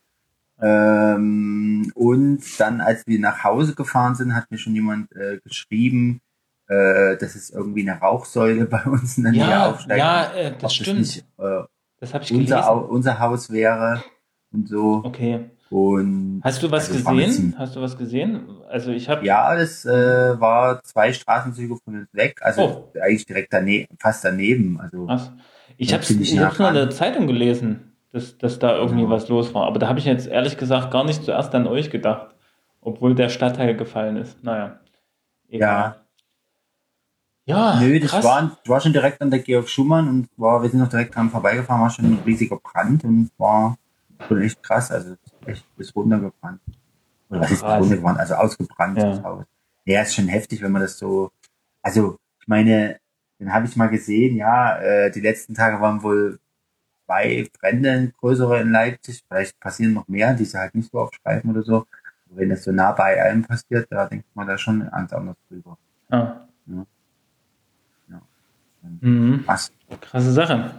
Ähm, 0.61 1.91
und 1.95 2.43
dann, 2.61 2.81
als 2.83 3.07
wir 3.07 3.19
nach 3.19 3.43
Hause 3.43 3.75
gefahren 3.75 4.15
sind, 4.15 4.35
hat 4.35 4.51
mir 4.51 4.59
schon 4.59 4.75
jemand 4.75 5.11
äh, 5.17 5.39
geschrieben, 5.43 6.21
äh, 6.69 7.17
dass 7.17 7.35
es 7.35 7.51
irgendwie 7.51 7.89
eine 7.89 7.99
Rauchsäule 7.99 8.67
bei 8.67 8.83
uns 8.85 9.17
in 9.17 9.25
der 9.25 9.33
Nähe 9.33 9.63
aufsteigt. 9.67 9.99
ja, 9.99 10.33
äh, 10.35 10.53
Ob 10.53 10.59
das 10.59 10.75
stimmt. 10.75 11.01
nicht 11.01 11.25
äh, 11.39 11.63
Das 12.05 12.15
habe 12.15 12.25
ich 12.25 12.31
gelesen. 12.31 12.53
unser, 12.55 12.71
Au- 12.71 12.81
unser 12.87 13.19
Haus 13.19 13.51
wäre 13.51 14.03
und 14.53 14.69
so. 14.69 15.03
Okay. 15.05 15.51
Und 15.71 16.41
Hast 16.45 16.63
du 16.63 16.71
was 16.71 16.91
Also 16.91 17.03
gesehen? 17.11 17.55
Hast 17.59 17.75
du 17.75 17.81
was 17.81 17.97
gesehen? 17.99 18.47
Also 18.69 18.91
ich 18.93 19.09
habe 19.09 19.25
ja, 19.27 19.57
das 19.57 19.85
äh, 19.85 20.39
war 20.39 20.81
zwei 20.83 21.13
Straßenzüge 21.13 21.77
von 21.83 21.95
uns 22.01 22.09
weg, 22.13 22.41
also 22.43 22.63
Oh. 22.95 22.99
eigentlich 23.01 23.27
direkt 23.27 23.53
daneben, 23.53 23.97
fast 23.99 24.25
daneben. 24.25 24.79
Also 24.81 25.09
Was? 25.09 25.33
Ich 25.77 25.93
habe 25.93 26.05
ich 26.05 26.39
hab's 26.39 26.59
nur 26.59 26.69
in 26.69 26.75
der. 26.75 26.91
Zeitung 26.91 27.27
gelesen, 27.27 27.97
dass, 28.13 28.39
dass 28.39 28.59
da 28.61 28.77
irgendwie 28.77 29.03
Ja. 29.05 29.11
was 29.11 29.29
los 29.29 29.55
war. 29.55 29.67
Aber 29.67 29.79
da 29.81 29.89
habe 29.89 29.99
ich 29.99 30.05
jetzt 30.05 30.29
ehrlich 30.29 30.57
gesagt 30.59 30.91
gar 30.93 31.05
nicht 31.05 31.25
zuerst 31.25 31.53
an 31.55 31.67
euch 31.67 31.91
gedacht, 31.91 32.29
obwohl 32.81 33.15
der 33.17 33.29
Stadtteil 33.31 33.75
gefallen 33.77 34.17
ist. 34.19 34.45
Naja. 34.45 34.79
Ja. 35.49 35.97
Ja, 37.47 37.79
Nö, 37.79 38.01
das 38.01 38.11
krass. 38.11 38.25
war, 38.25 38.57
war 38.67 38.81
schon 38.81 38.93
direkt 38.93 39.21
an 39.21 39.31
der 39.31 39.41
Georg 39.41 39.69
Schumann 39.69 40.09
und 40.09 40.29
war, 40.37 40.63
wir 40.63 40.71
sind 40.71 40.81
noch 40.81 40.89
direkt 40.89 41.15
dran 41.15 41.31
vorbeigefahren, 41.31 41.83
war 41.83 41.91
schon 41.91 42.07
ein 42.07 42.23
riesiger 42.25 42.57
Brand 42.57 43.05
und 43.05 43.31
war 43.37 43.77
schon 44.27 44.41
echt 44.41 44.63
krass, 44.63 44.91
also 44.91 45.17
echt 45.45 45.65
bis 45.77 45.95
runtergebrannt. 45.95 46.61
Oder 47.29 47.41
was 47.41 47.51
ist 47.51 47.63
runtergebrannt? 47.63 48.19
Also 48.19 48.35
ausgebrannt 48.35 48.99
Ja. 48.99 49.11
das 49.11 49.23
Haus. 49.23 49.45
Ja, 49.85 50.01
ist 50.03 50.15
schon 50.15 50.29
heftig, 50.29 50.63
wenn 50.63 50.73
man 50.73 50.81
das 50.81 50.97
so, 50.99 51.31
also 51.83 52.17
ich 52.41 52.49
meine, 52.49 52.99
dann 53.39 53.53
habe 53.53 53.67
ich 53.67 53.77
mal 53.77 53.89
gesehen, 53.89 54.37
ja, 54.37 54.79
äh, 54.79 55.11
die 55.11 55.21
letzten 55.21 55.55
Tage 55.55 55.81
waren 55.83 56.03
wohl 56.03 56.39
zwei 57.05 57.47
Brände 57.61 58.13
größere 58.19 58.63
in 58.63 58.71
Leipzig, 58.73 59.23
vielleicht 59.29 59.61
passieren 59.61 59.93
noch 59.93 60.09
mehr, 60.09 60.33
die 60.33 60.47
sie 60.47 60.59
halt 60.59 60.75
nicht 60.75 60.91
so 60.91 60.99
aufschreiben 61.01 61.51
oder 61.51 61.63
so. 61.63 61.77
Aber 61.77 62.37
wenn 62.37 62.49
das 62.49 62.65
so 62.65 62.73
nah 62.73 62.93
bei 62.93 63.23
allem 63.23 63.43
passiert, 63.45 63.87
da 63.91 64.07
denkt 64.07 64.27
man 64.35 64.47
da 64.47 64.57
schon 64.57 64.89
ganz 64.91 65.13
anders 65.13 65.37
drüber. 65.51 65.77
Ah. 66.09 66.47
Ja. 66.67 66.87
Mhm. 69.01 69.45
Krass. 69.45 69.73
Krasse 70.01 70.33
Sache. 70.33 70.71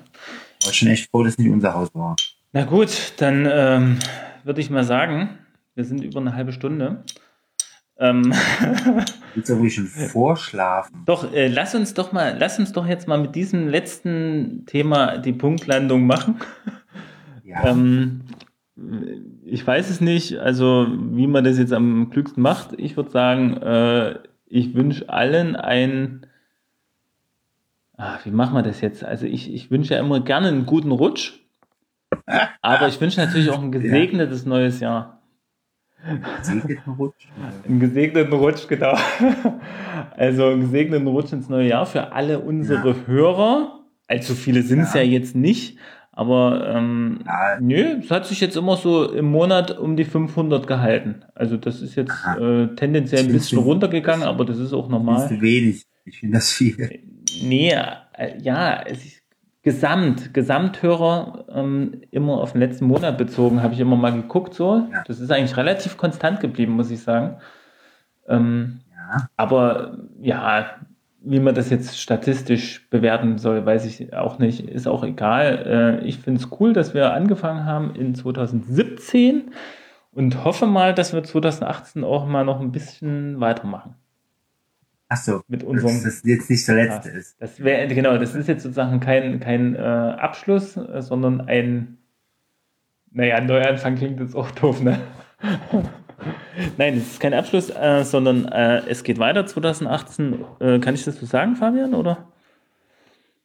war 0.64 0.74
schon 0.74 0.88
echt 0.89 1.10
froh, 1.10 1.24
dass 1.24 1.38
nicht 1.38 1.49
unser 1.49 1.74
Haus 1.74 1.89
war. 1.93 2.16
Na 2.53 2.64
gut, 2.64 3.14
dann 3.18 3.47
ähm, 3.51 3.99
würde 4.43 4.62
ich 4.62 4.70
mal 4.70 4.84
sagen, 4.84 5.30
wir 5.76 5.84
sind 5.86 6.03
über 6.03 6.20
eine 6.20 6.34
halbe 6.36 6.53
Stunde. 6.53 7.03
Ähm, 7.97 8.34
Willst 9.36 9.49
du 9.49 9.53
irgendwie 9.53 9.70
schon 9.72 9.88
vorschlafen? 9.88 11.03
doch, 11.06 11.32
äh, 11.34 11.47
lass 11.47 11.76
uns 11.76 11.93
doch 11.93 12.12
mal, 12.12 12.36
lass 12.38 12.60
uns 12.60 12.74
doch 12.74 12.86
jetzt 12.86 13.08
mal 13.08 13.18
mit 13.18 13.36
diesem 13.36 13.68
letzten 13.70 14.66
Thema 14.66 15.18
die 15.18 15.34
Punktlandung 15.34 16.06
machen. 16.06 16.39
Ja, 17.43 17.66
Ähm, 17.66 18.22
ich 19.45 19.66
weiß 19.66 19.89
es 19.89 20.01
nicht, 20.01 20.38
also 20.39 20.88
wie 20.89 21.28
man 21.28 21.45
das 21.45 21.58
jetzt 21.58 21.72
am 21.72 22.10
klügsten 22.10 22.43
macht. 22.43 22.72
Ich 22.78 22.97
würde 22.97 23.12
sagen, 23.12 23.56
äh, 23.58 24.20
ich 24.47 24.74
wünsche 24.76 25.08
allen 25.10 25.56
ein. 25.56 26.24
Ah, 27.97 28.19
wie 28.23 28.31
machen 28.31 28.53
wir 28.55 28.61
das 28.63 28.81
jetzt? 28.81 29.03
Also 29.03 29.25
ich, 29.25 29.53
ich 29.53 29.71
wünsche 29.71 29.93
ja 29.93 29.99
immer 29.99 30.19
gerne 30.19 30.49
einen 30.49 30.65
guten 30.65 30.91
Rutsch. 30.91 31.33
Aber 32.61 32.87
ich 32.87 32.99
wünsche 32.99 33.19
natürlich 33.19 33.49
auch 33.49 33.61
ein 33.61 33.71
gesegnetes 33.71 34.45
neues 34.45 34.79
Jahr. 34.79 35.21
segneten 36.41 36.91
Rutsch. 36.93 37.27
Einen 37.67 37.79
gesegneten 37.79 38.33
Rutsch, 38.33 38.67
genau. 38.67 38.95
Also 40.15 40.47
einen 40.47 40.61
gesegneten 40.61 41.07
Rutsch 41.07 41.31
ins 41.33 41.49
neue 41.49 41.67
Jahr 41.69 41.85
für 41.85 42.11
alle 42.11 42.39
unsere 42.39 43.07
Hörer. 43.07 43.79
Allzu 44.07 44.35
viele 44.35 44.61
sind 44.61 44.81
es 44.81 44.93
ja. 44.93 45.01
Ja. 45.01 45.07
jetzt 45.07 45.35
nicht, 45.35 45.79
aber 46.11 46.67
ähm, 46.75 47.21
Ja. 47.25 47.59
nö, 47.59 47.97
es 48.03 48.11
hat 48.11 48.27
sich 48.27 48.39
jetzt 48.39 48.55
immer 48.55 48.77
so 48.77 49.11
im 49.11 49.25
Monat 49.25 49.77
um 49.79 49.95
die 49.97 50.05
500 50.05 50.67
gehalten. 50.67 51.23
Also 51.33 51.57
das 51.57 51.81
ist 51.81 51.95
jetzt 51.95 52.13
äh, 52.39 52.67
tendenziell 52.75 53.25
ein 53.25 53.31
bisschen 53.31 53.57
runtergegangen, 53.57 54.27
aber 54.27 54.45
das 54.45 54.59
ist 54.59 54.73
auch 54.73 54.89
normal. 54.89 55.27
du 55.27 55.41
wenig? 55.41 55.85
Ich 56.05 56.19
finde 56.19 56.37
das 56.37 56.51
viel. 56.51 57.01
Nee, 57.43 57.75
äh, 58.13 58.38
ja, 58.39 58.81
es 58.83 59.05
ist 59.05 59.25
Gesamt, 59.65 60.31
Gesamthörer 60.36 61.45
ähm, 61.49 62.01
immer 62.11 62.33
auf 62.39 62.51
den 62.51 62.61
letzten 62.61 62.86
Monat 62.86 63.17
bezogen, 63.17 63.63
habe 63.63 63.73
ich 63.73 63.79
immer 63.79 63.95
mal 63.95 64.13
geguckt 64.13 64.53
so. 64.53 64.88
Ja. 64.91 65.03
Das 65.07 65.19
ist 65.19 65.31
eigentlich 65.31 65.57
relativ 65.57 65.97
konstant 65.97 66.39
geblieben, 66.39 66.73
muss 66.73 66.91
ich 66.91 67.01
sagen. 67.01 67.38
Ähm, 68.27 68.81
Ja, 68.91 69.27
aber 69.38 69.97
ja, 70.21 70.67
wie 71.19 71.39
man 71.39 71.55
das 71.55 71.71
jetzt 71.71 71.99
statistisch 71.99 72.88
bewerten 72.91 73.39
soll, 73.39 73.65
weiß 73.65 73.86
ich 73.86 74.13
auch 74.13 74.38
nicht. 74.38 74.69
Ist 74.69 74.88
auch 74.88 75.03
egal. 75.03 75.99
Äh, 76.03 76.05
ich 76.05 76.19
finde 76.19 76.41
es 76.41 76.51
cool, 76.59 76.73
dass 76.73 76.93
wir 76.93 77.13
angefangen 77.13 77.65
haben 77.65 77.95
in 77.95 78.13
2017 78.13 79.51
und 80.11 80.43
hoffe 80.43 80.67
mal, 80.67 80.93
dass 80.93 81.11
wir 81.11 81.23
2018 81.23 82.03
auch 82.03 82.27
mal 82.27 82.45
noch 82.45 82.59
ein 82.59 82.71
bisschen 82.71 83.39
weitermachen 83.39 83.95
ach 85.10 85.18
so. 85.18 85.41
mit 85.47 85.62
Dass 85.62 85.70
unserem. 85.70 86.03
das 86.03 86.22
jetzt 86.24 86.49
nicht 86.49 86.68
der 86.68 86.76
letzte 86.76 86.95
Podcast. 86.95 87.16
ist. 87.16 87.41
Das 87.41 87.64
wäre 87.64 87.88
genau, 87.88 88.18
das 88.18 88.36
ist 88.36 88.47
jetzt 88.47 88.64
sozusagen 88.64 88.99
kein, 88.99 89.39
kein 89.39 89.76
äh, 89.76 89.80
Abschluss, 89.80 90.78
äh, 90.78 91.01
sondern 91.01 91.41
ein, 91.41 91.97
naja, 93.12 93.41
Neuanfang 93.41 93.95
klingt 93.95 94.20
jetzt 94.20 94.36
auch 94.36 94.51
doof, 94.51 94.82
ne? 94.82 94.99
Nein, 96.78 96.97
es 96.97 97.14
ist 97.14 97.20
kein 97.20 97.34
Abschluss, 97.34 97.70
äh, 97.70 98.03
sondern 98.03 98.45
äh, 98.45 98.84
es 98.88 99.03
geht 99.03 99.20
weiter 99.20 99.45
2018. 99.45 100.45
Äh, 100.60 100.80
kann 100.80 100.95
ich 100.95 101.03
das 101.03 101.18
so 101.20 101.26
sagen, 101.26 101.56
Fabian, 101.56 101.93
oder? 101.93 102.30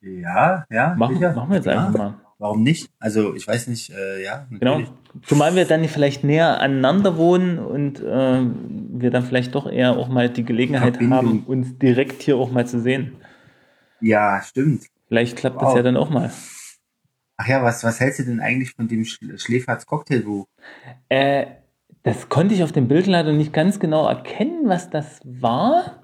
Ja, 0.01 0.65
ja. 0.71 0.95
Machen, 0.97 1.21
machen 1.21 1.51
wir 1.51 1.57
jetzt 1.57 1.67
ja. 1.67 1.87
einfach 1.87 1.99
mal. 1.99 2.15
Warum 2.41 2.62
nicht? 2.62 2.88
Also, 2.99 3.34
ich 3.34 3.47
weiß 3.47 3.66
nicht, 3.66 3.91
äh, 3.91 4.24
ja. 4.24 4.47
Genau. 4.49 4.78
natürlich. 4.78 4.91
Zumal 5.26 5.55
wir 5.57 5.66
dann 5.66 5.84
vielleicht 5.84 6.24
näher 6.24 6.59
aneinander 6.59 7.18
wohnen 7.18 7.59
und 7.59 8.01
äh, 8.01 8.41
wir 8.43 9.11
dann 9.11 9.24
vielleicht 9.24 9.55
doch 9.55 9.70
eher 9.70 9.99
auch 9.99 10.09
mal 10.09 10.30
die 10.30 10.45
Gelegenheit 10.45 10.95
Verbindung. 10.97 11.18
haben, 11.18 11.45
uns 11.47 11.76
direkt 11.76 12.22
hier 12.22 12.38
auch 12.38 12.51
mal 12.51 12.66
zu 12.66 12.80
sehen. 12.80 13.12
Ja, 14.01 14.41
stimmt. 14.43 14.84
Vielleicht 15.09 15.36
klappt 15.36 15.61
das 15.61 15.68
Wow. 15.68 15.76
ja 15.76 15.82
dann 15.82 15.99
auch 15.99 16.09
mal. 16.09 16.32
Ach 17.36 17.47
ja, 17.47 17.62
was, 17.62 17.84
was 17.84 18.01
hältst 18.01 18.20
du 18.20 18.24
denn 18.24 18.41
eigentlich 18.41 18.72
von 18.72 18.88
dem 18.88 19.05
Schl 19.05 19.38
Schläferz 19.38 19.84
Cocktailbuch? 19.84 20.47
Äh, 21.11 21.45
das 22.05 22.30
konnte 22.30 22.55
ich 22.55 22.62
auf 22.62 22.72
dem 22.72 22.88
Bild 22.88 23.07
leider 23.07 23.32
nicht 23.34 23.53
ganz 23.53 23.78
genau 23.80 24.09
erkennen, 24.09 24.62
was 24.64 24.88
das 24.88 25.20
war. 25.24 25.99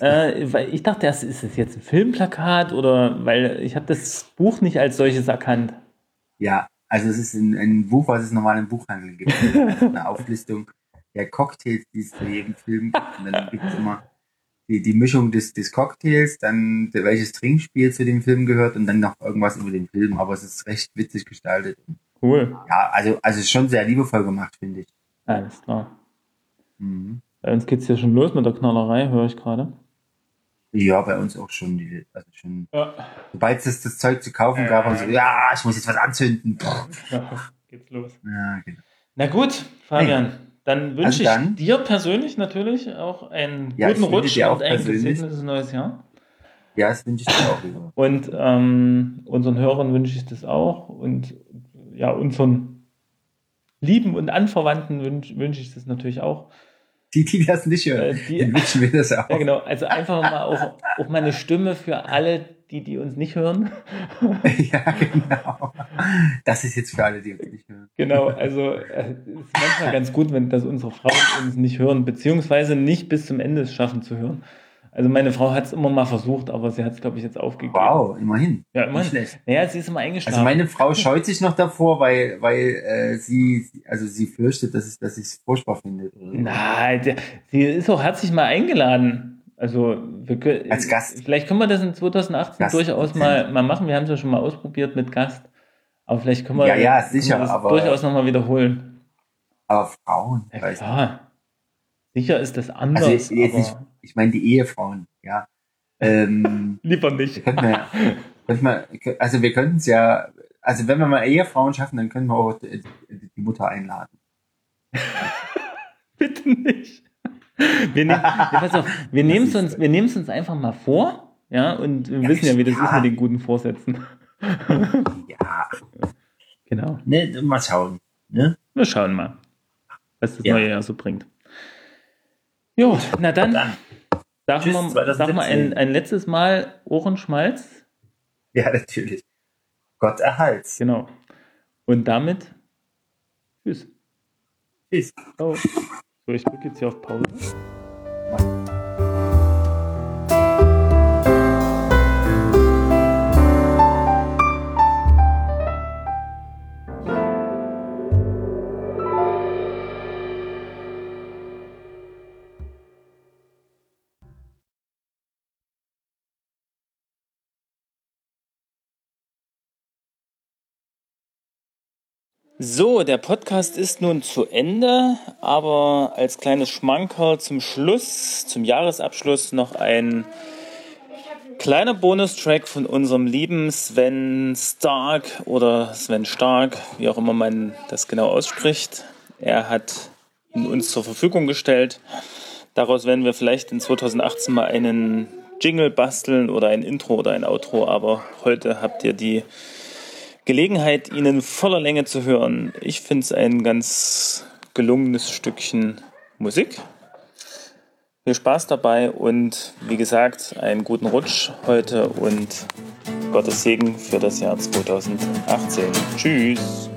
Äh, 0.00 0.52
weil 0.52 0.72
ich 0.72 0.82
dachte, 0.82 1.06
das 1.06 1.24
ist 1.24 1.42
es 1.42 1.56
jetzt 1.56 1.76
ein 1.76 1.82
Filmplakat 1.82 2.72
oder 2.72 3.24
weil 3.24 3.60
ich 3.62 3.76
habe 3.76 3.86
das 3.86 4.24
Buch 4.36 4.60
nicht 4.60 4.78
als 4.78 4.96
solches 4.96 5.28
erkannt. 5.28 5.74
Ja, 6.38 6.68
also 6.88 7.08
es 7.08 7.18
ist 7.18 7.34
ein, 7.34 7.56
ein 7.56 7.88
Buch, 7.88 8.08
was 8.08 8.22
es 8.22 8.32
normal 8.32 8.58
im 8.58 8.68
Buchhandel 8.68 9.16
gibt. 9.16 9.32
Eine 9.82 10.08
Auflistung 10.08 10.70
der 11.14 11.28
Cocktails, 11.30 11.84
die 11.92 12.00
es 12.00 12.10
zu 12.10 12.24
jedem 12.24 12.54
Film 12.54 12.92
gibt. 12.92 13.18
Und 13.18 13.32
dann 13.32 13.48
gibt 13.50 13.64
es 13.64 13.74
immer 13.74 14.04
die, 14.68 14.82
die 14.82 14.92
Mischung 14.92 15.30
des, 15.30 15.52
des 15.52 15.72
Cocktails, 15.72 16.38
dann 16.38 16.90
welches 16.92 17.32
Trinkspiel 17.32 17.92
zu 17.92 18.04
dem 18.04 18.22
Film 18.22 18.46
gehört 18.46 18.76
und 18.76 18.86
dann 18.86 19.00
noch 19.00 19.14
irgendwas 19.20 19.56
über 19.56 19.70
den 19.70 19.88
Film. 19.88 20.18
Aber 20.18 20.34
es 20.34 20.44
ist 20.44 20.66
recht 20.66 20.90
witzig 20.94 21.24
gestaltet. 21.24 21.78
Cool. 22.22 22.56
Ja, 22.68 22.90
also, 22.92 23.18
also 23.22 23.38
es 23.38 23.44
ist 23.44 23.50
schon 23.50 23.68
sehr 23.68 23.84
liebevoll 23.84 24.24
gemacht, 24.24 24.56
finde 24.58 24.80
ich. 24.80 24.88
Alles 25.26 25.60
klar. 25.62 25.98
Mhm. 26.78 27.20
Bei 27.40 27.52
uns 27.52 27.66
geht's 27.66 27.86
hier 27.86 27.96
schon 27.96 28.14
los 28.14 28.34
mit 28.34 28.44
der 28.44 28.52
Knallerei, 28.52 29.08
höre 29.08 29.26
ich 29.26 29.36
gerade. 29.36 29.72
Ja, 30.72 31.00
bei 31.02 31.16
uns 31.18 31.36
auch 31.38 31.50
schon. 31.50 31.78
Die, 31.78 32.06
also 32.12 32.26
schon 32.32 32.68
Ja. 32.74 32.94
sobald 33.32 33.64
es 33.64 33.80
das 33.82 33.98
Zeug 33.98 34.22
zu 34.22 34.32
kaufen 34.32 34.66
gab, 34.66 34.84
haben 34.84 34.96
sie 34.96 35.06
so, 35.06 35.10
ja, 35.10 35.48
ich 35.54 35.64
muss 35.64 35.76
jetzt 35.76 35.88
was 35.88 35.96
anzünden. 35.96 36.58
geht's 37.68 37.90
los. 37.90 38.12
Ja, 38.24 38.60
genau. 38.64 38.80
Na 39.14 39.26
gut, 39.26 39.64
Fabian, 39.86 40.32
dann 40.64 40.96
wünsche 40.96 41.06
Also 41.06 41.22
ich 41.22 41.28
dann. 41.28 41.56
dir 41.56 41.78
persönlich 41.78 42.36
natürlich 42.36 42.94
auch 42.94 43.30
einen 43.30 43.74
Ja, 43.76 43.88
guten 43.88 44.04
Rutsch 44.04 44.40
auch 44.42 44.56
und 44.56 44.62
ein 44.62 44.84
gesegnetes 44.84 45.42
neues 45.42 45.72
Jahr. 45.72 46.04
ja 46.76 46.88
das 46.90 47.04
wünsche 47.06 47.24
ich 47.28 47.34
dir 47.36 47.50
auch 47.50 47.62
lieber. 47.64 47.92
Und 47.94 48.30
ähm, 48.32 49.22
unseren 49.24 49.58
Hörern 49.58 49.92
wünsche 49.92 50.16
ich 50.16 50.26
das 50.26 50.44
auch. 50.44 50.88
Und 50.88 51.34
ja, 51.94 52.10
unseren 52.10 52.86
Lieben 53.80 54.14
und 54.14 54.28
Anverwandten 54.30 55.00
wünsche 55.02 55.36
wünsche 55.36 55.60
ich 55.60 55.72
das 55.74 55.86
natürlich 55.86 56.20
auch. 56.20 56.50
Die, 57.14 57.24
die 57.24 57.44
das 57.46 57.64
nicht 57.66 57.86
hören, 57.86 58.16
Äh, 58.16 58.18
die- 58.28 58.52
wünschen 58.52 58.80
wir 58.82 58.90
das 58.92 59.12
auch. 59.12 59.28
Ja, 59.30 59.38
genau. 59.38 59.58
Also 59.58 59.86
einfach 59.86 60.20
mal 60.22 60.42
auch, 60.42 60.74
auch 60.98 61.08
mal 61.08 61.22
eine 61.22 61.32
Stimme 61.32 61.74
für 61.74 62.04
alle, 62.04 62.44
die, 62.70 62.84
die 62.84 62.98
uns 62.98 63.16
nicht 63.16 63.34
hören. 63.34 63.70
ja, 64.72 64.94
genau. 65.00 65.72
Das 66.44 66.64
ist 66.64 66.76
jetzt 66.76 66.94
für 66.94 67.04
alle, 67.04 67.22
die 67.22 67.32
uns 67.32 67.50
nicht 67.50 67.66
hören. 67.68 67.88
Genau, 67.96 68.26
also 68.28 68.74
äh, 68.74 69.12
es 69.12 69.26
ist 69.26 69.52
manchmal 69.54 69.92
ganz 69.92 70.12
gut, 70.12 70.32
wenn 70.32 70.50
das 70.50 70.64
unsere 70.64 70.90
Frauen 70.90 71.16
uns 71.44 71.56
nicht 71.56 71.78
hören, 71.78 72.04
beziehungsweise 72.04 72.76
nicht 72.76 73.08
bis 73.08 73.24
zum 73.26 73.40
Ende 73.40 73.62
es 73.62 73.72
schaffen 73.74 74.02
zu 74.02 74.18
hören. 74.18 74.42
Also 74.98 75.08
meine 75.08 75.30
Frau 75.30 75.52
hat 75.52 75.64
es 75.64 75.72
immer 75.72 75.90
mal 75.90 76.06
versucht, 76.06 76.50
aber 76.50 76.72
sie 76.72 76.82
hat 76.82 76.92
es, 76.92 77.00
glaube 77.00 77.18
ich, 77.18 77.22
jetzt 77.22 77.38
aufgegeben. 77.38 77.72
Wow, 77.74 78.18
immerhin. 78.18 78.64
Ja, 78.74 78.80
Nicht 78.80 78.90
immerhin. 78.90 79.08
schlecht. 79.10 79.38
Naja, 79.46 79.68
sie 79.68 79.78
ist 79.78 79.88
immer 79.88 80.00
eingeschlafen. 80.00 80.34
Also 80.34 80.44
meine 80.44 80.66
Frau 80.66 80.92
scheut 80.92 81.24
sich 81.24 81.40
noch 81.40 81.54
davor, 81.54 82.00
weil, 82.00 82.38
weil 82.40 82.58
äh, 82.84 83.16
sie, 83.18 83.70
also 83.86 84.06
sie 84.08 84.26
fürchtet, 84.26 84.74
dass 84.74 84.92
ich, 84.92 84.98
dass 84.98 85.16
es 85.16 85.40
furchtbar 85.44 85.76
finde. 85.76 86.10
Nein, 86.16 87.16
sie 87.46 87.60
ist 87.62 87.88
auch 87.88 88.02
herzlich 88.02 88.32
mal 88.32 88.46
eingeladen. 88.46 89.44
Also 89.56 89.98
wir 90.24 90.40
können, 90.40 90.68
Als 90.72 90.88
Gast. 90.88 91.22
Vielleicht 91.22 91.46
können 91.46 91.60
wir 91.60 91.68
das 91.68 91.80
in 91.80 91.94
2018 91.94 92.58
Gast. 92.58 92.74
durchaus 92.74 93.14
mal, 93.14 93.52
mal 93.52 93.62
machen. 93.62 93.86
Wir 93.86 93.94
haben 93.94 94.02
es 94.04 94.10
ja 94.10 94.16
schon 94.16 94.30
mal 94.30 94.40
ausprobiert 94.40 94.96
mit 94.96 95.12
Gast. 95.12 95.44
Aber 96.06 96.18
vielleicht 96.18 96.44
können 96.44 96.58
wir, 96.58 96.66
Ja, 96.66 96.74
ja, 96.74 97.02
sicher, 97.02 97.36
wir 97.36 97.42
das 97.42 97.50
aber- 97.50 97.68
durchaus 97.68 98.02
nochmal 98.02 98.26
wiederholen. 98.26 99.00
Aber 99.68 99.92
Frauen, 100.04 100.50
Ja, 100.52 100.66
nicht. 100.68 100.78
klar. 100.78 101.20
Sicher 102.14 102.40
ist 102.40 102.56
das 102.56 102.68
anders, 102.70 103.04
Also 103.04 103.34
aber 103.34 103.42
nicht, 103.58 103.76
ich 104.02 104.16
meine 104.16 104.32
die 104.32 104.54
Ehefrauen, 104.54 105.06
ja. 105.22 105.46
Ähm, 106.00 106.78
lieber 106.82 107.10
nicht. 107.10 107.44
könnten 107.44 107.62
wir, 107.62 107.86
könnten 108.46 108.64
wir, 108.64 109.16
also 109.20 109.42
wir 109.42 109.52
könnten 109.52 109.76
es 109.76 109.86
ja, 109.86 110.28
also 110.60 110.86
wenn 110.88 110.98
wir 110.98 111.06
mal 111.06 111.24
Ehefrauen 111.24 111.74
schaffen, 111.74 111.96
dann 111.96 112.08
können 112.08 112.26
wir 112.26 112.34
auch 112.36 112.58
die, 112.58 112.82
die 113.10 113.40
Mutter 113.40 113.68
einladen. 113.68 114.18
Bitte 116.18 116.48
nicht. 116.48 117.02
Wir, 117.94 118.06
pass 118.52 118.74
auf, 118.74 118.86
wir 119.10 119.24
nehmen 119.24 119.46
es 119.48 119.54
uns, 119.54 119.78
wir 119.78 120.02
uns 120.02 120.28
einfach 120.28 120.54
mal 120.54 120.72
vor, 120.72 121.36
ja, 121.50 121.72
und 121.72 122.08
wir 122.10 122.20
Ja, 122.20 122.28
wissen 122.28 122.46
ja, 122.46 122.56
wie 122.56 122.64
das 122.64 122.74
ja. 122.76 122.84
ist 122.84 122.92
mit 122.92 123.04
den 123.04 123.16
guten 123.16 123.40
Vorsätzen. 123.40 124.04
Ja, 125.28 125.68
Genau. 126.66 126.98
ne, 127.04 127.40
mal 127.42 127.60
schauen. 127.60 127.98
Ne? 128.28 128.56
Wir 128.74 128.84
schauen 128.84 129.14
mal, 129.14 129.38
was 130.20 130.36
das 130.36 130.44
Ja. 130.46 130.54
neue 130.54 130.68
Jahr 130.68 130.82
so 130.82 130.94
bringt. 130.94 131.26
Jo, 132.76 132.98
na 133.18 133.32
dann, 133.32 133.52
Dann. 133.52 133.72
Sag, 134.48 134.62
Tschüss, 134.62 134.72
mal, 134.72 134.90
2017. 134.90 135.26
sag 135.26 135.34
mal 135.34 135.42
ein, 135.42 135.74
ein 135.74 135.90
letztes 135.90 136.26
Mal 136.26 136.80
Ohrenschmalz. 136.84 137.84
Ja, 138.54 138.72
natürlich. 138.72 139.22
Gott 139.98 140.20
erhalts. 140.20 140.78
Genau. 140.78 141.08
Und 141.84 142.04
damit, 142.04 142.54
tschüss. 143.62 143.86
Tschüss. 144.90 145.12
Ciao. 145.36 145.54
So, 145.54 146.32
ich 146.32 146.44
drücke 146.44 146.68
jetzt 146.68 146.78
hier 146.78 146.88
auf 146.88 147.00
Pause. 147.02 147.24
So, 172.60 173.04
der 173.04 173.18
Podcast 173.18 173.78
ist 173.78 174.02
nun 174.02 174.20
zu 174.20 174.44
Ende, 174.44 175.16
aber 175.40 176.14
als 176.16 176.38
kleines 176.38 176.68
Schmankerl 176.68 177.38
zum 177.38 177.60
Schluss, 177.60 178.46
zum 178.48 178.64
Jahresabschluss 178.64 179.52
noch 179.52 179.76
ein 179.76 180.24
kleiner 181.60 181.94
Bonustrack 181.94 182.66
von 182.66 182.84
unserem 182.84 183.28
lieben 183.28 183.70
Sven 183.70 184.54
Stark 184.56 185.40
oder 185.44 185.94
Sven 185.94 186.24
Stark, 186.24 186.76
wie 186.98 187.08
auch 187.08 187.16
immer 187.16 187.32
man 187.32 187.76
das 187.90 188.08
genau 188.08 188.26
ausspricht. 188.26 189.04
Er 189.38 189.68
hat 189.68 189.94
ihn 190.52 190.66
uns 190.66 190.90
zur 190.90 191.04
Verfügung 191.04 191.46
gestellt. 191.46 192.00
Daraus 192.74 193.04
werden 193.04 193.24
wir 193.24 193.34
vielleicht 193.34 193.70
in 193.70 193.78
2018 193.78 194.52
mal 194.52 194.64
einen 194.64 195.28
Jingle 195.60 195.90
basteln 195.90 196.50
oder 196.50 196.66
ein 196.66 196.82
Intro 196.82 197.14
oder 197.14 197.30
ein 197.30 197.44
Outro, 197.44 197.86
aber 197.86 198.24
heute 198.42 198.82
habt 198.82 199.04
ihr 199.04 199.12
die 199.12 199.44
Gelegenheit, 200.48 201.12
ihn 201.12 201.26
in 201.26 201.42
voller 201.42 201.78
Länge 201.78 202.06
zu 202.06 202.22
hören. 202.22 202.72
Ich 202.80 203.02
finde 203.02 203.22
es 203.22 203.32
ein 203.32 203.62
ganz 203.62 204.46
gelungenes 204.72 205.30
Stückchen 205.30 206.00
Musik. 206.38 206.80
Viel 208.24 208.34
Spaß 208.34 208.66
dabei 208.66 209.10
und 209.10 209.74
wie 209.82 209.98
gesagt, 209.98 210.56
einen 210.58 210.84
guten 210.84 211.04
Rutsch 211.04 211.50
heute 211.66 212.08
und 212.08 212.48
Gottes 213.30 213.62
Segen 213.62 213.98
für 213.98 214.18
das 214.18 214.40
Jahr 214.40 214.56
2018. 214.56 215.92
Tschüss. 216.16 216.88